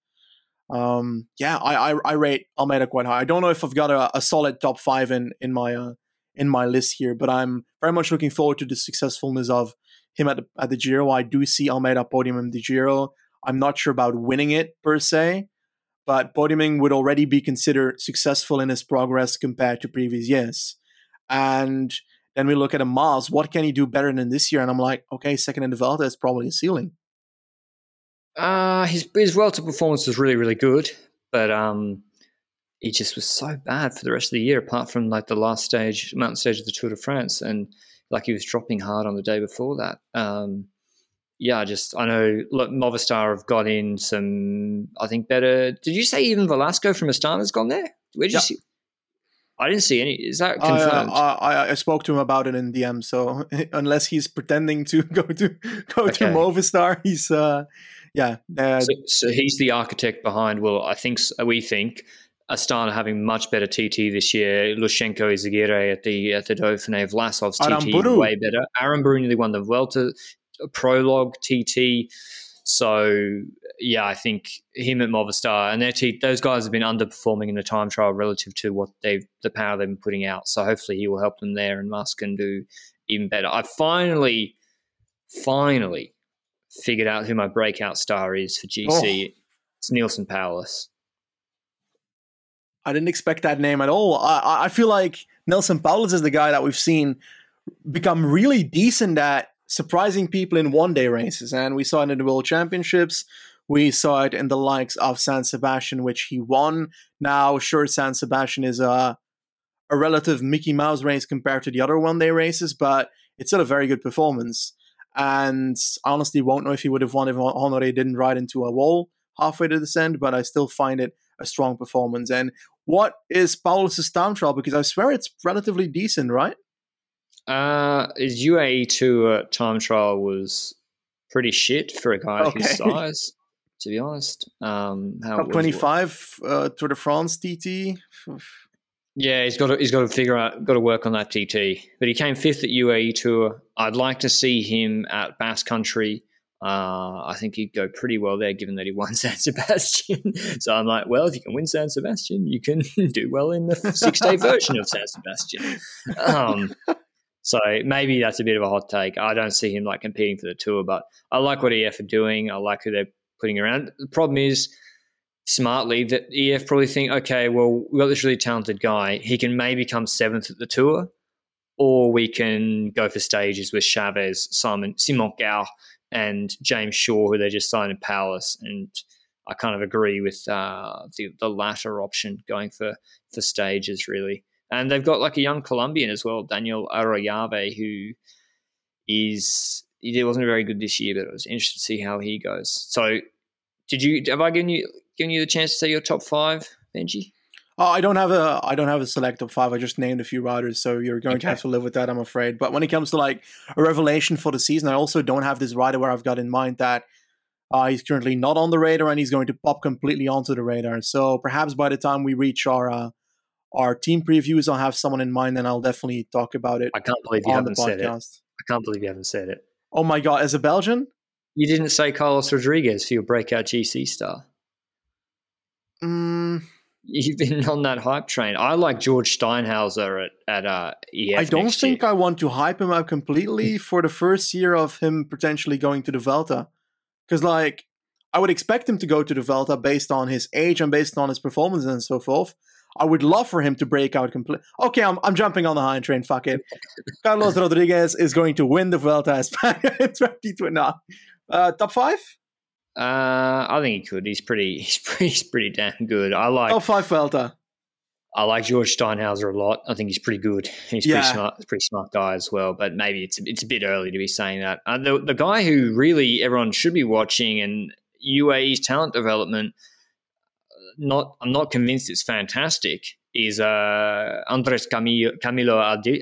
Um, 0.72 1.28
yeah, 1.40 1.58
I, 1.58 1.92
I, 1.92 2.00
I 2.04 2.14
rate 2.14 2.48
Almeida 2.58 2.88
quite 2.88 3.06
high. 3.06 3.20
I 3.20 3.26
don't 3.26 3.44
know 3.44 3.50
if 3.50 3.64
I've 3.64 3.76
got 3.76 3.92
a, 3.92 4.18
a 4.18 4.22
solid 4.22 4.60
top 4.60 4.80
five 4.80 5.12
in 5.12 5.34
in 5.40 5.54
my 5.54 5.76
uh, 5.76 5.94
in 6.36 6.50
my 6.50 6.66
list 6.66 6.96
here, 6.98 7.16
but 7.16 7.30
I'm 7.30 7.66
very 7.82 7.94
much 7.94 8.12
looking 8.12 8.30
forward 8.30 8.58
to 8.60 8.66
the 8.66 8.76
successfulness 8.76 9.50
of 9.50 9.74
him 10.16 10.28
at 10.28 10.38
the, 10.38 10.46
at 10.60 10.70
the 10.70 10.78
Giro. 10.78 11.10
I 11.10 11.24
do 11.24 11.46
see 11.46 11.70
Almeida 11.70 12.04
podium 12.06 12.38
in 12.38 12.52
the 12.52 12.62
Giro. 12.62 13.10
I'm 13.46 13.60
not 13.60 13.78
sure 13.78 13.92
about 13.92 14.16
winning 14.16 14.52
it 14.52 14.76
per 14.84 15.00
se, 15.00 15.48
but 16.06 16.34
podiuming 16.34 16.80
would 16.80 16.92
already 16.92 17.26
be 17.26 17.42
considered 17.42 18.02
successful 18.02 18.60
in 18.60 18.70
his 18.70 18.84
progress 18.84 19.38
compared 19.38 19.82
to 19.82 19.88
previous 19.88 20.30
years. 20.30 20.78
And 21.30 21.94
then 22.36 22.48
we 22.48 22.56
look 22.56 22.74
at 22.74 22.82
a 22.82 22.86
Mas. 22.86 23.30
What 23.30 23.52
can 23.52 23.64
he 23.64 23.72
do 23.72 23.88
better 23.88 24.12
than 24.12 24.30
this 24.30 24.52
year? 24.52 24.62
And 24.62 24.70
I'm 24.70 24.80
like, 24.80 25.06
okay, 25.12 25.38
second 25.38 25.64
in 25.64 25.70
the 25.70 25.76
Vuelta 25.76 26.04
is 26.04 26.16
probably 26.16 26.48
a 26.48 26.52
ceiling. 26.52 26.92
Uh, 28.38 28.86
his 28.86 29.08
his 29.16 29.32
Vuelta 29.32 29.62
performance 29.62 30.08
was 30.08 30.18
really 30.18 30.36
really 30.36 30.56
good, 30.56 30.92
but 31.32 31.50
um, 31.52 32.04
he 32.86 32.92
just 32.92 33.16
was 33.16 33.26
so 33.26 33.58
bad 33.66 33.96
for 33.96 34.06
the 34.06 34.12
rest 34.12 34.28
of 34.28 34.36
the 34.36 34.42
year, 34.42 34.60
apart 34.60 34.92
from 34.92 35.10
like 35.10 35.26
the 35.26 35.36
last 35.36 35.66
stage, 35.66 36.14
mountain 36.16 36.36
stage 36.36 36.60
of 36.60 36.66
the 36.68 36.72
Tour 36.72 36.92
de 36.92 36.96
France, 36.96 37.42
and 37.42 37.68
like 38.12 38.26
he 38.26 38.32
was 38.32 38.46
dropping 38.46 38.80
hard 38.80 39.08
on 39.08 39.16
the 39.16 39.24
day 39.24 39.40
before 39.40 39.76
that. 39.78 39.98
Um, 40.14 40.66
yeah, 41.40 41.58
I 41.58 41.66
just 41.66 41.98
I 41.98 42.06
know 42.06 42.42
look, 42.52 42.70
Movistar 42.70 43.36
have 43.36 43.48
got 43.48 43.68
in 43.68 43.98
some, 43.98 44.90
I 45.00 45.08
think 45.08 45.28
better. 45.28 45.72
Did 45.72 45.96
you 45.96 46.04
say 46.04 46.26
even 46.26 46.48
Velasco 46.48 46.94
from 46.94 47.08
Astana's 47.08 47.52
gone 47.52 47.70
there? 47.70 47.90
Where 48.14 48.28
did 48.28 48.34
yep. 48.34 48.44
you 48.44 48.56
see? 48.58 48.60
I 49.58 49.68
didn't 49.68 49.82
see 49.82 50.00
any. 50.00 50.14
Is 50.14 50.38
that 50.38 50.58
uh, 50.62 50.68
confirmed? 50.68 51.10
I, 51.12 51.38
I, 51.42 51.70
I, 51.72 51.74
spoke 51.74 52.04
to 52.04 52.14
him 52.14 52.20
about 52.20 52.46
it 52.46 52.54
in 52.54 52.72
DM. 52.72 53.04
So 53.04 53.48
unless 53.74 54.06
he's 54.06 54.28
pretending 54.28 54.86
to 54.86 55.02
go 55.02 55.24
to 55.24 55.50
go 55.96 56.04
okay. 56.04 56.12
to 56.12 56.26
Movistar, 56.26 57.02
he's 57.04 57.32
uh, 57.32 57.64
yeah. 58.14 58.38
Uh, 58.56 58.80
so, 58.80 58.94
so, 59.08 59.30
he's 59.30 59.58
the 59.58 59.72
architect 59.72 60.24
behind. 60.24 60.60
Well, 60.62 60.84
I 60.84 60.94
think 60.94 61.20
we 61.44 61.62
think 61.62 62.04
Astana 62.50 62.94
having 62.94 63.24
much 63.24 63.50
better 63.50 63.66
TT 63.66 64.12
this 64.14 64.34
year. 64.34 64.76
Lutsenko 64.76 65.34
Izagirre 65.34 65.92
at 65.92 66.04
the 66.04 66.34
at 66.34 66.46
the 66.46 66.56
Dauphiné. 66.56 67.12
Vlasov's 67.12 67.58
TT 67.58 67.92
Aramburu. 67.94 68.18
way 68.18 68.36
better. 68.36 68.66
Aramburu 68.82 69.20
nearly 69.20 69.36
won 69.36 69.52
the 69.52 69.62
Vuelta 69.62 70.14
prologue 70.74 71.34
TT. 71.42 72.12
So 72.64 73.42
yeah, 73.80 74.06
I 74.06 74.14
think 74.14 74.50
him 74.74 75.02
at 75.02 75.10
Movistar 75.10 75.74
and 75.74 75.82
their 75.82 75.92
t- 75.92 76.20
those 76.22 76.40
guys 76.40 76.64
have 76.64 76.72
been 76.72 76.82
underperforming 76.82 77.50
in 77.50 77.56
the 77.56 77.64
time 77.64 77.90
trial 77.90 78.14
relative 78.14 78.54
to 78.56 78.74
what 78.74 78.90
they've 79.02 79.26
the 79.44 79.50
power 79.50 79.78
they've 79.78 79.88
been 79.88 79.98
putting 79.98 80.26
out. 80.26 80.48
So 80.48 80.64
hopefully 80.64 80.98
he 80.98 81.08
will 81.08 81.20
help 81.20 81.40
them 81.40 81.56
there, 81.56 81.80
and 81.80 81.90
Musk 81.90 82.20
can 82.20 82.36
do 82.36 82.64
even 83.08 83.28
better. 83.28 83.48
I 83.48 83.64
finally, 83.78 84.56
finally 85.44 86.14
figured 86.84 87.08
out 87.08 87.26
who 87.26 87.36
my 87.36 87.48
breakout 87.48 87.98
star 87.98 88.36
is 88.36 88.58
for 88.58 88.68
GC. 88.68 88.88
Oh. 89.30 89.34
It's 89.80 89.92
Neilson 89.92 90.28
Powless. 90.28 90.90
I 92.86 92.94
didn't 92.94 93.08
expect 93.08 93.44
that 93.44 93.60
name 93.60 93.82
at 93.82 93.90
all. 93.90 94.18
I, 94.18 94.66
I 94.66 94.70
feel 94.70 94.88
like 94.88 95.26
Neilson 95.50 95.82
Powless 95.82 96.14
is 96.14 96.22
the 96.22 96.30
guy 96.30 96.52
that 96.52 96.64
we've 96.64 96.78
seen 96.78 97.18
become 97.90 98.26
really 98.26 98.64
decent 98.64 99.18
at 99.18 99.50
surprising 99.68 100.28
people 100.28 100.58
in 100.58 100.72
one 100.72 100.94
day 100.94 101.08
races. 101.08 101.54
And 101.54 101.76
we 101.76 101.84
saw 101.84 102.04
it 102.04 102.12
in 102.12 102.18
the 102.18 102.24
World 102.24 102.46
Championships. 102.46 103.26
We 103.68 103.90
saw 103.90 104.24
it 104.24 104.34
in 104.36 104.48
the 104.48 104.58
likes 104.58 104.96
of 104.98 105.20
San 105.20 105.44
Sebastian, 105.44 106.04
which 106.04 106.24
he 106.24 106.40
won. 106.40 106.90
Now, 107.20 107.58
sure, 107.58 107.88
San 107.88 108.14
Sebastian 108.14 108.64
is 108.64 108.80
a 108.80 109.18
a 109.90 109.98
relative 109.98 110.42
Mickey 110.42 110.74
Mouse 110.74 111.04
race 111.04 111.26
compared 111.26 111.64
to 111.64 111.72
the 111.72 111.82
other 111.82 111.98
one 111.98 112.18
day 112.18 112.32
races, 112.32 112.74
but 112.74 113.12
it's 113.38 113.52
still 113.52 113.62
a 113.62 113.66
very 113.66 113.88
good 113.88 114.02
performance. 114.02 114.74
And 115.16 115.78
honestly, 116.04 116.42
won't 116.42 116.66
know 116.66 116.72
if 116.72 116.82
he 116.82 116.90
would 116.90 117.02
have 117.02 117.14
won 117.14 117.28
if 117.28 117.38
Honore 117.38 117.80
didn't 117.80 118.18
ride 118.18 118.38
into 118.38 118.66
a 118.66 118.72
wall 118.72 119.10
halfway 119.40 119.68
to 119.68 119.76
the 119.76 119.82
descent, 119.82 120.20
but 120.20 120.34
I 120.34 120.42
still 120.42 120.68
find 120.68 121.00
it 121.00 121.16
a 121.40 121.46
strong 121.46 121.78
performance. 121.78 122.30
And 122.32 122.52
what 122.86 123.14
is 123.30 123.56
Powless' 123.56 124.12
time 124.12 124.36
trial? 124.36 124.54
Because 124.54 124.74
I 124.74 124.82
swear 124.84 125.12
it's 125.12 125.30
relatively 125.44 125.88
decent, 125.88 126.32
right? 126.32 126.56
Uh, 127.48 128.08
his 128.18 128.44
UAE 128.44 128.88
tour 128.88 129.44
time 129.46 129.80
trial 129.80 130.20
was 130.22 130.74
pretty 131.32 131.52
shit 131.52 131.92
for 131.92 132.14
a 132.14 132.20
guy 132.20 132.42
okay. 132.42 132.60
his 132.60 132.78
size. 132.78 133.34
To 133.82 133.90
be 133.90 134.00
honest, 134.00 134.50
um, 134.62 135.20
how 135.24 135.44
twenty 135.44 135.72
five 135.72 136.18
uh, 136.48 136.70
Tour 136.70 136.88
de 136.88 136.96
France 136.96 137.38
TT. 137.38 138.00
Yeah, 139.18 139.44
he's 139.44 139.58
got 139.58 139.68
to 139.68 139.78
he's 139.78 139.92
got 139.92 140.02
to 140.02 140.08
figure 140.08 140.38
out 140.38 140.64
got 140.64 140.74
to 140.74 140.80
work 140.80 141.06
on 141.06 141.12
that 141.12 141.30
TT. 141.30 141.86
But 142.00 142.08
he 142.08 142.14
came 142.14 142.36
fifth 142.36 142.64
at 142.64 142.70
UAE 142.70 143.16
Tour. 143.16 143.62
I'd 143.78 143.96
like 143.96 144.20
to 144.22 144.30
see 144.30 144.62
him 144.62 145.06
at 145.12 145.38
Basque 145.38 145.66
Country. 145.66 146.24
Uh, 146.64 147.26
I 147.26 147.36
think 147.38 147.56
he'd 147.56 147.74
go 147.74 147.88
pretty 147.88 148.18
well 148.18 148.38
there, 148.38 148.54
given 148.54 148.76
that 148.76 148.86
he 148.86 148.92
won 148.92 149.14
San 149.16 149.36
Sebastian. 149.36 150.34
so 150.60 150.74
I'm 150.74 150.86
like, 150.86 151.06
well, 151.08 151.28
if 151.28 151.36
you 151.36 151.42
can 151.42 151.54
win 151.54 151.68
San 151.68 151.90
Sebastian, 151.90 152.48
you 152.48 152.62
can 152.62 152.80
do 153.12 153.30
well 153.32 153.52
in 153.52 153.68
the 153.68 153.76
six 153.94 154.20
day 154.20 154.36
version 154.36 154.78
of 154.80 154.88
San 154.88 155.08
Sebastian. 155.08 155.80
Um, 156.26 156.74
so 157.42 157.60
maybe 157.84 158.20
that's 158.20 158.40
a 158.40 158.44
bit 158.44 158.58
of 158.58 158.64
a 158.64 158.70
hot 158.70 158.90
take. 158.90 159.18
I 159.18 159.34
don't 159.34 159.52
see 159.52 159.76
him 159.76 159.84
like 159.84 160.02
competing 160.02 160.38
for 160.38 160.48
the 160.48 160.56
tour, 160.56 160.84
but 160.84 161.04
I 161.32 161.38
like 161.38 161.62
what 161.62 161.74
EF 161.74 162.00
are 162.00 162.04
doing. 162.04 162.50
I 162.50 162.56
like 162.56 162.80
who 162.84 162.92
they're 162.92 163.06
putting 163.40 163.60
around. 163.60 163.92
The 164.00 164.08
problem 164.08 164.38
is 164.38 164.74
smartly 165.46 166.04
that 166.06 166.24
EF 166.34 166.66
probably 166.66 166.88
think, 166.88 167.12
okay, 167.12 167.50
well, 167.50 167.86
we've 167.92 168.00
got 168.00 168.08
this 168.08 168.24
really 168.24 168.38
talented 168.38 168.80
guy. 168.80 169.18
He 169.18 169.38
can 169.38 169.56
maybe 169.56 169.86
come 169.86 170.08
seventh 170.08 170.50
at 170.50 170.58
the 170.58 170.66
tour, 170.66 171.10
or 171.78 172.12
we 172.12 172.28
can 172.28 172.90
go 172.92 173.10
for 173.10 173.20
stages 173.20 173.72
with 173.72 173.84
Chaves, 173.84 174.48
Simon, 174.52 174.98
Simon 174.98 175.32
Gau, 175.40 175.68
and 176.12 176.52
James 176.62 176.96
Shaw, 176.96 177.32
who 177.32 177.38
they 177.38 177.50
just 177.50 177.70
signed 177.70 177.92
in 177.92 177.98
Palace. 177.98 178.58
And 178.62 178.90
I 179.48 179.54
kind 179.54 179.76
of 179.76 179.82
agree 179.82 180.22
with 180.22 180.48
uh, 180.48 181.08
the, 181.18 181.30
the 181.40 181.50
latter 181.50 182.02
option, 182.02 182.44
going 182.48 182.70
for, 182.70 182.94
for 183.34 183.42
stages, 183.42 184.08
really. 184.08 184.44
And 184.72 184.90
they've 184.90 185.04
got 185.04 185.20
like 185.20 185.38
a 185.38 185.42
young 185.42 185.62
Colombian 185.62 186.10
as 186.10 186.26
well, 186.26 186.44
Daniel 186.44 186.90
Arroyave, 186.94 187.76
who 187.76 188.14
is 189.08 189.84
he 190.02 190.24
wasn't 190.24 190.46
very 190.46 190.64
good 190.64 190.80
this 190.80 191.00
year, 191.00 191.16
but 191.16 191.28
it 191.28 191.34
was 191.34 191.46
interesting 191.46 191.80
to 191.80 191.84
see 191.84 192.02
how 192.02 192.20
he 192.20 192.40
goes. 192.40 192.86
So, 192.90 193.20
did 193.88 194.04
you 194.04 194.24
have 194.28 194.42
I 194.42 194.52
given 194.52 194.70
you 194.70 194.88
given 195.18 195.32
you 195.32 195.40
the 195.40 195.46
chance 195.46 195.72
to 195.72 195.78
say 195.78 195.90
your 195.90 196.02
top 196.02 196.24
five, 196.24 196.68
Benji? 196.96 197.32
Oh, 197.78 197.86
I 197.86 198.00
don't 198.00 198.16
have 198.16 198.32
a 198.32 198.62
I 198.64 198.76
don't 198.76 198.88
have 198.88 199.02
a 199.02 199.08
select 199.08 199.40
top 199.40 199.52
five. 199.52 199.74
I 199.74 199.78
just 199.78 199.98
named 199.98 200.22
a 200.22 200.24
few 200.24 200.42
riders, 200.42 200.82
so 200.82 201.00
you're 201.00 201.20
going 201.20 201.36
okay. 201.36 201.42
to 201.42 201.48
have 201.48 201.62
to 201.62 201.68
live 201.68 201.84
with 201.84 201.94
that, 201.96 202.10
I'm 202.10 202.20
afraid. 202.20 202.58
But 202.58 202.72
when 202.72 202.84
it 202.84 202.88
comes 202.88 203.10
to 203.12 203.18
like 203.18 203.44
a 203.76 203.84
revelation 203.84 204.38
for 204.38 204.52
the 204.52 204.60
season, 204.60 204.88
I 204.88 204.94
also 204.94 205.22
don't 205.22 205.44
have 205.44 205.60
this 205.60 205.76
rider 205.76 206.00
where 206.00 206.10
I've 206.10 206.24
got 206.24 206.40
in 206.40 206.50
mind 206.50 206.78
that 206.78 207.04
uh, 207.72 207.88
he's 207.88 208.02
currently 208.02 208.36
not 208.36 208.56
on 208.56 208.70
the 208.70 208.80
radar 208.80 209.10
and 209.10 209.20
he's 209.20 209.32
going 209.32 209.48
to 209.48 209.54
pop 209.54 209.82
completely 209.82 210.28
onto 210.28 210.56
the 210.56 210.64
radar. 210.64 211.02
So 211.02 211.38
perhaps 211.38 211.74
by 211.74 211.90
the 211.90 211.98
time 211.98 212.24
we 212.24 212.34
reach 212.34 212.66
our 212.66 212.90
uh, 212.90 213.10
our 213.74 213.94
team 213.94 214.22
previews, 214.22 214.70
I'll 214.70 214.80
have 214.80 214.96
someone 214.96 215.20
in 215.20 215.32
mind, 215.32 215.58
and 215.58 215.68
I'll 215.68 215.82
definitely 215.82 216.28
talk 216.32 216.56
about 216.56 216.82
it. 216.82 216.92
I 216.96 217.02
can't 217.02 217.22
believe 217.24 217.44
you 217.46 217.54
haven't 217.54 217.76
said 217.76 218.00
it. 218.00 218.08
I 218.08 218.64
can't 218.72 218.86
believe 218.86 219.02
you 219.02 219.10
haven't 219.10 219.26
said 219.26 219.50
it. 219.50 219.66
Oh 219.92 220.04
my 220.04 220.22
god! 220.22 220.44
As 220.44 220.54
a 220.54 220.60
Belgian, 220.60 221.08
you 221.56 221.68
didn't 221.68 221.90
say 221.90 222.14
Carlos 222.14 222.54
Rodriguez 222.54 223.06
for 223.06 223.16
your 223.16 223.24
breakout 223.24 223.66
GC 223.66 224.08
star. 224.08 224.46
Mm. 226.02 226.64
You've 227.06 227.38
been 227.38 227.68
on 227.70 227.84
that 227.84 228.00
hype 228.00 228.28
train. 228.28 228.56
I 228.58 228.74
like 228.74 229.00
George 229.00 229.38
Steinhauser 229.38 230.26
at 230.26 230.32
at 230.48 230.66
uh, 230.66 230.94
EF. 231.14 231.40
I 231.40 231.44
don't 231.44 231.74
think 231.74 232.02
year. 232.02 232.10
I 232.10 232.14
want 232.14 232.40
to 232.40 232.50
hype 232.50 232.82
him 232.82 232.92
up 232.92 233.08
completely 233.08 233.78
for 233.78 234.02
the 234.02 234.10
first 234.10 234.54
year 234.54 234.76
of 234.76 235.00
him 235.00 235.26
potentially 235.26 235.78
going 235.78 236.04
to 236.04 236.12
the 236.12 236.20
Vuelta, 236.20 236.68
because 237.28 237.44
like 237.44 237.86
I 238.34 238.40
would 238.40 238.50
expect 238.50 238.90
him 238.90 238.98
to 238.98 239.06
go 239.06 239.24
to 239.24 239.34
the 239.34 239.42
Vuelta 239.42 239.78
based 239.78 240.12
on 240.12 240.28
his 240.28 240.50
age 240.54 240.82
and 240.82 240.92
based 240.92 241.18
on 241.18 241.30
his 241.30 241.40
performance 241.40 241.86
and 241.86 242.04
so 242.04 242.20
forth. 242.20 242.56
I 242.98 243.04
would 243.04 243.24
love 243.24 243.50
for 243.50 243.62
him 243.62 243.76
to 243.76 243.86
break 243.86 244.16
out 244.16 244.32
completely. 244.32 244.66
Okay, 244.82 245.04
I'm, 245.04 245.20
I'm 245.22 245.36
jumping 245.36 245.66
on 245.66 245.76
the 245.76 245.82
high 245.82 246.00
train. 246.00 246.24
Fuck 246.24 246.48
it. 246.48 246.62
Carlos 247.24 247.58
Rodriguez 247.58 248.16
is 248.16 248.34
going 248.34 248.56
to 248.56 248.66
win 248.66 248.90
the 248.90 248.98
Vuelta 248.98 249.32
España 249.32 249.84
in 250.00 250.14
2020. 250.14 250.94
Uh, 251.50 251.72
top 251.74 251.92
five? 251.92 252.20
Uh, 252.98 253.68
I 253.70 253.80
think 253.82 254.04
he 254.04 254.08
could. 254.08 254.26
He's 254.26 254.42
pretty. 254.42 254.78
He's 254.80 254.98
pretty. 255.00 255.28
He's 255.30 255.44
pretty 255.44 255.70
damn 255.72 256.08
good. 256.08 256.34
I 256.34 256.48
like. 256.48 256.74
Oh, 256.74 256.80
Vuelta. 256.80 257.56
I 258.36 258.44
like 258.44 258.66
George 258.66 258.96
Steinhauser 258.98 259.54
a 259.54 259.58
lot. 259.58 259.82
I 259.88 259.94
think 259.94 260.10
he's 260.10 260.20
pretty 260.20 260.40
good. 260.40 260.68
He's 260.90 261.06
yeah. 261.06 261.22
pretty 261.22 261.34
smart. 261.34 261.68
Pretty 261.68 261.86
smart 261.86 262.12
guy 262.12 262.34
as 262.34 262.52
well. 262.52 262.74
But 262.74 262.94
maybe 262.94 263.24
it's 263.24 263.40
it's 263.46 263.64
a 263.64 263.66
bit 263.66 263.84
early 263.84 264.12
to 264.12 264.18
be 264.18 264.28
saying 264.28 264.60
that. 264.60 264.82
Uh, 264.86 264.98
the 264.98 265.20
the 265.20 265.34
guy 265.34 265.64
who 265.64 265.96
really 265.96 266.44
everyone 266.44 266.74
should 266.74 266.94
be 266.94 267.06
watching 267.06 267.62
and 267.62 267.94
UAE's 268.26 268.82
talent 268.82 269.14
development. 269.14 269.74
Not, 270.98 271.36
I'm 271.42 271.52
not 271.52 271.72
convinced 271.72 272.10
it's 272.10 272.24
fantastic. 272.24 273.04
Is 273.34 273.60
uh, 273.60 274.44
Andres 274.48 274.88
Camilo, 274.88 275.32
Camilo 275.44 275.76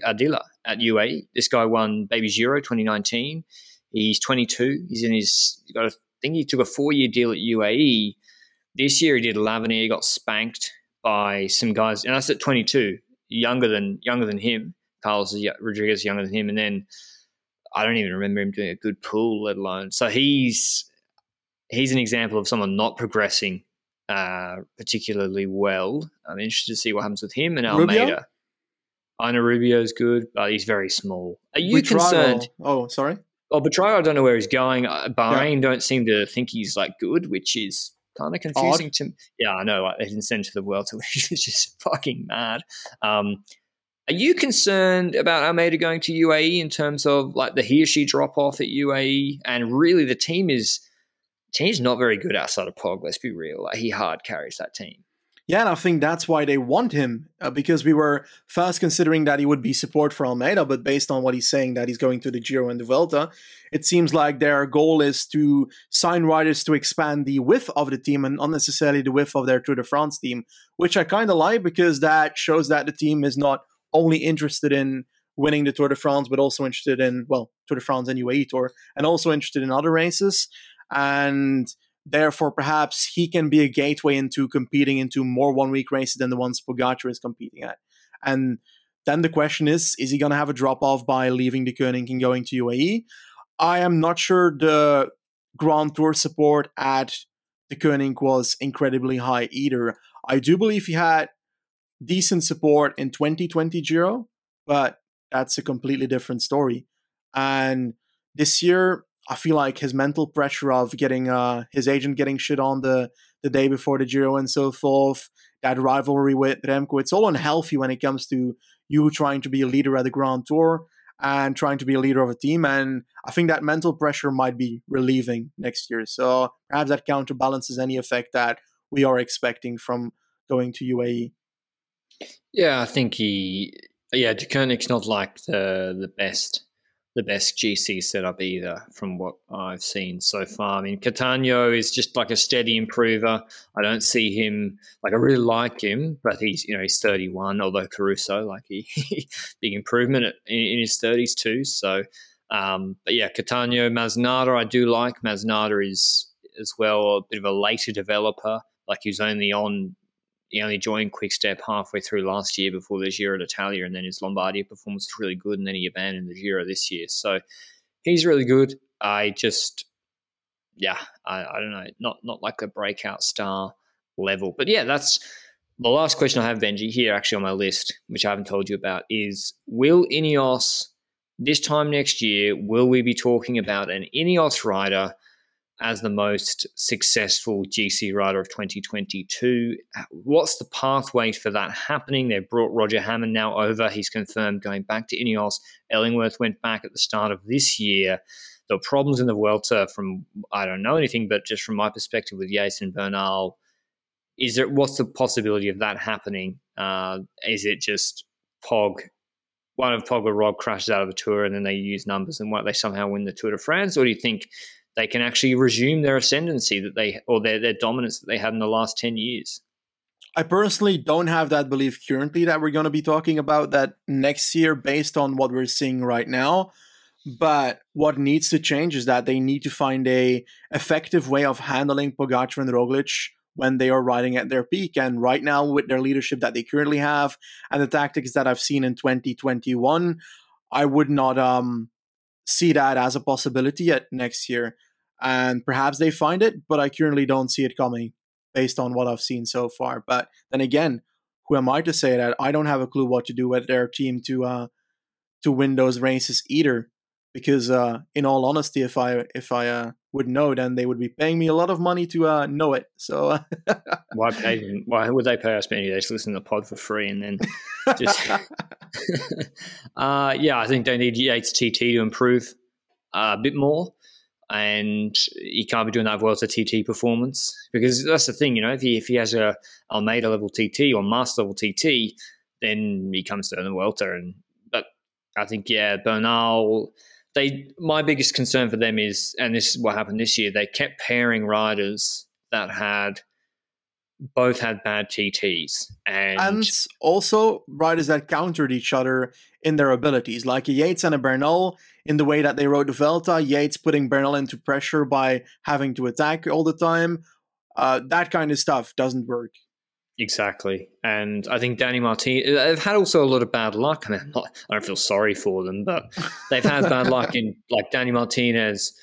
Ardila 0.04 0.42
at 0.66 0.80
UAE? 0.80 1.28
This 1.36 1.48
guy 1.48 1.66
won 1.66 2.06
Baby 2.06 2.28
Giro 2.28 2.60
2019. 2.60 3.44
He's 3.92 4.20
22. 4.20 4.88
He's 4.90 5.04
in 5.04 5.14
his 5.14 5.62
got 5.76 5.86
a 5.86 5.92
think 6.24 6.36
he 6.36 6.46
took 6.46 6.60
a 6.60 6.66
four 6.66 6.94
year 6.94 7.08
deal 7.08 7.32
at 7.32 7.38
UAE. 7.38 8.16
This 8.76 9.02
year 9.02 9.16
he 9.16 9.22
did 9.22 9.38
L'avenir, 9.38 9.82
he 9.82 9.88
got 9.88 10.04
spanked 10.04 10.72
by 11.04 11.48
some 11.48 11.74
guys, 11.74 12.06
and 12.06 12.16
that's 12.16 12.30
at 12.30 12.40
22, 12.40 12.98
younger 13.30 13.68
than 13.68 14.00
younger 14.02 14.26
than 14.26 14.40
him. 14.40 14.74
Carlos 15.04 15.36
Rodriguez 15.60 16.06
younger 16.06 16.24
than 16.24 16.34
him, 16.34 16.50
and 16.50 16.58
then 16.58 16.88
I 17.76 17.86
don't 17.86 17.98
even 17.98 18.14
remember 18.14 18.40
him 18.40 18.52
doing 18.52 18.70
a 18.70 18.76
good 18.76 19.02
pool, 19.02 19.44
let 19.44 19.58
alone. 19.58 19.92
So 19.92 20.08
he's 20.08 20.90
he's 21.70 21.92
an 21.92 21.98
example 21.98 22.40
of 22.40 22.48
someone 22.48 22.76
not 22.76 22.98
progressing 22.98 23.64
uh, 24.10 24.58
particularly 24.78 25.46
well. 25.46 26.10
I'm 26.28 26.40
interested 26.40 26.74
to 26.74 26.76
see 26.76 26.94
what 26.94 27.02
happens 27.02 27.22
with 27.22 27.34
him 27.34 27.58
and 27.58 27.66
Almeida. 27.66 28.00
Rubio? 28.00 28.24
I 29.20 29.32
know 29.32 29.40
Rubio's 29.40 29.94
good, 29.94 30.28
but 30.34 30.52
he's 30.52 30.66
very 30.66 30.90
small. 30.90 31.40
Are 31.54 31.60
you 31.60 31.74
Which 31.74 31.90
concerned? 31.90 32.50
Rival? 32.60 32.84
Oh, 32.84 32.88
sorry. 32.88 33.18
Oh, 33.52 33.60
Betrayal, 33.60 33.98
I 33.98 34.02
don't 34.02 34.16
know 34.16 34.24
where 34.24 34.36
he's 34.36 34.48
going. 34.48 34.86
Uh, 34.86 35.10
Bahrain 35.10 35.56
yeah. 35.56 35.62
don't 35.62 35.84
seem 35.84 36.06
to 36.08 36.26
think 36.26 36.50
he's 36.50 36.76
like 36.76 36.94
good, 37.00 37.30
which 37.30 37.56
is 37.56 37.92
kind 38.18 38.36
of 38.36 38.42
confusing 38.42 38.88
Odd. 38.88 38.94
to 38.94 39.04
me. 39.06 39.14
Yeah, 39.40 39.56
I 39.56 39.64
know. 39.64 39.84
Like, 39.84 39.98
they 40.00 40.06
didn't 40.06 40.24
send 40.24 40.46
to 40.46 40.52
the 40.54 40.64
world, 40.64 40.90
which 40.94 41.32
is 41.32 41.44
just 41.44 41.82
fucking 41.82 42.26
mad. 42.28 42.62
Um, 43.02 43.44
are 44.10 44.14
you 44.14 44.34
concerned 44.34 45.16
about 45.16 45.44
Almeida 45.44 45.78
going 45.78 46.02
to 46.02 46.12
UAE 46.12 46.60
in 46.60 46.70
terms 46.70 47.06
of 47.06 47.36
like 47.36 47.56
the 47.56 47.62
he 47.62 47.84
or 47.84 47.86
she 47.86 48.06
drop 48.06 48.38
off 48.38 48.60
at 48.60 48.68
UAE? 48.68 49.40
And 49.46 49.72
really, 49.72 50.04
the 50.04 50.16
team 50.16 50.50
is 50.50 50.82
team's 51.54 51.80
not 51.80 51.98
very 51.98 52.18
good 52.18 52.36
outside 52.36 52.68
of 52.68 52.76
Pog. 52.76 53.04
Let's 53.04 53.18
be 53.18 53.32
real. 53.32 53.64
Like, 53.64 53.78
he 53.78 53.90
hard 53.90 54.24
carries 54.24 54.58
that 54.58 54.74
team. 54.74 55.04
Yeah, 55.46 55.60
and 55.60 55.70
I 55.70 55.76
think 55.76 56.00
that's 56.00 56.26
why 56.26 56.46
they 56.46 56.58
want 56.58 56.94
him 56.94 57.28
uh, 57.42 57.50
because 57.50 57.84
we 57.84 57.92
were 57.92 58.26
first 58.48 58.80
considering 58.80 59.26
that 59.26 59.40
he 59.40 59.46
would 59.46 59.62
be 59.62 59.74
support 59.74 60.14
for 60.14 60.26
Almeida, 60.26 60.64
but 60.64 60.86
based 60.86 61.12
on 61.12 61.22
what 61.22 61.34
he's 61.34 61.50
saying 61.50 61.74
that 61.74 61.90
he's 61.90 61.98
going 61.98 62.22
to 62.22 62.32
the 62.32 62.40
Giro 62.40 62.70
and 62.70 62.80
the 62.80 62.86
Vuelta, 62.86 63.30
it 63.74 63.84
seems 63.84 64.14
like 64.14 64.40
their 64.40 64.66
goal 64.66 65.02
is 65.02 65.26
to 65.28 65.68
sign 65.90 66.24
riders 66.24 66.64
to 66.64 66.74
expand 66.74 67.26
the 67.26 67.40
width 67.40 67.70
of 67.76 67.90
the 67.90 67.98
team 67.98 68.24
and 68.24 68.38
not 68.38 68.52
necessarily 68.52 69.02
the 69.02 69.12
width 69.12 69.36
of 69.36 69.46
their 69.46 69.60
Tour 69.60 69.76
de 69.76 69.84
France 69.84 70.18
team, 70.18 70.46
which 70.78 70.96
I 70.96 71.04
kind 71.04 71.30
of 71.30 71.36
like 71.36 71.62
because 71.62 72.00
that 72.00 72.38
shows 72.38 72.70
that 72.70 72.86
the 72.86 72.94
team 72.94 73.26
is 73.26 73.38
not 73.38 73.64
only 73.92 74.20
interested 74.20 74.72
in 74.72 75.04
winning 75.36 75.66
the 75.66 75.74
Tour 75.74 75.90
de 75.90 75.96
France, 75.96 76.30
but 76.30 76.40
also 76.40 76.66
interested 76.66 77.02
in 77.02 77.26
well 77.28 77.52
Tour 77.68 77.76
de 77.76 77.82
France 77.82 78.08
and 78.08 78.18
UAE 78.18 78.48
Tour, 78.48 78.72
and 78.96 79.06
also 79.06 79.34
interested 79.34 79.62
in 79.62 79.72
other 79.72 79.92
races. 79.92 80.48
And 80.90 81.68
Therefore, 82.06 82.52
perhaps 82.52 83.12
he 83.14 83.30
can 83.30 83.50
be 83.50 83.62
a 83.62 83.70
gateway 83.70 84.18
into 84.18 84.48
competing 84.48 84.98
into 84.98 85.24
more 85.24 85.54
one 85.54 85.72
week 85.72 85.92
races 85.92 86.16
than 86.16 86.30
the 86.30 86.38
ones 86.38 86.62
Pogacar 86.62 87.10
is 87.10 87.20
competing 87.20 87.64
at. 87.64 87.78
And 88.24 88.60
then 89.06 89.22
the 89.22 89.30
question 89.30 89.68
is 89.68 89.96
is 90.00 90.12
he 90.12 90.18
going 90.18 90.32
to 90.32 90.38
have 90.38 90.50
a 90.50 90.54
drop 90.54 90.82
off 90.82 91.06
by 91.06 91.30
leaving 91.30 91.66
the 91.66 91.74
Koenig 91.74 92.10
and 92.10 92.22
going 92.22 92.46
to 92.46 92.64
UAE? 92.64 93.06
I 93.60 93.80
am 93.80 94.00
not 94.00 94.20
sure 94.20 94.56
the 94.58 95.10
Grand 95.58 95.96
Tour 95.96 96.14
support 96.14 96.70
at 96.78 97.16
the 97.70 97.76
Koenig 97.76 98.22
was 98.22 98.56
incredibly 98.60 99.18
high 99.18 99.48
either. 99.52 99.98
I 100.28 100.40
do 100.40 100.58
believe 100.58 100.86
he 100.86 100.94
had 100.94 101.30
decent 102.04 102.44
support 102.44 102.94
in 102.98 103.10
2020 103.12 103.82
Giro, 103.82 104.28
but 104.66 105.00
that's 105.32 105.58
a 105.58 105.62
completely 105.62 106.08
different 106.08 106.42
story. 106.42 106.86
And 107.36 107.94
this 108.36 108.62
year, 108.62 109.06
I 109.30 109.36
feel 109.36 109.56
like 109.56 109.78
his 109.80 109.94
mental 109.94 110.28
pressure 110.28 110.72
of 110.72 110.92
getting 110.92 111.30
uh, 111.30 111.66
his 111.72 111.88
agent 111.88 112.18
getting 112.18 112.38
shit 112.38 112.60
on 112.60 112.82
the 112.82 113.10
the 113.42 113.50
day 113.50 113.68
before 113.68 113.98
the 113.98 114.06
Giro 114.06 114.38
and 114.38 114.50
so 114.50 114.72
forth, 114.72 115.30
that 115.62 115.80
rivalry 115.80 116.34
with 116.34 116.62
Remco, 116.62 117.00
it's 117.00 117.12
all 117.12 117.28
unhealthy 117.28 117.76
when 117.76 117.92
it 117.92 118.02
comes 118.02 118.26
to 118.28 118.56
you 118.88 119.10
trying 119.10 119.42
to 119.42 119.50
be 119.50 119.62
a 119.62 119.68
leader 119.68 119.98
at 119.98 120.04
the 120.04 120.10
Grand 120.10 120.46
Tour. 120.46 120.86
and 121.22 121.56
trying 121.56 121.78
to 121.78 121.86
be 121.86 121.94
a 121.94 122.00
leader 122.00 122.22
of 122.22 122.30
a 122.30 122.36
team. 122.36 122.66
And 122.66 123.04
I 123.26 123.32
think 123.32 123.48
that 123.48 123.64
mental 123.64 123.94
pressure 123.94 124.32
might 124.32 124.58
be 124.58 124.82
relieving 124.90 125.52
next 125.58 125.90
year. 125.90 126.06
So 126.06 126.50
perhaps 126.70 126.90
that 126.90 127.06
counterbalances 127.06 127.80
any 127.80 127.98
effect 127.98 128.30
that 128.34 128.60
we 128.92 129.04
are 129.04 129.20
expecting 129.20 129.78
from 129.78 130.12
going 130.50 130.74
to 130.74 130.86
UAE. 130.86 131.32
Yeah, 132.52 132.82
I 132.82 132.86
think 132.86 133.16
he. 133.16 133.74
Yeah, 134.12 134.34
Koenig's 134.34 134.90
not 134.90 135.06
like 135.08 135.42
the 135.46 135.96
the 136.00 136.08
best 136.08 136.64
the 137.16 137.24
best 137.24 137.58
GC 137.58 138.04
setup 138.04 138.42
either, 138.42 138.84
from 138.92 139.18
what 139.18 139.36
I've 139.54 139.84
seen 139.84 140.20
so 140.20 140.46
far. 140.46 140.80
I 140.80 140.82
mean, 140.82 141.00
Cattaneo 141.00 141.76
is 141.78 141.92
just 141.92 142.16
like 142.16 142.32
a 142.32 142.36
steady 142.36 142.76
improver. 142.76 143.44
I 143.78 143.82
don't 143.82 144.02
see 144.02 144.34
him 144.34 144.80
like 145.04 145.14
I 145.14 145.18
really 145.18 145.38
like 145.38 145.82
him, 145.82 146.18
but 146.24 146.38
he's 146.38 146.66
you 146.66 146.76
know 146.76 146.82
he's 146.82 147.00
31. 147.00 147.62
Although 147.62 147.88
Caruso, 147.88 148.46
like 148.46 148.64
he 148.68 148.88
big 149.62 149.74
improvement 149.74 150.26
in, 150.48 150.58
in 150.58 150.80
his 150.80 150.98
30s 150.98 151.36
too. 151.36 151.64
So, 151.64 152.04
um, 152.50 152.96
but 153.06 153.14
yeah, 153.14 153.30
Cattaneo, 153.30 153.92
Masnada, 153.92 154.58
I 154.58 154.64
do 154.64 154.88
like. 154.88 155.22
Masnada 155.22 155.88
is 155.88 156.32
as 156.60 156.74
well 156.78 157.18
a 157.18 157.22
bit 157.30 157.40
of 157.40 157.46
a 157.46 157.52
later 157.52 157.92
developer. 157.92 158.62
Like 158.88 159.00
he 159.04 159.10
was 159.10 159.20
only 159.20 159.52
on 159.52 159.96
he 160.54 160.62
only 160.62 160.78
joined 160.78 161.12
Quickstep 161.12 161.62
halfway 161.66 162.00
through 162.00 162.28
last 162.28 162.60
year 162.60 162.72
before 162.72 163.00
the 163.00 163.10
Giro 163.10 163.40
d'Italia, 163.40 163.86
and 163.86 163.96
then 163.96 164.04
his 164.04 164.20
Lombardia 164.20 164.70
performance 164.70 165.08
was 165.08 165.20
really 165.20 165.34
good, 165.34 165.58
and 165.58 165.68
then 165.68 165.74
he 165.74 165.88
abandoned 165.88 166.30
the 166.30 166.40
Giro 166.40 166.64
this 166.64 166.92
year. 166.92 167.08
So 167.10 167.40
he's 168.04 168.24
really 168.24 168.46
good. 168.46 168.76
I 169.02 169.32
just, 169.32 169.86
yeah, 170.76 171.00
I, 171.26 171.44
I 171.44 171.60
don't 171.60 171.72
know, 171.72 171.88
not 172.00 172.18
not 172.24 172.44
like 172.44 172.62
a 172.62 172.68
breakout 172.68 173.24
star 173.24 173.74
level, 174.16 174.54
but 174.56 174.68
yeah, 174.68 174.84
that's 174.84 175.20
the 175.80 175.90
last 175.90 176.20
question 176.20 176.44
I 176.44 176.48
have, 176.48 176.60
Benji, 176.60 176.92
here 176.92 177.16
actually 177.16 177.38
on 177.38 177.42
my 177.42 177.52
list, 177.52 178.00
which 178.06 178.24
I 178.24 178.30
haven't 178.30 178.46
told 178.46 178.70
you 178.70 178.76
about, 178.76 179.06
is 179.10 179.56
will 179.66 180.06
Ineos 180.12 180.90
this 181.40 181.60
time 181.60 181.90
next 181.90 182.22
year, 182.22 182.56
will 182.56 182.88
we 182.88 183.02
be 183.02 183.16
talking 183.16 183.58
about 183.58 183.90
an 183.90 184.06
Ineos 184.16 184.64
rider 184.64 185.16
as 185.82 186.02
the 186.02 186.10
most 186.10 186.68
successful 186.76 187.64
GC 187.66 188.14
rider 188.14 188.40
of 188.40 188.50
2022. 188.50 189.76
What's 190.12 190.58
the 190.58 190.66
pathway 190.66 191.32
for 191.32 191.50
that 191.52 191.72
happening? 191.72 192.28
They've 192.28 192.50
brought 192.50 192.74
Roger 192.74 193.02
Hammond 193.02 193.34
now 193.34 193.60
over. 193.60 193.90
He's 193.90 194.10
confirmed 194.10 194.62
going 194.62 194.84
back 194.84 195.08
to 195.10 195.18
Ineos. 195.18 195.56
Ellingworth 195.92 196.40
went 196.40 196.62
back 196.62 196.86
at 196.86 196.92
the 196.92 197.00
start 197.00 197.32
of 197.32 197.44
this 197.46 197.80
year. 197.80 198.20
The 198.70 198.80
problems 198.80 199.20
in 199.20 199.28
the 199.28 199.34
Vuelta, 199.34 199.88
from 199.94 200.26
I 200.52 200.66
don't 200.66 200.84
know 200.84 200.96
anything, 200.96 201.28
but 201.28 201.46
just 201.46 201.64
from 201.64 201.76
my 201.76 201.90
perspective 201.90 202.38
with 202.38 202.50
Yates 202.50 202.82
and 202.82 202.94
Bernal, 202.94 203.58
is 204.38 204.56
there 204.56 204.70
what's 204.70 204.98
the 204.98 205.06
possibility 205.06 205.70
of 205.70 205.80
that 205.80 205.98
happening? 205.98 206.60
Uh, 206.78 207.20
is 207.48 207.66
it 207.66 207.82
just 207.82 208.26
Pog 208.64 209.02
one 209.76 209.94
of 209.94 210.04
Pog 210.04 210.26
or 210.26 210.34
Rog 210.34 210.58
crashes 210.58 210.90
out 210.90 211.02
of 211.02 211.08
the 211.08 211.16
tour 211.16 211.46
and 211.46 211.54
then 211.54 211.64
they 211.64 211.74
use 211.74 212.06
numbers 212.06 212.40
and 212.40 212.52
what 212.52 212.66
they 212.66 212.74
somehow 212.74 213.08
win 213.08 213.26
the 213.26 213.34
Tour 213.34 213.52
de 213.52 213.58
France? 213.58 213.98
Or 213.98 214.04
do 214.04 214.10
you 214.10 214.20
think 214.20 214.48
they 214.96 215.08
can 215.08 215.22
actually 215.22 215.56
resume 215.56 216.02
their 216.02 216.18
ascendancy 216.18 216.80
that 216.80 216.96
they 216.96 217.22
or 217.28 217.42
their, 217.42 217.60
their 217.60 217.74
dominance 217.74 218.20
that 218.20 218.28
they 218.28 218.38
had 218.38 218.54
in 218.54 218.60
the 218.60 218.68
last 218.68 218.98
10 218.98 219.18
years. 219.18 219.62
I 220.36 220.44
personally 220.44 220.98
don't 220.98 221.28
have 221.28 221.50
that 221.50 221.70
belief 221.70 222.04
currently 222.08 222.46
that 222.46 222.60
we're 222.60 222.72
going 222.72 222.86
to 222.86 222.90
be 222.90 223.04
talking 223.04 223.38
about 223.38 223.72
that 223.72 223.94
next 224.08 224.56
year 224.56 224.74
based 224.74 225.16
on 225.16 225.36
what 225.36 225.52
we're 225.52 225.68
seeing 225.68 226.04
right 226.04 226.28
now. 226.28 226.72
But 227.40 227.82
what 227.94 228.18
needs 228.18 228.50
to 228.50 228.60
change 228.60 228.96
is 228.96 229.06
that 229.06 229.26
they 229.26 229.40
need 229.40 229.64
to 229.64 229.70
find 229.70 230.08
a 230.08 230.44
effective 230.72 231.30
way 231.30 231.46
of 231.46 231.60
handling 231.60 232.12
Pogacar 232.12 232.58
and 232.58 232.70
Roglic 232.70 233.30
when 233.56 233.78
they 233.78 233.90
are 233.90 234.02
riding 234.02 234.36
at 234.36 234.50
their 234.50 234.64
peak. 234.64 234.98
And 234.98 235.22
right 235.22 235.42
now, 235.42 235.64
with 235.66 235.88
their 235.88 236.02
leadership 236.02 236.40
that 236.42 236.54
they 236.54 236.64
currently 236.64 236.98
have 236.98 237.38
and 237.72 237.82
the 237.82 237.88
tactics 237.88 238.34
that 238.34 238.48
I've 238.48 238.60
seen 238.60 238.84
in 238.84 238.96
2021, 238.96 240.20
I 240.72 240.86
would 240.86 241.10
not 241.10 241.38
um 241.38 241.90
see 242.46 242.74
that 242.74 242.98
as 242.98 243.16
a 243.16 243.22
possibility 243.22 243.86
yet 243.86 244.08
next 244.12 244.50
year. 244.50 244.76
And 245.22 245.66
perhaps 245.66 246.00
they 246.00 246.12
find 246.12 246.42
it, 246.42 246.68
but 246.68 246.80
I 246.80 246.90
currently 246.90 247.26
don't 247.26 247.52
see 247.52 247.64
it 247.64 247.78
coming 247.78 248.14
based 248.54 248.80
on 248.80 248.94
what 248.94 249.08
I've 249.08 249.22
seen 249.22 249.46
so 249.46 249.70
far. 249.70 250.04
But 250.06 250.30
then 250.52 250.62
again, 250.62 251.02
who 251.48 251.56
am 251.56 251.70
I 251.70 251.82
to 251.82 251.94
say 251.94 252.18
that? 252.18 252.36
I 252.40 252.52
don't 252.52 252.66
have 252.66 252.82
a 252.82 252.88
clue 252.88 253.06
what 253.06 253.26
to 253.26 253.34
do 253.34 253.48
with 253.48 253.68
their 253.68 253.88
team 253.88 254.22
to 254.28 254.46
uh 254.46 254.68
to 255.44 255.52
win 255.52 255.76
those 255.76 256.00
races 256.00 256.44
either. 256.50 256.90
Because 257.34 257.70
uh 257.72 258.00
in 258.14 258.26
all 258.26 258.46
honesty, 258.46 258.82
if 258.82 258.98
I 258.98 259.26
if 259.34 259.52
I 259.52 259.68
uh 259.68 259.92
would 260.14 260.28
know, 260.28 260.54
then 260.54 260.76
they 260.76 260.86
would 260.86 261.00
be 261.00 261.10
paying 261.10 261.40
me 261.40 261.48
a 261.48 261.54
lot 261.54 261.72
of 261.72 261.80
money 261.80 262.06
to 262.06 262.28
uh, 262.28 262.46
know 262.46 262.74
it. 262.74 262.86
So 262.98 263.40
why 264.14 264.32
pay 264.32 264.60
them? 264.60 264.84
Why 264.86 265.10
would 265.10 265.26
they 265.26 265.38
pay 265.38 265.58
us 265.58 265.70
money? 265.70 265.90
They 265.90 265.96
just 265.96 266.12
listen 266.12 266.34
to 266.34 266.40
the 266.40 266.46
pod 266.46 266.68
for 266.68 266.76
free 266.76 267.10
and 267.10 267.22
then 267.22 267.40
just. 267.98 268.30
uh, 269.98 270.36
yeah, 270.40 270.60
I 270.60 270.68
think 270.68 270.86
they 270.86 270.98
need 270.98 271.18
Yates 271.18 271.52
TT 271.52 271.80
to 271.80 272.02
improve 272.02 272.54
uh, 273.14 273.36
a 273.38 273.42
bit 273.42 273.56
more, 273.56 273.94
and 274.52 275.16
he 275.36 275.66
can't 275.66 275.88
be 275.88 275.92
doing 275.92 276.06
that 276.06 276.22
well 276.22 276.36
a 276.40 276.48
TT 276.48 276.86
performance 276.86 277.54
because 277.74 278.06
that's 278.06 278.28
the 278.28 278.34
thing, 278.34 278.56
you 278.56 278.62
know. 278.62 278.72
If 278.72 278.82
he 278.82 278.98
if 278.98 279.08
he 279.08 279.16
has 279.16 279.34
a 279.34 279.56
Almeida 279.92 280.30
level 280.30 280.50
TT 280.50 280.94
or 280.96 281.02
Master 281.02 281.42
level 281.42 281.56
TT, 281.56 282.14
then 282.62 283.10
he 283.14 283.24
comes 283.24 283.50
to 283.50 283.56
the 283.56 283.70
Vuelta, 283.70 284.14
and 284.14 284.36
but 284.72 284.86
I 285.36 285.46
think 285.46 285.70
yeah, 285.70 285.98
Bernal 285.98 286.94
they 287.36 287.68
my 287.80 288.02
biggest 288.02 288.34
concern 288.34 288.70
for 288.70 288.78
them 288.78 289.00
is, 289.00 289.36
and 289.40 289.56
this 289.56 289.76
is 289.76 289.82
what 289.82 289.96
happened 289.96 290.20
this 290.20 290.38
year, 290.38 290.52
they 290.52 290.68
kept 290.68 291.00
pairing 291.00 291.46
riders 291.46 292.28
that 292.52 292.72
had 292.72 293.22
both 294.36 294.60
had 294.60 294.84
bad 294.84 295.10
TTs 295.10 295.92
and, 296.06 296.40
and 296.40 296.70
also 297.02 297.64
riders 297.68 298.08
that 298.08 298.28
countered 298.28 298.72
each 298.72 298.94
other 298.94 299.34
in 299.62 299.76
their 299.76 299.92
abilities, 299.92 300.46
like 300.46 300.68
a 300.68 300.72
Yates 300.72 301.04
and 301.04 301.16
a 301.16 301.18
Bernal 301.18 301.78
in 302.06 302.18
the 302.18 302.26
way 302.26 302.42
that 302.42 302.56
they 302.56 302.68
rode 302.68 302.88
the 302.88 302.94
Vuelta. 302.94 303.42
Yates 303.42 303.78
putting 303.78 304.08
Bernal 304.08 304.36
into 304.36 304.58
pressure 304.58 305.04
by 305.04 305.44
having 305.64 305.94
to 305.96 306.06
attack 306.06 306.48
all 306.48 306.64
the 306.64 306.76
time. 306.76 307.24
Uh, 307.76 308.00
that 308.08 308.32
kind 308.32 308.52
of 308.52 308.60
stuff 308.60 308.94
doesn't 308.96 309.28
work. 309.28 309.52
Exactly, 310.20 310.90
and 311.04 311.48
I 311.48 311.58
think 311.58 311.80
Danny 311.80 312.00
Martin. 312.00 312.44
Uh, 312.46 312.66
they've 312.66 312.84
had 312.84 312.96
also 312.96 313.24
a 313.24 313.26
lot 313.26 313.42
of 313.42 313.52
bad 313.52 313.74
luck. 313.74 314.06
I 314.08 314.12
mean, 314.12 314.32
not, 314.36 314.46
I 314.70 314.76
don't 314.76 314.86
feel 314.86 314.96
sorry 314.96 315.34
for 315.34 315.64
them, 315.64 315.84
but 315.84 316.14
they've 316.52 316.64
had 316.64 316.88
bad 316.88 317.08
luck 317.08 317.34
in 317.36 317.56
like 317.72 317.90
Danny 317.90 318.12
Martinez. 318.12 318.94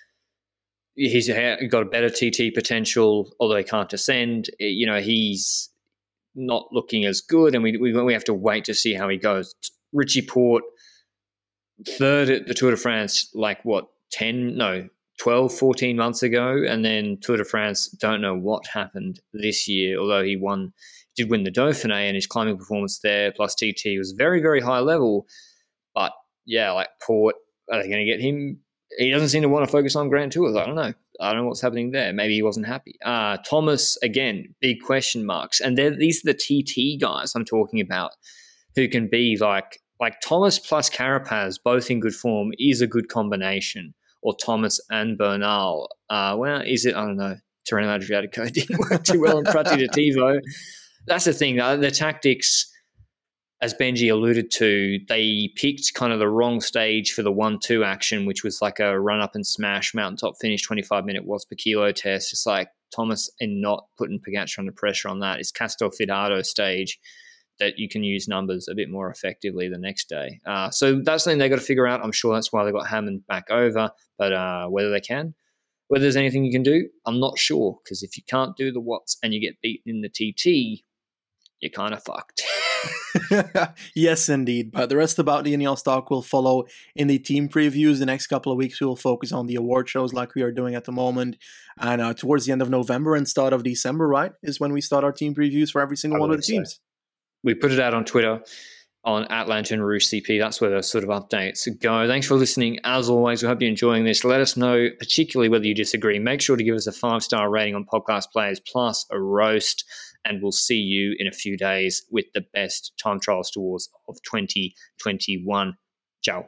He's 0.94 1.28
got 1.28 1.82
a 1.82 1.86
better 1.86 2.10
TT 2.10 2.54
potential, 2.54 3.34
although 3.40 3.56
he 3.56 3.64
can't 3.64 3.88
descend. 3.88 4.50
You 4.60 4.86
know, 4.86 5.00
he's 5.00 5.70
not 6.36 6.68
looking 6.70 7.04
as 7.06 7.20
good, 7.20 7.56
and 7.56 7.64
we 7.64 7.76
we, 7.76 7.92
we 7.92 8.12
have 8.12 8.24
to 8.24 8.34
wait 8.34 8.64
to 8.66 8.74
see 8.74 8.94
how 8.94 9.08
he 9.08 9.16
goes. 9.16 9.52
Richie 9.92 10.24
Porte, 10.24 10.62
third 11.88 12.30
at 12.30 12.46
the 12.46 12.54
Tour 12.54 12.70
de 12.70 12.76
France, 12.76 13.30
like 13.34 13.64
what 13.64 13.88
ten? 14.12 14.56
No, 14.56 14.88
12, 15.20 15.52
14 15.52 15.96
months 15.96 16.22
ago, 16.22 16.62
and 16.66 16.84
then 16.84 17.18
Tour 17.20 17.36
de 17.36 17.44
France. 17.44 17.88
Don't 17.88 18.22
know 18.22 18.34
what 18.34 18.66
happened 18.66 19.20
this 19.34 19.68
year, 19.68 19.98
although 19.98 20.22
he 20.22 20.36
won 20.36 20.72
did 21.16 21.30
win 21.30 21.44
the 21.44 21.50
Dauphiné 21.50 22.06
and 22.06 22.14
his 22.14 22.26
climbing 22.26 22.56
performance 22.56 23.00
there 23.00 23.32
plus 23.32 23.54
TT 23.54 23.98
was 23.98 24.12
very, 24.12 24.40
very 24.40 24.60
high 24.60 24.80
level. 24.80 25.26
But 25.94 26.12
yeah, 26.46 26.72
like 26.72 26.88
Porte, 27.04 27.36
are 27.70 27.82
they 27.82 27.88
going 27.88 28.04
to 28.04 28.10
get 28.10 28.20
him? 28.20 28.60
He 28.98 29.10
doesn't 29.10 29.28
seem 29.28 29.42
to 29.42 29.48
want 29.48 29.64
to 29.64 29.70
focus 29.70 29.96
on 29.96 30.08
Grand 30.08 30.32
Tours. 30.32 30.56
I 30.56 30.66
don't 30.66 30.74
know. 30.74 30.92
I 31.20 31.32
don't 31.32 31.42
know 31.42 31.48
what's 31.48 31.60
happening 31.60 31.90
there. 31.90 32.12
Maybe 32.12 32.34
he 32.34 32.42
wasn't 32.42 32.66
happy. 32.66 32.96
Uh, 33.04 33.36
Thomas, 33.38 33.98
again, 34.02 34.54
big 34.60 34.82
question 34.82 35.26
marks. 35.26 35.60
And 35.60 35.76
these 35.76 36.24
are 36.24 36.32
the 36.32 36.34
TT 36.34 37.00
guys 37.00 37.34
I'm 37.34 37.44
talking 37.44 37.80
about 37.80 38.12
who 38.74 38.88
can 38.88 39.08
be 39.08 39.36
like, 39.38 39.80
like 40.00 40.20
Thomas 40.22 40.58
plus 40.58 40.88
Carapaz, 40.88 41.58
both 41.62 41.90
in 41.90 42.00
good 42.00 42.14
form, 42.14 42.52
is 42.58 42.80
a 42.80 42.86
good 42.86 43.08
combination. 43.08 43.94
Or 44.22 44.34
Thomas 44.34 44.80
and 44.90 45.16
Bernal. 45.16 45.90
Uh, 46.08 46.36
well, 46.38 46.62
is 46.66 46.84
it? 46.84 46.94
I 46.94 47.06
don't 47.06 47.16
know. 47.16 47.36
Tirreno 47.70 47.98
Adriatico 47.98 48.50
didn't 48.52 48.78
work 48.78 49.04
too 49.04 49.20
well 49.20 49.38
in 49.38 49.44
Prati 49.44 49.76
di 49.76 49.88
Tivo 49.88 50.40
that's 51.06 51.24
the 51.24 51.32
thing. 51.32 51.58
Uh, 51.58 51.76
the 51.76 51.90
tactics, 51.90 52.70
as 53.60 53.74
Benji 53.74 54.10
alluded 54.10 54.50
to, 54.52 54.98
they 55.08 55.50
picked 55.56 55.94
kind 55.94 56.12
of 56.12 56.18
the 56.18 56.28
wrong 56.28 56.60
stage 56.60 57.12
for 57.12 57.22
the 57.22 57.32
one-two 57.32 57.84
action, 57.84 58.26
which 58.26 58.44
was 58.44 58.62
like 58.62 58.80
a 58.80 58.98
run-up 58.98 59.34
and 59.34 59.46
smash 59.46 59.94
mountaintop 59.94 60.34
finish, 60.40 60.62
twenty-five 60.62 61.04
minute 61.04 61.24
watts 61.24 61.44
per 61.44 61.56
kilo 61.56 61.92
test. 61.92 62.32
It's 62.32 62.46
like 62.46 62.68
Thomas 62.94 63.30
and 63.40 63.60
not 63.60 63.86
putting 63.98 64.20
Pogacar 64.20 64.58
under 64.58 64.72
pressure 64.72 65.08
on 65.08 65.20
that. 65.20 65.40
It's 65.40 65.52
Castelfidardo 65.52 66.44
stage 66.44 66.98
that 67.58 67.78
you 67.78 67.88
can 67.88 68.02
use 68.02 68.26
numbers 68.26 68.68
a 68.68 68.74
bit 68.74 68.90
more 68.90 69.10
effectively 69.10 69.68
the 69.68 69.78
next 69.78 70.08
day. 70.08 70.40
Uh, 70.46 70.70
so 70.70 71.00
that's 71.04 71.24
something 71.24 71.38
they 71.38 71.48
got 71.48 71.56
to 71.56 71.62
figure 71.62 71.86
out. 71.86 72.02
I'm 72.02 72.10
sure 72.10 72.34
that's 72.34 72.52
why 72.52 72.64
they 72.64 72.72
got 72.72 72.88
Hammond 72.88 73.26
back 73.26 73.50
over, 73.50 73.90
but 74.18 74.32
uh, 74.32 74.66
whether 74.68 74.90
they 74.90 75.00
can, 75.00 75.34
whether 75.88 76.02
there's 76.02 76.16
anything 76.16 76.44
you 76.44 76.52
can 76.52 76.62
do, 76.62 76.88
I'm 77.06 77.20
not 77.20 77.38
sure 77.38 77.78
because 77.84 78.02
if 78.02 78.16
you 78.16 78.22
can't 78.26 78.56
do 78.56 78.72
the 78.72 78.80
watts 78.80 79.18
and 79.22 79.34
you 79.34 79.40
get 79.40 79.60
beaten 79.60 79.90
in 79.94 80.00
the 80.00 80.08
TT, 80.08 80.82
you're 81.60 81.70
kind 81.70 81.94
of 81.94 82.02
fucked. 82.02 82.42
yes, 83.94 84.28
indeed. 84.28 84.70
But 84.72 84.88
the 84.88 84.96
rest 84.96 85.18
about 85.18 85.44
the 85.44 85.56
NEL 85.56 85.76
stock 85.76 86.10
will 86.10 86.22
follow 86.22 86.66
in 86.94 87.06
the 87.06 87.18
team 87.18 87.48
previews. 87.48 87.98
The 87.98 88.06
next 88.06 88.26
couple 88.26 88.52
of 88.52 88.58
weeks, 88.58 88.80
we 88.80 88.86
will 88.86 88.96
focus 88.96 89.32
on 89.32 89.46
the 89.46 89.56
award 89.56 89.88
shows 89.88 90.12
like 90.12 90.34
we 90.34 90.42
are 90.42 90.52
doing 90.52 90.74
at 90.74 90.84
the 90.84 90.92
moment. 90.92 91.36
And 91.78 92.00
uh, 92.00 92.14
towards 92.14 92.46
the 92.46 92.52
end 92.52 92.62
of 92.62 92.70
November 92.70 93.14
and 93.14 93.28
start 93.28 93.52
of 93.52 93.62
December, 93.62 94.08
right, 94.08 94.32
is 94.42 94.60
when 94.60 94.72
we 94.72 94.80
start 94.80 95.04
our 95.04 95.12
team 95.12 95.34
previews 95.34 95.70
for 95.70 95.80
every 95.80 95.96
single 95.96 96.18
I 96.18 96.20
one 96.20 96.30
of 96.30 96.36
the 96.36 96.42
teams. 96.42 96.74
So. 96.74 96.80
We 97.42 97.54
put 97.54 97.72
it 97.72 97.80
out 97.80 97.94
on 97.94 98.04
Twitter 98.04 98.42
on 99.02 99.30
Atlanta 99.30 99.72
and 99.72 99.84
Roosh 99.84 100.06
CP. 100.08 100.38
That's 100.38 100.60
where 100.60 100.70
those 100.70 100.90
sort 100.90 101.04
of 101.04 101.10
updates 101.10 101.66
go. 101.80 102.06
Thanks 102.06 102.26
for 102.26 102.34
listening. 102.34 102.78
As 102.84 103.08
always, 103.08 103.42
we 103.42 103.48
hope 103.48 103.62
you're 103.62 103.70
enjoying 103.70 104.04
this. 104.04 104.24
Let 104.24 104.42
us 104.42 104.58
know, 104.58 104.88
particularly 104.98 105.48
whether 105.48 105.64
you 105.64 105.74
disagree. 105.74 106.18
Make 106.18 106.42
sure 106.42 106.56
to 106.56 106.62
give 106.62 106.76
us 106.76 106.86
a 106.86 106.92
five 106.92 107.22
star 107.22 107.48
rating 107.48 107.74
on 107.74 107.86
Podcast 107.86 108.30
Players 108.30 108.60
Plus, 108.60 109.06
a 109.10 109.18
roast 109.18 109.84
and 110.24 110.42
we'll 110.42 110.52
see 110.52 110.78
you 110.78 111.14
in 111.18 111.26
a 111.26 111.32
few 111.32 111.56
days 111.56 112.04
with 112.10 112.26
the 112.34 112.44
best 112.52 112.92
time 113.02 113.20
trials 113.20 113.50
tours 113.50 113.88
of 114.08 114.16
2021. 114.22 115.76
Ciao. 116.22 116.46